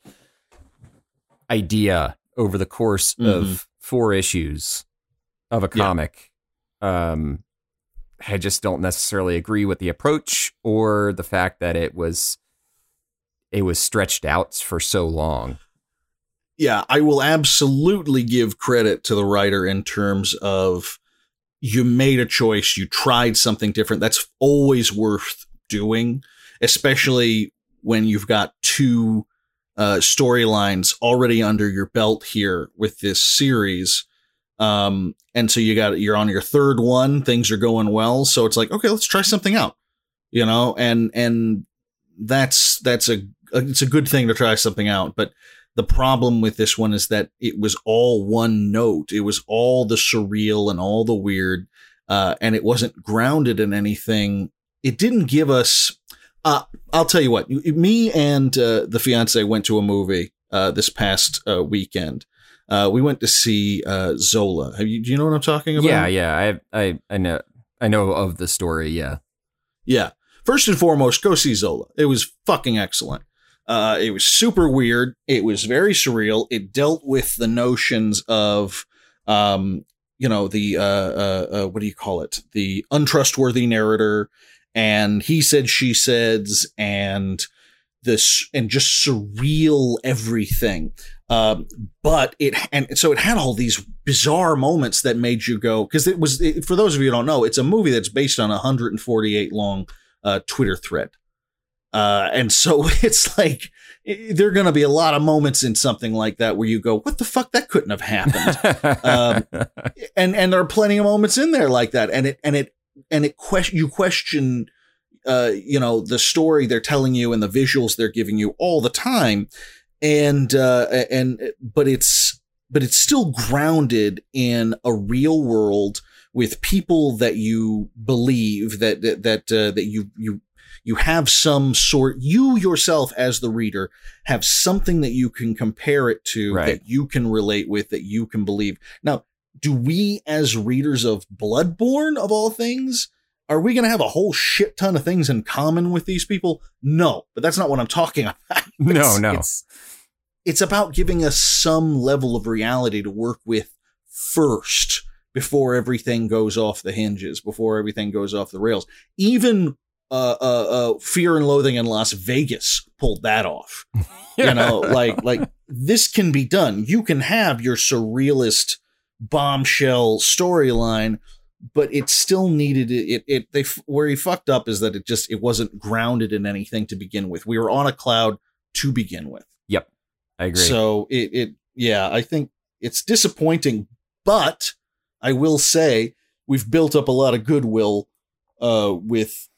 idea 1.51 2.17
over 2.37 2.59
the 2.59 2.67
course 2.67 3.15
of 3.19 3.69
four 3.79 4.13
issues 4.13 4.85
of 5.51 5.63
a 5.63 5.69
Mm-hmm. 5.69 5.79
Yeah. 5.79 5.85
comic. 5.85 6.31
Um 6.81 7.45
I 8.27 8.39
just 8.39 8.63
don't 8.63 8.81
necessarily 8.81 9.37
agree 9.37 9.65
with 9.67 9.81
the 9.81 9.89
approach 9.91 10.55
or 10.63 11.13
the 11.13 11.23
fact 11.25 11.61
that 11.61 11.77
it 11.77 11.95
was 11.95 12.39
it 13.53 13.63
was 13.63 13.79
stretched 13.79 14.25
out 14.25 14.55
for 14.55 14.81
so 14.81 15.07
long. 15.07 15.59
Yeah, 16.57 16.85
I 16.89 17.01
will 17.01 17.23
absolutely 17.23 18.23
give 18.23 18.59
credit 18.59 19.05
to 19.05 19.15
the 19.15 19.25
writer 19.25 19.67
in 19.67 19.83
terms 19.83 20.35
of 20.35 20.99
you 21.61 21.83
made 21.83 22.21
a 22.21 22.27
choice, 22.27 22.77
you 22.77 22.87
tried 22.87 23.37
something 23.37 23.73
different. 23.73 24.01
That's 24.01 24.29
always 24.39 24.93
worth 24.93 25.47
doing, 25.69 26.23
especially 26.61 27.53
when 27.81 28.05
you've 28.05 28.27
got 28.27 28.53
two 28.63 29.27
uh, 29.77 29.97
storylines 29.97 30.95
already 31.01 31.43
under 31.43 31.69
your 31.69 31.87
belt 31.87 32.25
here 32.25 32.71
with 32.77 33.01
this 33.01 33.23
series. 33.23 34.07
Um, 34.59 35.15
and 35.35 35.51
so 35.51 35.59
you 35.59 35.75
got 35.75 35.99
you're 35.99 36.17
on 36.17 36.29
your 36.29 36.43
third 36.43 36.79
one, 36.79 37.23
things 37.23 37.51
are 37.51 37.57
going 37.57 37.91
well, 37.91 38.25
so 38.25 38.47
it's 38.47 38.57
like, 38.57 38.71
okay, 38.71 38.89
let's 38.89 39.07
try 39.07 39.23
something 39.23 39.57
out. 39.57 39.77
You 40.31 40.47
know, 40.47 40.75
and 40.79 41.11
and 41.15 41.67
that's 42.19 42.79
that's 42.81 43.09
a 43.09 43.23
it's 43.53 43.83
a 43.83 43.87
good 43.87 44.09
thing 44.09 44.29
to 44.29 44.35
try 44.35 44.55
something 44.55 44.89
out, 44.89 45.17
but 45.17 45.33
the 45.77 45.83
problem 45.83 46.41
with 46.41 46.57
this 46.57 46.79
one 46.79 46.93
is 46.93 47.09
that 47.09 47.31
it 47.41 47.59
was 47.59 47.77
all 47.85 48.27
one 48.27 48.71
note. 48.71 49.11
It 49.13 49.21
was 49.21 49.43
all 49.47 49.85
the 49.85 49.97
surreal 49.97 50.71
and 50.71 50.79
all 50.79 51.05
the 51.05 51.15
weird, 51.15 51.67
uh, 52.09 52.37
and 52.41 52.55
it 52.55 52.63
wasn't 52.63 53.03
grounded 53.03 53.59
in 53.59 53.75
anything. 53.75 54.51
It 54.83 54.99
didn't 54.99 55.27
give 55.27 55.51
us. 55.51 55.99
Uh, 56.45 56.63
I'll 56.93 57.07
tell 57.07 57.23
you 57.23 57.31
what. 57.31 57.49
Me 57.49 58.13
and 58.13 58.57
uh, 58.57 58.87
the 58.87 59.01
fiance 59.01 59.43
went 59.43 59.65
to 59.65 59.79
a 59.79 59.83
movie 59.83 60.33
uh, 60.53 60.71
this 60.71 60.91
past 60.91 61.43
uh, 61.49 61.65
weekend. 61.65 62.27
Uh, 62.69 62.89
we 62.93 63.03
went 63.03 63.21
to 63.21 63.27
see 63.27 63.83
Zola. 64.17 64.77
Have 64.77 64.87
you? 64.87 65.03
Do 65.03 65.11
you 65.11 65.19
know 65.19 65.25
what 65.25 65.35
I'm 65.35 65.41
talking 65.41 65.77
about? 65.77 65.89
Yeah, 65.89 66.07
yeah. 66.07 66.59
I 66.73 66.81
I 66.81 66.99
I 67.11 67.19
know 67.19 67.41
I 67.81 67.89
know 67.89 68.13
of 68.13 68.37
the 68.37 68.47
story. 68.49 68.91
Yeah, 68.91 69.19
yeah. 69.85 70.11
First 70.45 70.69
and 70.69 70.79
foremost, 70.79 71.23
go 71.23 71.35
see 71.35 71.55
Zola. 71.55 71.87
It 71.97 72.05
was 72.05 72.33
fucking 72.47 72.79
excellent. 72.79 73.25
Uh, 73.67 73.99
it 74.01 74.11
was 74.11 74.25
super 74.25 74.69
weird. 74.69 75.15
It 75.27 75.45
was 75.45 75.65
very 75.65 75.93
surreal. 75.93 76.47
It 76.51 76.73
dealt 76.73 77.03
with 77.05 77.37
the 77.37 77.47
notions 77.47 78.23
of, 78.29 78.85
um, 79.27 79.85
you 80.19 80.29
know, 80.29 80.49
the 80.49 80.77
uh, 80.77 80.83
uh, 80.83 81.47
uh, 81.51 81.67
what 81.69 81.81
do 81.81 81.87
you 81.87 81.95
call 81.95 82.21
it? 82.21 82.43
The 82.53 82.85
untrustworthy 82.91 83.67
narrator, 83.67 84.29
and 84.75 85.23
he 85.23 85.41
said, 85.41 85.69
she 85.71 85.95
says, 85.95 86.67
and 86.77 87.45
this, 88.03 88.49
and 88.53 88.69
just 88.69 89.05
surreal 89.05 89.97
everything. 90.05 90.93
Um, 91.31 91.67
but 92.03 92.37
it, 92.39 92.55
and 92.71 92.99
so 92.99 93.13
it 93.13 93.19
had 93.19 93.39
all 93.39 93.55
these 93.55 93.83
bizarre 94.05 94.57
moments 94.57 95.01
that 95.03 95.17
made 95.17 95.47
you 95.47 95.59
go, 95.59 95.85
because 95.85 96.07
it 96.07 96.19
was, 96.19 96.41
it, 96.43 96.67
for 96.67 96.77
those 96.77 96.95
of 96.95 97.01
you 97.01 97.07
who 97.07 97.13
don't 97.13 97.27
know, 97.27 97.45
it's 97.45 97.57
a 97.57 97.65
movie 97.65 97.91
that's 97.91 98.11
based 98.11 98.39
on 98.39 98.51
a 98.51 98.55
148 98.55 99.53
long 99.53 99.89
uh, 100.23 100.41
Twitter 100.47 100.77
thread. 100.77 101.11
Uh, 101.95 102.29
and 102.33 102.53
so 102.53 102.83
it's 103.03 103.39
like 103.39 103.71
there 104.05 104.49
are 104.49 104.53
going 104.53 104.67
to 104.67 104.73
be 104.73 104.83
a 104.83 104.89
lot 104.89 105.15
of 105.15 105.23
moments 105.23 105.63
in 105.63 105.75
something 105.75 106.13
like 106.13 106.37
that 106.37 106.57
where 106.57 106.69
you 106.69 106.81
go, 106.81 106.99
"What 106.99 107.19
the 107.19 107.25
fuck? 107.25 107.53
That 107.53 107.69
couldn't 107.69 107.91
have 107.91 108.03
happened." 108.03 109.01
um, 109.05 109.47
and 110.17 110.37
and 110.37 110.53
there 110.53 110.61
are 110.61 110.67
plenty 110.67 110.99
of 110.99 111.05
moments 111.05 111.39
in 111.39 111.53
there 111.53 111.71
like 111.71 111.93
that, 111.93 112.11
and 112.11 112.27
it 112.27 112.41
and 112.45 112.57
it 112.57 112.75
and 113.11 113.25
it 113.25 113.37
question 113.37 113.79
you 113.79 113.89
question, 113.89 114.67
uh, 115.25 115.53
you 115.55 115.81
know, 115.81 116.01
the 116.01 116.19
story 116.19 116.67
they're 116.67 116.81
telling 116.81 117.15
you 117.15 117.33
and 117.33 117.43
the 117.43 117.49
visuals 117.49 117.97
they're 117.97 118.09
giving 118.09 118.37
you 118.37 118.55
all 118.59 118.81
the 118.81 118.91
time, 118.91 119.49
and 120.03 120.55
uh, 120.55 120.87
and 121.11 121.53
but 121.61 121.89
it's 121.89 122.41
but 122.71 122.83
it's 122.83 122.99
still 122.99 123.31
grounded 123.31 124.23
in 124.33 124.75
a 124.85 124.93
real 124.93 125.43
world 125.43 126.03
with 126.35 126.61
people 126.61 127.17
that 127.17 127.37
you 127.37 127.89
believe 128.05 128.81
that 128.81 129.01
that 129.01 129.23
that, 129.23 129.53
uh, 129.53 129.71
that 129.71 129.85
you 129.85 130.11
you 130.19 130.41
you 130.85 130.97
have 130.97 131.31
some 131.31 131.75
sort, 131.75 132.19
you 132.21 132.57
yourself 132.57 133.13
as 133.17 133.41
the 133.41 133.51
reader 133.51 133.91
have 134.27 134.45
something 134.45 135.01
that 135.01 135.13
you 135.13 135.31
can 135.31 135.55
compare 135.55 136.11
it 136.11 136.25
to 136.27 136.55
right. 136.55 136.67
that 136.67 136.87
you 136.87 137.07
can 137.07 137.31
relate 137.31 137.69
with, 137.69 137.89
that 137.89 138.05
you 138.05 138.27
can 138.27 138.45
believe. 138.45 138.79
Now, 139.03 139.25
do 139.59 139.73
we 139.73 140.21
as 140.27 140.57
readers 140.57 141.05
of 141.05 141.27
Bloodborne 141.35 142.19
of 142.19 142.31
all 142.31 142.51
things, 142.51 143.09
are 143.49 143.61
we 143.61 143.73
going 143.73 143.85
to 143.85 143.91
have 143.91 144.01
a 144.01 144.09
whole 144.09 144.33
shit 144.33 144.77
ton 144.77 144.95
of 144.95 145.05
things 145.05 145.31
in 145.31 145.43
common 145.43 145.91
with 145.91 146.05
these 146.05 146.27
people? 146.27 146.63
No, 146.83 147.25
but 147.35 147.43
that's 147.43 147.59
not 147.59 147.71
what 147.71 147.81
I'm 147.81 147.87
talking 147.87 148.27
about. 148.49 148.65
no, 148.79 149.17
no. 149.17 149.33
It's, 149.33 149.65
it's 150.45 150.61
about 150.61 150.93
giving 150.93 151.25
us 151.25 151.39
some 151.39 151.97
level 151.97 152.37
of 152.37 152.47
reality 152.47 153.03
to 153.03 153.11
work 153.11 153.41
with 153.47 153.75
first 154.11 155.03
before 155.33 155.75
everything 155.75 156.29
goes 156.29 156.57
off 156.57 156.83
the 156.83 156.93
hinges, 156.93 157.41
before 157.41 157.79
everything 157.79 158.11
goes 158.11 158.35
off 158.35 158.51
the 158.51 158.61
rails. 158.61 158.87
Even 159.17 159.77
uh, 160.11 160.37
uh, 160.41 160.67
uh, 160.69 160.99
Fear 160.99 161.37
and 161.37 161.47
Loathing 161.47 161.77
in 161.77 161.87
Las 161.87 162.13
Vegas 162.13 162.89
pulled 162.99 163.23
that 163.23 163.47
off. 163.47 163.87
you 164.37 164.53
know, 164.55 164.79
like 164.81 165.23
like 165.25 165.51
this 165.69 166.09
can 166.09 166.33
be 166.33 166.45
done. 166.45 166.85
You 166.87 167.03
can 167.03 167.21
have 167.21 167.61
your 167.61 167.77
surrealist 167.77 168.79
bombshell 169.21 170.19
storyline, 170.19 171.19
but 171.75 171.93
it 171.93 172.09
still 172.09 172.49
needed 172.49 172.91
it. 172.91 173.09
It, 173.09 173.25
it 173.27 173.53
they 173.53 173.65
where 173.87 174.07
he 174.07 174.17
fucked 174.17 174.49
up 174.49 174.69
is 174.69 174.81
that 174.81 174.97
it 174.97 175.07
just 175.07 175.31
it 175.31 175.41
wasn't 175.41 175.79
grounded 175.79 176.33
in 176.33 176.47
anything 176.47 176.87
to 176.89 176.97
begin 176.97 177.29
with. 177.29 177.47
We 177.47 177.59
were 177.59 177.71
on 177.71 177.87
a 177.87 177.93
cloud 177.93 178.39
to 178.75 178.93
begin 178.93 179.31
with. 179.31 179.47
Yep, 179.69 179.89
I 180.39 180.47
agree. 180.47 180.63
So 180.63 181.07
it 181.11 181.31
it 181.33 181.55
yeah, 181.75 182.09
I 182.11 182.23
think 182.23 182.51
it's 182.81 183.03
disappointing, 183.03 183.89
but 184.25 184.73
I 185.23 185.33
will 185.33 185.59
say 185.59 186.15
we've 186.47 186.71
built 186.71 186.95
up 186.95 187.09
a 187.09 187.13
lot 187.13 187.35
of 187.35 187.45
goodwill 187.45 188.09
uh, 188.61 188.95
with 188.95 189.49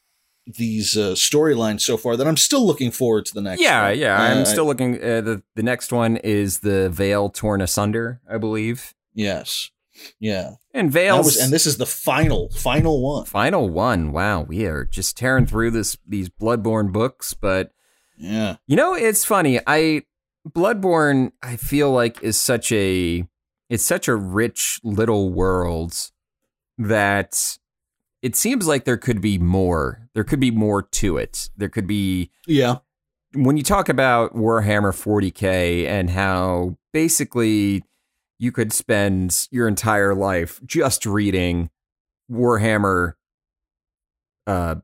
these 0.47 0.97
uh, 0.97 1.13
storylines 1.13 1.81
so 1.81 1.97
far 1.97 2.17
that 2.17 2.27
I'm 2.27 2.37
still 2.37 2.65
looking 2.65 2.91
forward 2.91 3.27
to 3.27 3.35
the 3.35 3.41
next. 3.41 3.61
Yeah, 3.61 3.89
one. 3.89 3.99
yeah, 3.99 4.21
I'm 4.21 4.43
uh, 4.43 4.45
still 4.45 4.65
looking. 4.65 4.97
Uh, 4.97 5.21
the 5.21 5.43
the 5.55 5.63
next 5.63 5.93
one 5.93 6.17
is 6.19 6.61
the 6.61 6.89
Veil 6.89 7.29
torn 7.29 7.61
asunder, 7.61 8.21
I 8.31 8.39
believe. 8.39 8.95
Yes, 9.15 9.71
yeah, 10.21 10.53
and 10.73 10.91
Veil, 10.91 11.17
and 11.19 11.53
this 11.53 11.67
is 11.67 11.79
the 11.79 11.87
final, 11.87 12.51
final 12.51 13.03
one. 13.03 13.25
Final 13.25 13.69
one. 13.69 14.13
Wow, 14.13 14.43
we 14.43 14.67
are 14.67 14.85
just 14.85 15.17
tearing 15.17 15.47
through 15.47 15.73
this 15.73 15.97
these 16.07 16.29
Bloodborne 16.29 16.93
books, 16.93 17.35
but 17.35 17.73
yeah, 18.17 18.57
you 18.67 18.77
know, 18.77 18.95
it's 18.95 19.25
funny. 19.25 19.61
I 19.67 20.03
Bloodborne, 20.49 21.33
I 21.43 21.57
feel 21.57 21.91
like 21.91 22.23
is 22.23 22.39
such 22.39 22.71
a 22.73 23.27
it's 23.69 23.85
such 23.85 24.07
a 24.07 24.15
rich 24.15 24.81
little 24.85 25.31
world 25.31 26.11
that 26.79 27.59
it 28.27 28.35
seems 28.35 28.67
like 28.67 28.85
there 28.85 28.97
could 28.97 29.21
be 29.21 29.39
more. 29.39 30.09
There 30.13 30.25
could 30.25 30.41
be 30.41 30.51
more 30.51 30.83
to 30.83 31.17
it. 31.17 31.49
There 31.57 31.69
could 31.69 31.87
be 31.87 32.33
Yeah. 32.45 32.79
When 33.35 33.57
you 33.57 33.63
talk 33.63 33.89
about 33.89 34.35
Warhammer 34.35 34.91
40K 34.91 35.87
and 35.87 36.11
how 36.11 36.77
basically 36.93 37.85
you 38.41 38.51
could 38.51 38.73
spend 38.73 39.47
your 39.53 39.69
entire 39.69 40.13
life 40.13 40.61
just 40.67 41.07
reading 41.07 41.71
Warhammer 42.29 43.13
uh 44.49 44.77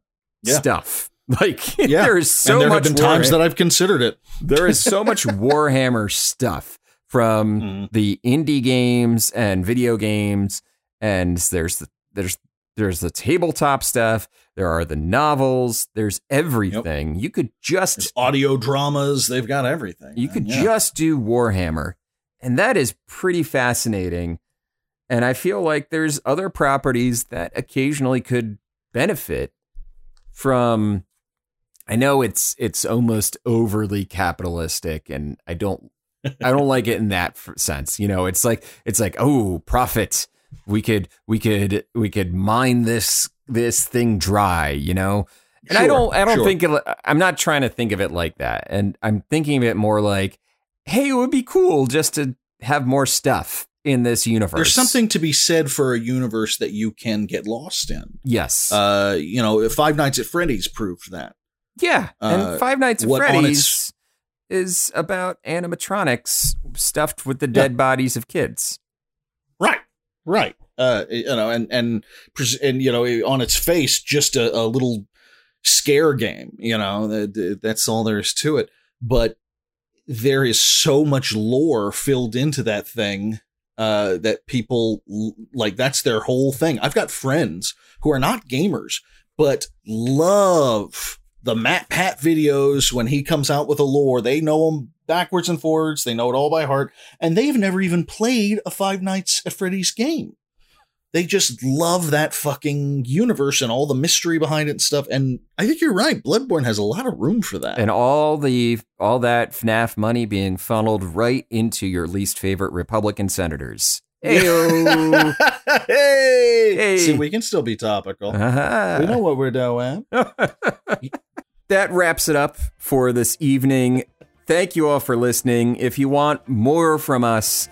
yeah. 0.45 0.59
stuff. 0.59 1.09
Like 1.41 1.79
yeah. 1.79 1.87
there 2.03 2.19
is 2.19 2.31
so 2.31 2.55
and 2.55 2.63
there 2.63 2.69
much 2.69 2.85
have 2.85 2.97
been 2.97 3.03
times 3.03 3.31
that 3.31 3.41
I've 3.41 3.55
considered 3.55 4.03
it. 4.03 4.19
there 4.43 4.67
is 4.67 4.83
so 4.83 5.03
much 5.03 5.25
Warhammer 5.25 6.11
stuff 6.11 6.79
from 7.09 7.61
mm. 7.61 7.89
the 7.93 8.21
indie 8.25 8.63
games 8.63 9.31
and 9.31 9.65
video 9.65 9.97
games 9.97 10.63
and 11.01 11.39
there's 11.39 11.79
the, 11.79 11.89
there's 12.13 12.37
there's 12.77 13.01
the 13.01 13.11
tabletop 13.11 13.85
stuff. 13.85 14.29
There 14.57 14.69
are 14.69 14.85
the 14.85 14.97
novels. 14.97 15.89
There's 15.95 16.21
everything. 16.31 17.15
Yep. 17.15 17.23
You 17.23 17.31
could 17.31 17.51
just 17.61 17.97
there's 17.99 18.13
audio 18.17 18.57
dramas. 18.57 19.27
They've 19.27 19.47
got 19.47 19.67
everything. 19.67 20.15
You 20.17 20.29
man. 20.29 20.35
could 20.35 20.49
yeah. 20.49 20.63
just 20.63 20.95
do 20.95 21.19
Warhammer, 21.19 21.95
and 22.41 22.59
that 22.59 22.77
is 22.77 22.95
pretty 23.07 23.43
fascinating. 23.43 24.39
And 25.09 25.25
I 25.25 25.35
feel 25.35 25.61
like 25.61 25.91
there's 25.91 26.21
other 26.25 26.49
properties 26.49 27.25
that 27.25 27.53
occasionally 27.55 28.21
could 28.21 28.59
benefit 28.93 29.53
from. 30.31 31.05
I 31.89 31.97
know 31.97 32.23
it's 32.23 32.55
it's 32.59 32.85
almost 32.85 33.37
overly 33.45 34.05
capitalistic, 34.05 35.11
and 35.11 35.37
I 35.47 35.55
don't 35.55 35.91
I 36.43 36.53
don't 36.53 36.69
like 36.69 36.87
it 36.87 36.99
in 36.99 37.09
that 37.09 37.37
sense. 37.57 38.01
You 38.01 38.09
know, 38.09 38.27
it's 38.27 38.45
like 38.45 38.65
it's 38.87 39.01
like 39.01 39.17
oh 39.19 39.59
profit 39.67 40.27
we 40.67 40.83
could 40.83 41.09
we 41.27 41.39
could 41.39 41.87
we 41.95 42.11
could 42.11 42.35
mine 42.35 42.83
this 42.83 43.29
this 43.47 43.87
thing 43.87 44.19
dry, 44.19 44.71
you 44.71 44.95
know. 44.95 45.27
And 45.69 45.77
sure, 45.77 45.85
I 45.85 45.87
don't 45.87 46.15
I 46.15 46.25
don't 46.25 46.37
sure. 46.37 46.45
think 46.45 46.63
it, 46.63 46.83
I'm 47.05 47.19
not 47.19 47.39
trying 47.39 47.63
to 47.63 47.69
think 47.69 47.93
of 47.93 48.01
it 48.01 48.11
like 48.11 48.39
that. 48.39 48.67
And 48.69 48.97
I'm 49.03 49.23
thinking 49.31 49.59
of 49.59 49.65
it 49.65 49.77
more 49.77 50.01
like, 50.01 50.39
hey, 50.85 51.09
it 51.09 51.15
would 51.15 51.31
be 51.31 51.43
cool 51.43 51.87
just 51.87 52.15
to 52.15 52.37
have 52.61 52.87
more 52.87 53.07
stuff 53.07 53.67
in 53.85 54.03
this 54.03 54.27
universe. 54.27 54.59
There's 54.59 54.75
something 54.75 55.09
to 55.09 55.19
be 55.19 55.33
said 55.33 55.71
for 55.71 55.95
a 55.95 55.99
universe 55.99 56.59
that 56.59 56.71
you 56.73 56.93
can 56.93 57.27
get 57.27 57.47
lost 57.47 57.91
in. 57.91 58.19
Yes. 58.25 58.71
Uh, 58.73 59.19
you 59.21 59.43
know, 59.43 59.69
Five 59.69 59.97
Nights 59.97 60.19
at 60.19 60.27
Freddy's 60.27 60.69
proved 60.69 61.11
that. 61.11 61.35
Yeah. 61.81 62.11
And 62.21 62.43
uh, 62.43 62.59
Five 62.59 62.79
Nights 62.79 63.03
at 63.03 63.09
Freddy's 63.09 63.93
is 64.49 64.93
about 64.95 65.43
animatronics 65.45 66.55
stuffed 66.77 67.25
with 67.25 67.39
the 67.39 67.47
dead 67.47 67.73
yeah. 67.73 67.77
bodies 67.77 68.17
of 68.17 68.29
kids. 68.29 68.79
Right. 70.25 70.57
Uh, 70.79 71.05
you 71.11 71.25
know, 71.25 71.51
and 71.51 71.67
and 71.71 72.05
and 72.63 72.83
you 72.83 72.91
know, 72.91 73.05
on 73.27 73.41
its 73.41 73.57
face, 73.57 74.01
just 74.01 74.37
a, 74.37 74.57
a 74.57 74.65
little 74.67 75.07
scare 75.63 76.15
game. 76.15 76.57
You 76.59 76.79
know, 76.79 77.07
that, 77.09 77.61
that's 77.63 77.89
all 77.89 78.05
there 78.05 78.19
is 78.19 78.33
to 78.35 78.57
it. 78.57 78.71
But 79.01 79.37
there 80.07 80.45
is 80.45 80.61
so 80.61 81.05
much 81.05 81.35
lore 81.35 81.93
filled 81.93 82.35
into 82.35 82.63
that 82.63 82.89
thing 82.89 83.41
uh, 83.79 84.17
that 84.19 84.47
people 84.47 85.03
like 85.53 85.77
that's 85.77 86.03
their 86.03 86.21
whole 86.21 86.53
thing. 86.53 86.79
I've 86.81 86.95
got 86.95 87.11
friends 87.11 87.75
who 88.01 88.11
are 88.11 88.19
not 88.19 88.49
gamers 88.49 89.01
but 89.37 89.67
love 89.87 91.19
the 91.43 91.55
MatPat 91.55 92.21
videos 92.21 92.93
when 92.93 93.09
he 93.09 93.23
comes 93.23 93.51
out 93.51 93.67
with 93.67 93.81
a 93.81 93.85
lore. 93.85 94.21
They 94.21 94.41
know 94.41 94.69
him 94.71 94.93
backwards 95.07 95.49
and 95.49 95.61
forwards. 95.61 96.05
They 96.05 96.15
know 96.15 96.31
it 96.31 96.35
all 96.35 96.51
by 96.51 96.65
heart, 96.65 96.93
and 97.21 97.37
they've 97.37 97.57
never 97.57 97.81
even 97.81 98.05
played 98.05 98.61
a 98.65 98.71
Five 98.71 99.03
Nights 99.03 99.43
at 99.47 99.53
Freddy's 99.53 99.91
game. 99.91 100.37
They 101.13 101.25
just 101.25 101.63
love 101.63 102.11
that 102.11 102.33
fucking 102.33 103.05
universe 103.05 103.61
and 103.61 103.71
all 103.71 103.87
the 103.87 103.95
mystery 103.95 104.39
behind 104.39 104.69
it 104.69 104.73
and 104.73 104.81
stuff. 104.81 105.07
And 105.11 105.41
I 105.59 105.67
think 105.67 105.83
you're 105.83 105.93
right. 105.93 106.23
Bloodborne 106.23 106.65
has 106.65 106.79
a 106.79 106.83
lot 106.83 107.07
of 107.07 107.19
room 107.19 107.43
for 107.43 107.59
that. 107.59 107.79
And 107.79 107.91
all 107.91 108.39
the 108.39 108.81
all 108.99 109.19
that 109.19 109.53
FNAF 109.53 109.99
money 109.99 110.25
being 110.25 110.57
funneled 110.57 111.05
right 111.05 111.47
into 111.51 111.87
your 111.87 112.07
least 112.07 112.39
favorite 112.39 112.73
Republican 112.73 113.29
senators. 113.29 114.01
hey, 115.89 116.77
hey, 116.77 116.99
see, 116.99 117.19
we 117.19 117.29
can 117.29 117.43
still 117.43 117.63
be 117.63 117.77
topical. 117.77 118.31
Uh-huh. 118.31 118.99
We 119.01 119.07
know 119.07 119.19
what 119.19 119.37
we're 119.37 119.51
doing. 119.51 120.07
that 121.69 121.91
wraps 121.91 122.29
it 122.29 122.37
up 122.37 122.57
for 122.79 123.13
this 123.13 123.37
evening. 123.41 124.05
Thank 124.53 124.77
you 124.77 124.87
all 124.87 125.01
for 125.01 125.17
listening. 125.17 125.77
If 125.77 125.99
you 125.99 126.11
want 126.11 126.47
more 126.47 126.99
from 126.99 127.25
us, 127.25 127.71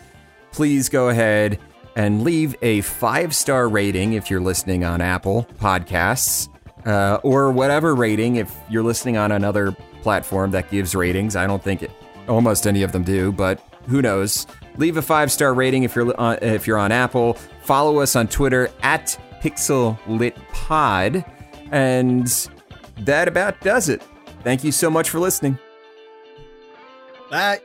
please 0.50 0.88
go 0.88 1.10
ahead 1.10 1.58
and 1.94 2.24
leave 2.24 2.56
a 2.62 2.80
five 2.80 3.34
star 3.34 3.68
rating 3.68 4.14
if 4.14 4.30
you're 4.30 4.40
listening 4.40 4.82
on 4.82 5.02
Apple 5.02 5.46
Podcasts 5.58 6.48
uh, 6.86 7.18
or 7.22 7.52
whatever 7.52 7.94
rating 7.94 8.36
if 8.36 8.56
you're 8.70 8.82
listening 8.82 9.18
on 9.18 9.30
another 9.30 9.72
platform 10.00 10.52
that 10.52 10.70
gives 10.70 10.94
ratings. 10.94 11.36
I 11.36 11.46
don't 11.46 11.62
think 11.62 11.82
it, 11.82 11.90
almost 12.26 12.66
any 12.66 12.82
of 12.82 12.92
them 12.92 13.02
do, 13.04 13.30
but 13.30 13.62
who 13.86 14.00
knows? 14.00 14.46
Leave 14.78 14.96
a 14.96 15.02
five 15.02 15.30
star 15.30 15.52
rating 15.52 15.82
if 15.82 15.94
you're 15.94 16.18
on, 16.18 16.38
if 16.40 16.66
you're 16.66 16.78
on 16.78 16.92
Apple. 16.92 17.34
Follow 17.62 17.98
us 17.98 18.16
on 18.16 18.26
Twitter 18.26 18.70
at 18.82 19.20
PixelLitPod, 19.42 21.30
and 21.72 22.48
that 23.00 23.28
about 23.28 23.60
does 23.60 23.90
it. 23.90 24.02
Thank 24.42 24.64
you 24.64 24.72
so 24.72 24.88
much 24.88 25.10
for 25.10 25.20
listening. 25.20 25.58
来 27.30 27.60